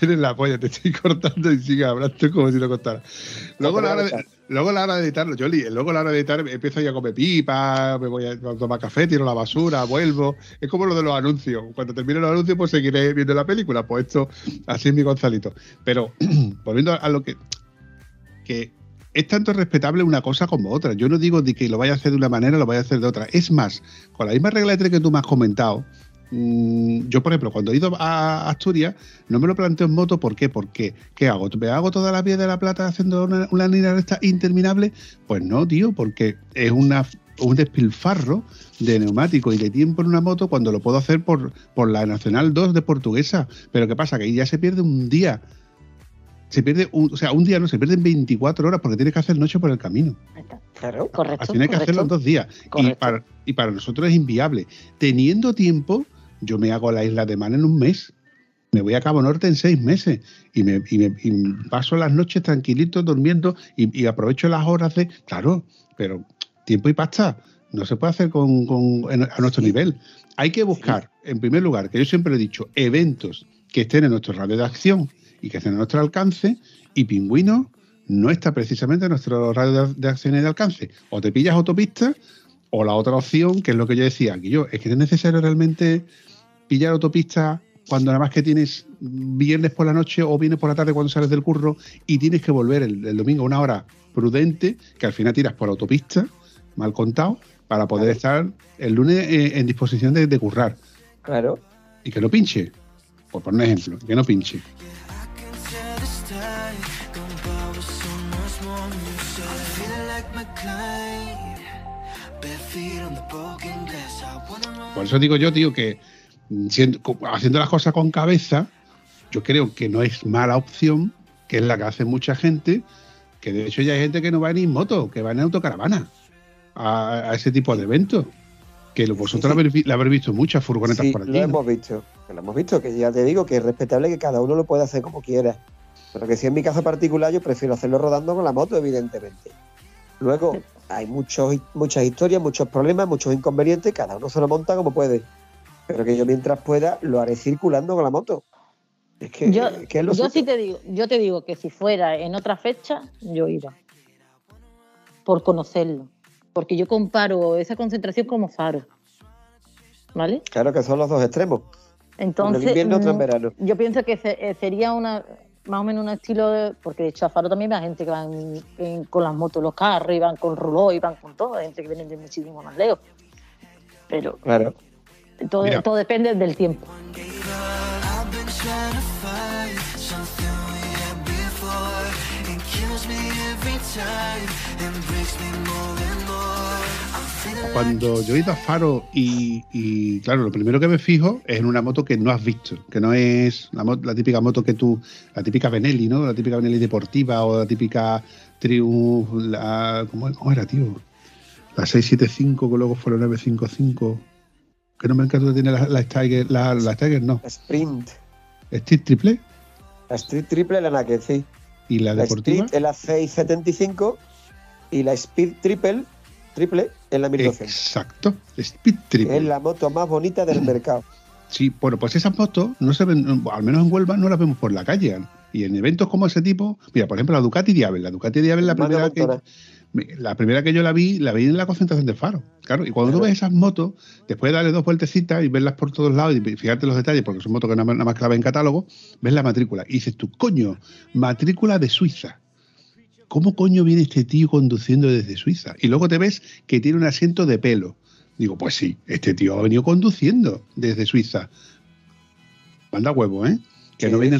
[0.00, 3.02] la polla, te estoy cortando y sigue hablando como si lo contara.
[3.58, 6.46] Luego, la hora de, luego la hora de editarlo, Jolly, luego la hora de editar
[6.46, 10.36] empiezo ya a comer pipa, me voy a tomar café, tiro la basura, vuelvo.
[10.60, 11.64] Es como lo de los anuncios.
[11.74, 13.86] Cuando termine los anuncios, pues seguiré viendo la película.
[13.86, 14.28] Pues esto,
[14.66, 15.52] así es mi Gonzalito.
[15.84, 16.12] Pero,
[16.64, 17.36] volviendo a lo que.
[18.44, 18.78] que
[19.14, 20.92] es tanto respetable una cosa como otra.
[20.92, 22.80] Yo no digo de que lo vaya a hacer de una manera o lo vaya
[22.80, 23.26] a hacer de otra.
[23.32, 23.82] Es más,
[24.12, 25.84] con la misma regla de tres que tú me has comentado,
[26.30, 28.94] Mm, yo, por ejemplo, cuando he ido a Asturias,
[29.28, 30.20] no me lo planteo en moto.
[30.20, 30.48] ¿Por qué?
[30.48, 31.48] Porque, ¿qué hago?
[31.58, 34.92] ¿Me hago toda la vía de la Plata haciendo una, línea recta interminable?
[35.26, 37.06] Pues no, tío, porque es una,
[37.40, 38.42] un despilfarro
[38.80, 42.04] de neumático y de tiempo en una moto cuando lo puedo hacer por, por la
[42.06, 43.48] Nacional 2 de Portuguesa.
[43.72, 44.18] Pero ¿qué pasa?
[44.18, 45.40] Que ahí ya se pierde un día.
[46.50, 49.20] Se pierde, un, o sea, un día no, se pierden 24 horas porque tienes que
[49.20, 50.16] hacer noche por el camino.
[50.78, 51.42] Claro, correcto.
[51.42, 52.46] Al final hay que hacerlo en dos días.
[52.76, 54.66] Y para, y para nosotros es inviable.
[54.96, 56.06] Teniendo tiempo,
[56.40, 58.12] yo me hago la isla de Man en un mes.
[58.72, 60.20] Me voy a Cabo Norte en seis meses
[60.52, 60.82] y me,
[61.70, 65.08] paso las noches tranquilito durmiendo y, aprovecho las horas de.
[65.26, 65.64] Claro,
[65.96, 66.22] pero
[66.66, 67.38] tiempo y pasta
[67.72, 69.96] no se puede hacer con, a nuestro nivel.
[70.36, 74.10] Hay que buscar, en primer lugar, que yo siempre he dicho, eventos que estén en
[74.10, 75.08] nuestro radio de acción
[75.40, 76.58] y que estén a nuestro alcance
[76.94, 77.70] y Pingüino
[78.06, 80.90] no está precisamente en nuestro radio de acción y de alcance.
[81.10, 82.14] O te pillas autopista
[82.70, 84.96] o la otra opción, que es lo que yo decía, que yo, es que es
[84.96, 86.04] necesario realmente
[86.68, 90.74] pillar autopista cuando nada más que tienes viernes por la noche o vienes por la
[90.74, 91.76] tarde cuando sales del curro
[92.06, 93.84] y tienes que volver el, domingo a una hora
[94.14, 96.26] prudente, que al final tiras por autopista,
[96.76, 98.46] mal contado, para poder estar
[98.78, 100.76] el lunes eh, en disposición de, de currar.
[101.22, 101.58] Claro.
[102.04, 102.70] Y que no pinche,
[103.30, 104.60] por poner un ejemplo, que no pinche.
[114.94, 115.98] Por eso digo yo, tío, que
[116.50, 118.66] haciendo las cosas con cabeza,
[119.30, 121.12] yo creo que no es mala opción,
[121.46, 122.82] que es la que hace mucha gente,
[123.40, 125.40] que de hecho ya hay gente que no va ni en moto, que va en
[125.40, 126.08] autocaravana
[126.74, 128.26] a, ese tipo de eventos.
[128.94, 131.32] Que vosotros sí, Habéis, visto muchas furgonetas por aquí.
[131.32, 134.40] Lo hemos visto, lo hemos visto, que ya te digo que es respetable que cada
[134.40, 135.56] uno lo pueda hacer como quiera.
[136.12, 139.50] Pero que si en mi caso particular yo prefiero hacerlo rodando con la moto, evidentemente.
[140.20, 140.58] Luego
[140.88, 145.22] hay muchos, muchas historias, muchos problemas, muchos inconvenientes, cada uno se lo monta como puede.
[145.88, 148.44] Pero que yo mientras pueda lo haré circulando con la moto.
[149.18, 149.68] Es que, yo,
[150.12, 153.74] yo sí te digo, yo te digo que si fuera en otra fecha, yo iba.
[155.24, 156.06] Por conocerlo.
[156.52, 158.86] Porque yo comparo esa concentración como faro.
[160.14, 160.42] ¿Vale?
[160.50, 161.62] Claro que son los dos extremos.
[162.16, 163.52] Entonces, en invierno, otro en verano.
[163.58, 165.24] Yo pienso que eh, sería una
[165.68, 168.10] más o menos un estilo de, porque de hecho a Faro también hay gente que
[168.10, 171.66] van con las motos, los carros, y van con ruló, y van con todo, hay
[171.66, 172.98] gente que viene de muchísimo más lejos.
[174.08, 174.74] Pero claro.
[175.50, 176.86] Todo, todo depende del tiempo.
[187.72, 191.66] Cuando yo he ido a Faro y, claro, lo primero que me fijo es en
[191.66, 195.00] una moto que no has visto, que no es la, típica moto que tú,
[195.34, 196.26] la típica Benelli, ¿no?
[196.26, 198.22] La típica Benelli deportiva o la típica
[198.58, 201.00] Triumph, la, ¿cómo, era, tío?
[201.76, 204.18] La 675 que luego fue la 955.
[204.98, 207.40] Que no me encanta tiene la, la Tiger, la, la Tiger no.
[207.44, 208.10] Sprint.
[208.70, 209.40] ¿Street triple?
[210.10, 211.44] La Street triple la que sí.
[211.88, 212.64] ¿Y la, deportiva?
[212.64, 214.18] Street es la 675
[214.90, 216.04] y la Speed triple
[216.54, 217.60] triple en la 1200.
[217.68, 219.36] Exacto, Speed Triple.
[219.36, 221.04] Es la moto más bonita del mercado.
[221.48, 224.58] Sí, bueno, pues esas motos no se ven, al menos en Huelva no las vemos
[224.58, 225.18] por la calle.
[225.50, 227.98] Y en eventos como ese tipo, mira, por ejemplo, la Ducati Diablo.
[227.98, 229.26] La Ducati Diablo la primera que
[229.92, 232.42] la primera que yo la vi, la vi en la concentración de Faro.
[232.62, 233.92] Claro, y cuando tú ves esas motos,
[234.28, 237.40] después de darle dos vueltecitas y verlas por todos lados y fijarte los detalles, porque
[237.40, 238.86] son motos que nada más que la ven en catálogo,
[239.20, 239.84] ves la matrícula.
[239.88, 240.78] Y dices tú, coño,
[241.14, 242.40] matrícula de Suiza.
[243.28, 245.76] ¿cómo coño viene este tío conduciendo desde Suiza?
[245.78, 247.96] Y luego te ves que tiene un asiento de pelo.
[248.38, 251.50] Digo, pues sí, este tío ha venido conduciendo desde Suiza.
[252.90, 253.58] Manda huevo, ¿eh?
[253.98, 254.38] Que no viene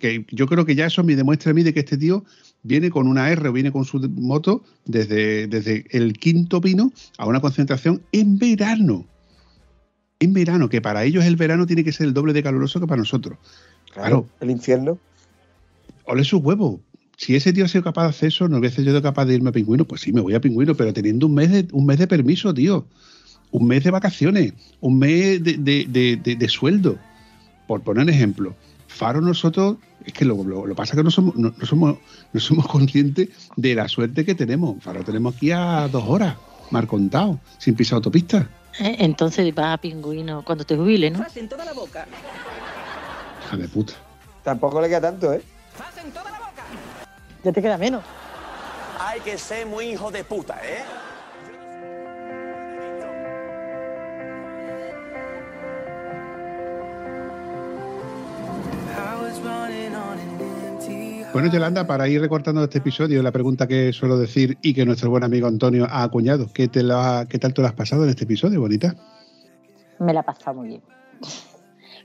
[0.00, 2.24] que yo creo que ya eso me demuestra a mí de que este tío
[2.66, 7.26] viene con una R o viene con su moto desde, desde el quinto pino a
[7.26, 9.06] una concentración en verano.
[10.18, 12.86] En verano, que para ellos el verano tiene que ser el doble de caluroso que
[12.86, 13.38] para nosotros.
[13.92, 14.26] Claro.
[14.40, 14.98] El infierno.
[16.04, 16.80] Ole su huevo
[17.16, 19.48] si ese tío ha sido capaz de hacer eso, ¿no hubiese sido capaz de irme
[19.48, 19.84] a Pingüino?
[19.84, 22.52] Pues sí, me voy a Pingüino, pero teniendo un mes de, un mes de permiso,
[22.52, 22.86] tío.
[23.50, 26.98] Un mes de vacaciones, un mes de, sueldo.
[27.66, 28.54] Por poner ejemplo.
[28.96, 31.98] Faro nosotros, es que lo, lo, pasa que no somos, no, somos,
[32.32, 34.82] no somos conscientes de la suerte que tenemos.
[34.82, 36.36] Faro tenemos aquí a dos horas,
[36.70, 38.48] mar contado, sin pisar autopista.
[38.80, 41.26] Eh, entonces vas a Pingüino cuando te jubiles, ¿no?
[41.34, 42.06] en toda la boca.
[43.44, 43.92] Hija de puta.
[44.42, 45.42] Tampoco le queda tanto, ¿eh?
[47.44, 48.02] ya te queda menos.
[48.98, 50.82] Hay que ser muy hijo de puta, ¿eh?
[61.36, 65.10] Bueno, Yolanda, para ir recortando este episodio, la pregunta que suelo decir y que nuestro
[65.10, 68.08] buen amigo Antonio ha acuñado, ¿qué, te la, ¿qué tal te lo has pasado en
[68.08, 68.96] este episodio, bonita?
[69.98, 70.82] Me la he pasado muy bien.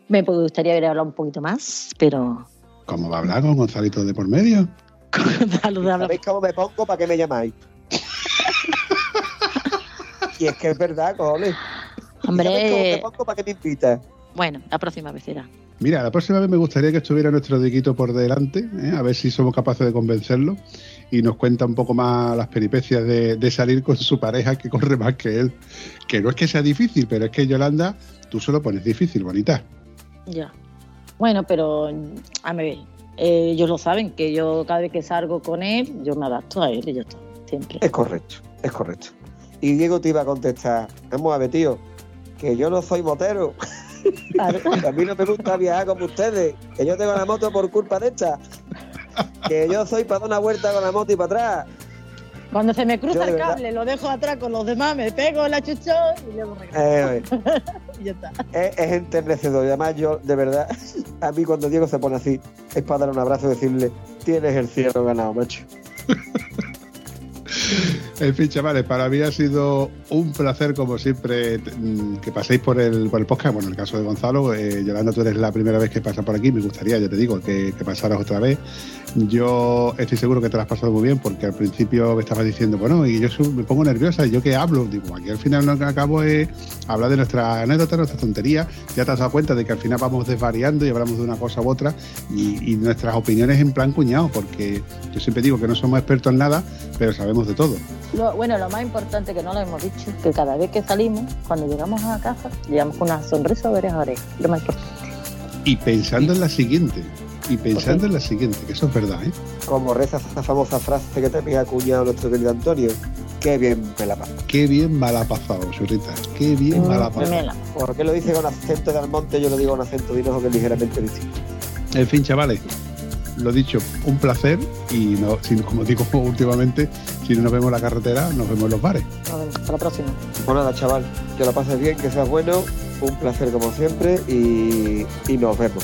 [0.09, 2.45] Me gustaría haber hablado un poquito más, pero...
[2.85, 4.67] ¿Cómo va a hablar con Gonzalito de por medio?
[5.63, 6.85] ¿Sabéis cómo me pongo?
[6.85, 7.53] ¿Para qué me llamáis?
[10.39, 11.55] y es que es verdad, cojones.
[12.27, 12.49] Hombre.
[12.49, 13.25] ¿Sabéis cómo me pongo?
[13.25, 14.01] ¿Para qué me invitas?
[14.35, 15.47] Bueno, la próxima vez será.
[15.81, 18.91] Mira, la próxima vez me gustaría que estuviera nuestro diquito por delante, ¿eh?
[18.95, 20.55] a ver si somos capaces de convencerlo
[21.09, 24.69] y nos cuenta un poco más las peripecias de, de, salir con su pareja que
[24.69, 25.51] corre más que él.
[26.07, 27.97] Que no es que sea difícil, pero es que Yolanda,
[28.29, 29.63] tú se lo pones difícil, bonita.
[30.27, 30.53] Ya.
[31.17, 31.89] Bueno, pero
[32.43, 32.77] a ver,
[33.17, 36.61] eh, ellos lo saben, que yo cada vez que salgo con él, yo me adapto
[36.61, 37.17] a él y ya está,
[37.47, 37.79] siempre.
[37.81, 39.07] Es correcto, es correcto.
[39.61, 41.79] Y Diego te iba a contestar, vamos a ver, tío,
[42.37, 43.55] que yo no soy motero.
[44.87, 47.99] a mí no me gusta viajar como ustedes, que yo tengo la moto por culpa
[47.99, 48.39] de esta.
[49.47, 51.65] Que yo soy para dar una vuelta con la moto y para atrás.
[52.51, 55.47] Cuando se me cruza el verdad- cable, lo dejo atrás con los demás, me pego
[55.47, 55.95] la chuchón
[56.29, 56.79] y luego regreso.
[56.81, 57.23] Eh,
[58.01, 58.31] y ya está.
[58.51, 59.63] es, es enternecedor.
[59.63, 60.67] Y además, yo, de verdad,
[61.21, 62.41] a mí cuando Diego se pone así,
[62.75, 63.91] es para dar un abrazo y decirle:
[64.25, 65.61] Tienes el cielo ganado, macho.
[68.19, 72.79] En fin, chavales, para mí ha sido un placer, como siempre, mm, que paséis por
[72.79, 73.53] el, por el podcast.
[73.53, 76.21] Bueno, en el caso de Gonzalo, eh, Yolanda, tú eres la primera vez que pasa
[76.21, 76.51] por aquí.
[76.51, 78.59] Me gustaría, ya te digo, que, que pasaras otra vez.
[79.15, 82.45] Yo estoy seguro que te lo has pasado muy bien, porque al principio me estabas
[82.45, 84.85] diciendo, bueno, y yo me pongo nerviosa, ¿y yo qué hablo?
[84.85, 86.47] Digo, aquí al final lo que acabo es
[86.87, 88.67] hablar de nuestras anécdotas, nuestras tonterías.
[88.95, 91.35] Ya te has dado cuenta de que al final vamos desvariando y hablamos de una
[91.35, 91.93] cosa u otra,
[92.33, 94.81] y, y nuestras opiniones en plan cuñado, porque
[95.13, 96.63] yo siempre digo que no somos expertos en nada,
[96.97, 97.75] pero sabemos de todo.
[98.13, 101.25] Lo- bueno, lo más importante que no lo hemos dicho, que cada vez que salimos,
[101.49, 104.23] cuando llegamos a casa, llegamos con una sonrisa de oreja a oreja.
[104.39, 104.89] Lo más importante.
[105.65, 107.03] Y pensando en la siguiente,
[107.53, 109.31] y pensando en la siguiente, que eso es verdad, ¿eh?
[109.65, 112.89] Como reza esa famosa frase que te ha acuñado nuestro querido Antonio:
[113.39, 114.17] Qué bien me la.
[114.47, 116.13] Qué bien mal ha pasado, churrita.
[116.37, 117.35] Qué bien mal ha Mm, pasado.
[117.35, 117.55] mela.
[117.77, 120.47] Porque lo dice con acento de Almonte, yo lo digo con acento de Hinojo, que
[120.47, 121.39] es ligeramente distinto.
[121.95, 122.59] En fin, chavales,
[123.37, 124.59] lo dicho, un placer.
[124.91, 126.87] Y no, si, como digo últimamente,
[127.25, 129.03] si no nos vemos en la carretera, nos vemos en los bares.
[129.55, 130.07] Hasta la próxima.
[130.45, 131.03] Pues nada, chaval,
[131.37, 132.63] que lo pases bien, que seas bueno,
[133.01, 135.83] un placer como siempre y, y nos vemos.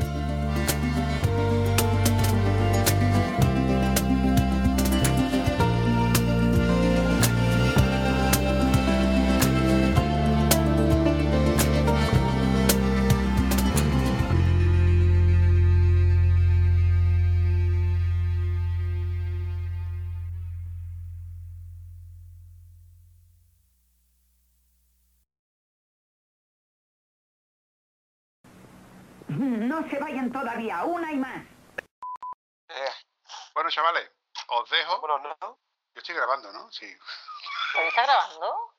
[29.81, 31.43] No se vayan todavía, una y más.
[33.55, 34.11] Bueno, chavales,
[34.47, 34.99] os dejo.
[34.99, 35.35] bueno, no.
[35.39, 35.57] Yo
[35.99, 36.71] estoy grabando, ¿no?
[36.71, 36.95] Sí.
[37.73, 38.73] ¿Pero está grabando?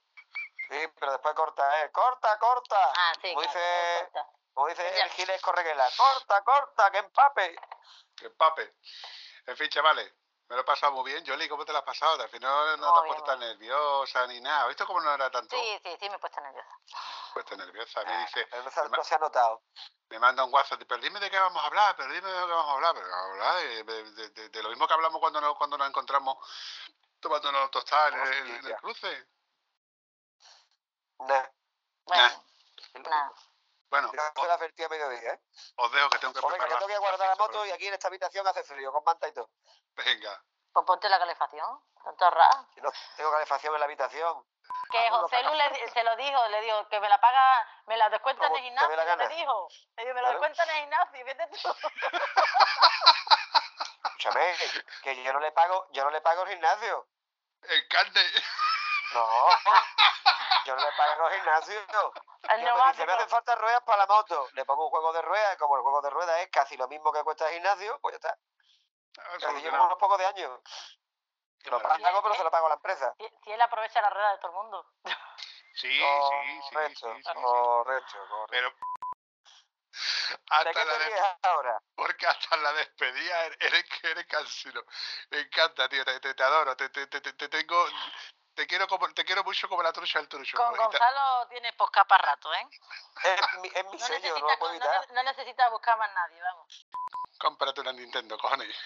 [0.70, 1.90] Sí, pero después corta, ¿eh?
[1.90, 2.92] Corta, corta.
[2.96, 3.34] Ah, sí.
[3.34, 4.28] Como claro, dice- corta.
[4.54, 7.56] Como dice el Giles Correguela, corta, corta, que empape.
[8.16, 8.74] Que empape.
[9.46, 10.12] En fin, chavales,
[10.52, 11.24] me lo he pasado muy bien.
[11.24, 12.20] Yoli, ¿cómo te lo has pasado?
[12.22, 14.66] Al final no te has puesto tan nerviosa ni nada.
[14.66, 15.56] ¿Visto cómo no era tanto?
[15.56, 17.56] Sí, sí, sí, me he puesto nerviosa.
[17.56, 18.04] Nerviosa.
[18.04, 19.62] Me dice, Pero no se, me ma- no se ha notado.
[20.10, 22.52] me manda un WhatsApp, pero dime de qué vamos a hablar, pero dime de qué
[22.52, 24.92] vamos a hablar, pero vamos a hablar de, de- de- de- de lo mismo que
[24.92, 26.36] hablamos cuando nos, cuando nos encontramos
[27.18, 28.76] tomándonos tostadas en, el- en el Hostia.
[28.76, 29.26] cruce.
[31.20, 31.46] Nah.
[32.04, 32.44] Bueno,
[33.08, 33.32] nada.
[33.92, 34.14] Bueno, os,
[34.48, 34.58] la a
[34.88, 35.40] mediodía, ¿eh?
[35.76, 37.66] os dejo que tengo que Pues venga, que preparar tengo que la guardar la moto
[37.66, 39.50] y aquí en esta habitación hace frío, con manta y todo.
[39.94, 40.42] Venga.
[40.72, 41.78] Pues ponte la calefacción.
[42.02, 42.68] Tanto raro.
[42.76, 44.46] No tengo calefacción en la habitación.
[44.90, 48.08] Que José Lu le, se lo dijo, le dijo que me la paga, me la
[48.08, 49.28] descuenta en el te gimnasio, le gana.
[49.28, 49.68] dijo.
[49.96, 50.40] Le dijo, me la Claro.
[50.40, 51.58] descuenta en el gimnasio, vete tú.
[54.04, 54.56] Escúchame,
[55.02, 57.06] que yo no le pago, yo no le pago el gimnasio.
[57.62, 58.22] El carne.
[59.14, 59.48] No,
[60.64, 61.80] yo no le pago el gimnasio.
[61.80, 63.06] El Yo me dice, neumático.
[63.06, 64.48] me hacen falta ruedas para la moto.
[64.54, 66.88] Le pongo un juego de ruedas, y como el juego de ruedas es casi lo
[66.88, 68.38] mismo que cuesta el gimnasio, pues ya está.
[69.18, 70.60] Ah, Casi llevo unos pocos de años.
[71.62, 73.14] Qué Lo pago, pero se lo pago a la empresa.
[73.18, 74.86] Si, él aprovecha la rueda de todo el mundo.
[75.74, 77.32] Sí, sí, sí, sí, Correcto, sí, sí.
[77.32, 78.46] correcto, correcto.
[78.50, 81.82] Pero ¿De hasta la te de- ríes ahora?
[81.94, 84.82] porque hasta la despedida eres, eres, eres cansino.
[85.30, 87.86] Me encanta, tío, te, te, te adoro, te, te, te, te- te tengo,
[88.54, 90.56] te quiero como, te quiero mucho como la trucha del trucho.
[90.56, 92.66] Con Gonzalo tiene posca para rato, ¿eh?
[93.24, 95.10] Es mi, es mi No sello, no lo puedo no, evitar.
[95.12, 96.86] no necesita buscar más nadie, vamos.
[97.38, 98.76] Cómprate una Nintendo, cojones.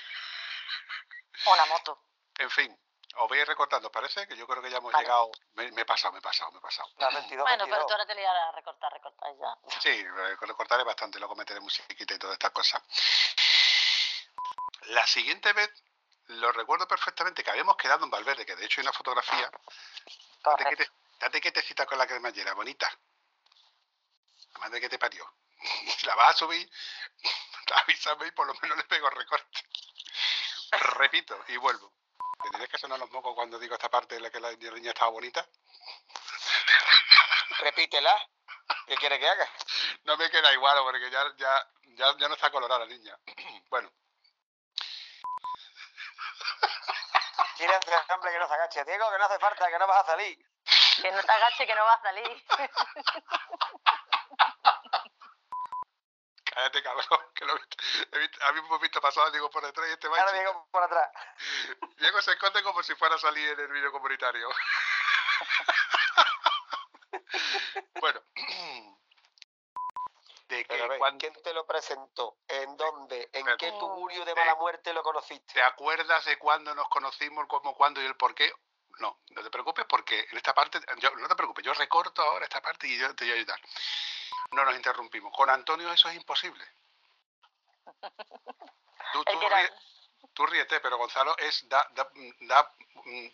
[1.46, 2.02] O una moto.
[2.38, 2.78] En fin,
[3.16, 4.26] os voy a ir recortando, ¿parece?
[4.26, 5.04] Que yo creo que ya hemos Vale.
[5.04, 5.30] llegado.
[5.54, 6.88] Me, me he pasado, me he pasado, me he pasado.
[6.98, 7.86] La 22, Bueno, pero 22.
[7.86, 9.80] tú ahora te le a recortar, recortar ya.
[9.80, 12.82] Sí, eh, recortaré bastante, luego meteré musiquita y todas estas cosas.
[14.86, 15.70] La siguiente vez,
[16.28, 19.50] lo recuerdo perfectamente, que habíamos quedado en Valverde, que de hecho hay una fotografía.
[20.42, 22.90] Date que te, date que te cita con la cremallera, bonita.
[24.54, 25.30] La madre que te parió.
[25.60, 25.60] Si
[26.06, 26.70] la vas a subir,
[27.82, 29.64] avísame y por lo menos le pego recorte.
[30.98, 31.92] Repito y vuelvo.
[32.44, 34.90] ¿Me tienes que sonar los mocos cuando digo esta parte en la que la niña
[34.90, 35.46] estaba bonita?
[37.60, 38.14] Repítela.
[38.86, 39.48] ¿Qué quiere que haga?
[40.04, 43.18] No me queda igual porque ya, ya, ya, ya no está colorada la niña.
[43.70, 43.90] bueno,
[47.56, 48.84] Quiere hacer hombre que no se agache.
[48.84, 50.38] Diego, que no hace falta, que no vas a salir.
[51.02, 52.44] Que no te agache, que no va a salir.
[56.44, 57.76] cállate cabrón, que lo he visto,
[58.12, 60.32] he visto- a mí me hemos visto pasado, digo por detrás y este va Ahora.
[60.32, 61.10] Diego por atrás.
[61.98, 64.48] Diego se esconde como si fuera a salir en el vídeo comunitario.
[68.00, 68.20] bueno.
[70.48, 72.36] De que Pero a ver, cuando- ¿quién te lo presentó?
[72.48, 73.28] ¿En dónde?
[73.32, 75.54] ¿En Pero- qué tugurio de mala muerte lo conociste?
[75.54, 78.52] ¿Te acuerdas de cuándo nos conocimos, cómo, cuándo y el por qué?
[78.98, 82.44] No, no te preocupes porque en esta parte, yo, no te preocupes, yo recorto ahora
[82.44, 83.60] esta parte y yo te voy a ayudar.
[84.52, 85.32] No nos interrumpimos.
[85.36, 86.64] Con Antonio eso es imposible.
[89.12, 89.72] Tú, ríe-
[90.34, 92.10] tú ríete, pero Gonzalo es da, da-
[92.40, 93.26] da- mm,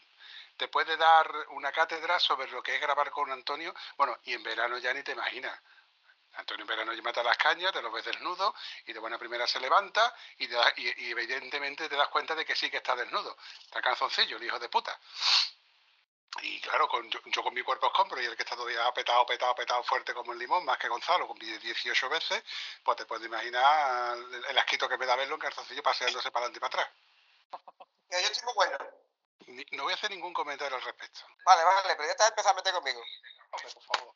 [0.56, 3.74] te puede dar una cátedra sobre lo que es grabar con Antonio.
[3.96, 5.58] Bueno, y en verano ya ni te imaginas.
[6.34, 8.54] Antonio verano ya mata las cañas, te lo ves desnudo
[8.86, 12.34] y de buena primera se levanta y, te da- y- y evidentemente te das cuenta
[12.34, 13.36] de que sí que está desnudo.
[13.64, 14.98] Está canzoncillo, el hijo de puta.
[16.40, 19.26] Y claro, con, yo, yo con mi cuerpo escombro y el que está todavía petado,
[19.26, 22.42] petado, petado fuerte como el limón, más que Gonzalo, con 18 veces,
[22.82, 26.46] pues te puedes imaginar el, el asquito que me da verlo en calzoncillo paseándose para
[26.46, 26.96] adelante y para atrás.
[28.10, 28.78] Yo estoy muy bueno.
[29.48, 31.20] Ni- no voy a hacer ningún comentario al respecto.
[31.44, 33.02] Vale, vale, pero ya te has empezado a meter conmigo.
[33.50, 34.14] Hombre, por favor.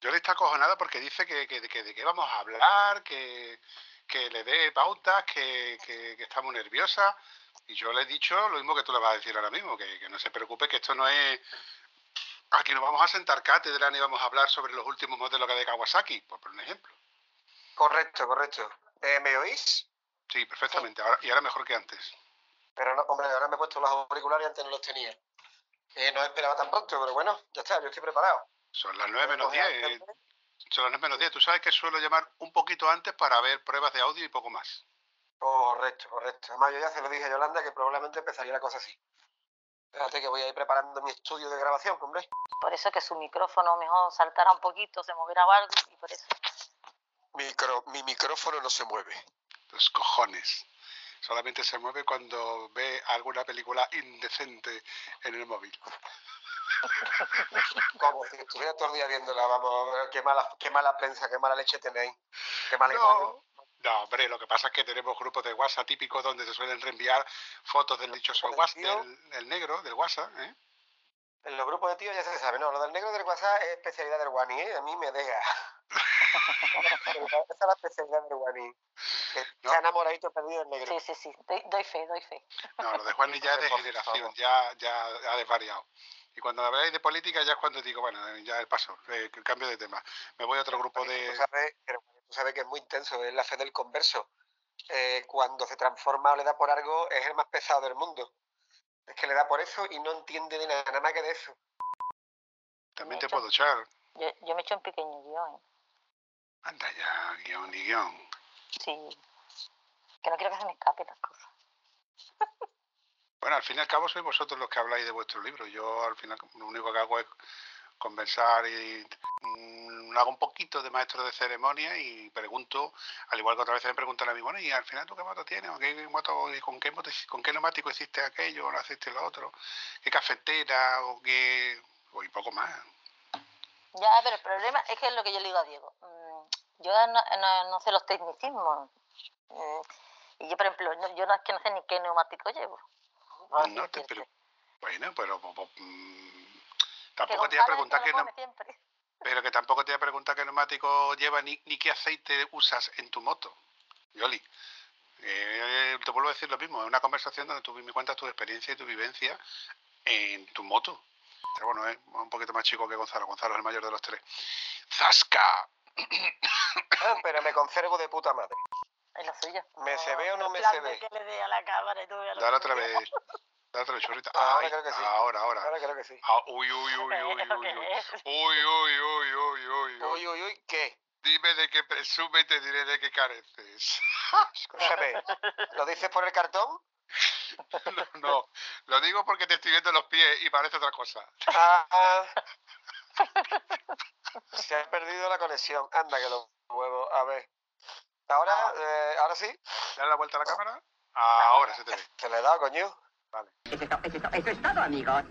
[0.00, 3.60] Yo le está acojonada porque dice que, que, que de qué vamos a hablar, que,
[4.06, 7.16] que le dé pautas, que, que, que está muy nerviosa.
[7.66, 9.76] Y yo le he dicho lo mismo que tú le vas a decir ahora mismo,
[9.76, 11.40] que, que no se preocupe, que esto no es...
[12.52, 15.52] Aquí no vamos a sentar cátedra ni vamos a hablar sobre los últimos modelos que
[15.52, 16.92] hay de Kawasaki, por poner un ejemplo.
[17.76, 18.68] Correcto, correcto.
[19.00, 19.86] Eh, ¿Me oís?
[20.28, 21.00] Sí, perfectamente.
[21.02, 22.12] Ahora, y ahora mejor que antes.
[22.74, 25.16] Pero no, hombre, ahora me he puesto los auriculares y antes no los tenía.
[25.94, 28.46] Eh, no esperaba tan pronto, pero bueno, ya está, yo estoy preparado.
[28.72, 29.90] Son las 9 menos Pues, 10.
[29.92, 30.00] eh,
[30.70, 31.30] Son las 9 menos 10.
[31.32, 34.50] Tú sabes que suelo llamar un poquito antes para ver pruebas de audio y poco
[34.50, 34.84] más.
[35.38, 36.48] Correcto, correcto.
[36.50, 38.96] Además, yo ya se lo dije a Yolanda que probablemente empezaría la cosa así.
[39.92, 42.28] Fíjate que voy a ir preparando mi estudio de grabación, hombre.
[42.60, 46.26] Por eso que su micrófono mejor saltara un poquito, se moviera algo, y por eso.
[47.34, 49.14] Micro, mi micrófono no se mueve.
[49.72, 50.64] Los cojones.
[51.20, 54.82] Solamente se mueve cuando ve alguna película indecente
[55.22, 55.72] en el móvil.
[57.98, 61.54] Como si estuviera todo el día viéndola, vamos, qué mala, qué mala prensa, qué mala
[61.54, 62.12] leche tenéis.
[62.68, 63.18] Qué mala imagen.
[63.18, 63.44] No,
[63.82, 66.80] no, hombre, lo que pasa es que tenemos grupos de WhatsApp típicos donde se suelen
[66.80, 67.26] reenviar
[67.64, 70.54] fotos del dichoso ¿Del WhatsApp, del, del negro, del WhatsApp, ¿eh?
[71.44, 73.68] En los grupos de tíos ya se sabe, no, lo del negro del WhatsApp es
[73.78, 74.76] especialidad del Wani, ¿eh?
[74.76, 75.40] A mí me deja.
[75.90, 78.72] Esa es la especialidad del Wani.
[79.32, 79.70] Que No.
[79.70, 80.98] está enamoradito perdido del negro.
[81.00, 82.44] Sí, sí, sí, doy, doy fe, doy fe.
[82.78, 85.86] No, lo de Juan ya es de generación, ya, ya ha desvariado.
[86.40, 89.68] Y cuando habláis de política ya es cuando digo, bueno, ya el paso, eh, cambio
[89.68, 90.02] de tema.
[90.38, 91.36] Me voy a otro grupo Tú de...
[91.36, 94.30] sabes, tú sabes que es muy intenso, es la fe del converso.
[94.88, 98.32] Eh, cuando se transforma o le da por algo, es el más pesado del mundo.
[99.06, 101.30] Es que le da por eso y no entiende de nada, nada más que de
[101.30, 101.54] eso.
[102.94, 103.86] También te puedo echar.
[104.14, 105.60] Yo, yo me echo un pequeño guion, ¿eh?
[106.62, 108.30] Anda ya, guion y guion.
[108.82, 109.18] Sí.
[110.22, 111.50] Que no quiero que se me escapen las cosas.
[113.40, 115.66] Bueno, al fin y al cabo sois vosotros los que habláis de vuestro libro.
[115.66, 117.26] Yo al final lo único que hago es
[117.98, 119.06] conversar y
[119.42, 122.92] mm, hago un poquito de maestro de ceremonia y pregunto,
[123.28, 125.22] al igual que otra vez me preguntan a mí, bueno, y al final tú qué
[125.22, 128.80] moto tienes, ¿O qué moto, con qué moto, con qué neumático hiciste aquello, o no
[128.80, 129.52] hiciste lo otro,
[130.02, 131.80] qué cafetera o qué,
[132.12, 132.70] o y poco más.
[133.94, 135.94] Ya, pero el problema es que es lo que yo le digo a Diego.
[136.00, 138.90] Mm, Yo no, sé los tecnicismos.
[139.48, 139.80] Mm,
[140.40, 142.78] Y yo, por ejemplo, yo no es que no sé ni qué neumático llevo.
[143.68, 144.04] No te
[144.80, 148.78] bueno, pero po- po- mm, Que tampoco te voy a preguntar neu- siempre.
[149.22, 152.90] pero que tampoco te voy a preguntar qué neumático lleva ni, ni qué aceite usas
[152.96, 153.54] en tu moto.
[154.14, 154.40] Yoli,
[155.22, 158.26] eh, te vuelvo a decir lo mismo, es una conversación donde tú me cuentas tu
[158.26, 159.38] experiencia y tu vivencia
[160.04, 161.04] en tu moto.
[161.54, 163.26] Pero bueno, es un poquito más chico que Gonzalo.
[163.26, 164.20] Gonzalo es el mayor de los tres.
[164.90, 165.68] ¡Zasca!
[165.96, 168.54] Ah, Pero me conservo de puta madre.
[169.20, 169.64] Es.
[169.84, 170.98] ¿Me se ve o no me se ve?
[170.98, 173.10] que le dé a la cámara y tú veas lo Dale otra vez.
[173.72, 174.30] Dale otra vez, churrita.
[174.34, 175.02] Ahora Ay, creo que sí.
[175.04, 175.62] Ahora, ahora.
[175.62, 176.20] Ahora creo que sí.
[176.22, 177.86] Ah, uy, uy, uy, uy, uy, uy, uy.
[178.24, 180.42] Uy, uy, uy, uy, uy, uy.
[180.42, 180.98] Uy, ¿qué?
[181.22, 184.00] Dime de qué presume y te diré de qué careces.
[184.54, 185.22] Escúchame,
[185.72, 186.80] ¿lo dices por el cartón?
[188.14, 188.48] No, no,
[188.86, 191.20] lo digo porque te estoy viendo los pies y parece otra cosa.
[191.48, 192.26] Ah, ah.
[194.52, 195.88] Se ha perdido la conexión.
[195.92, 197.12] Anda que lo huevo.
[197.12, 197.50] A ver.
[198.30, 199.46] Ahora, eh, ahora sí.
[199.96, 200.82] Dale la vuelta a la cámara.
[201.14, 202.02] Ahora se te ve.
[202.18, 202.94] Se le dado, coño.
[203.30, 203.50] Vale.
[203.64, 203.84] Eso
[204.32, 205.22] eso es todo, amigos.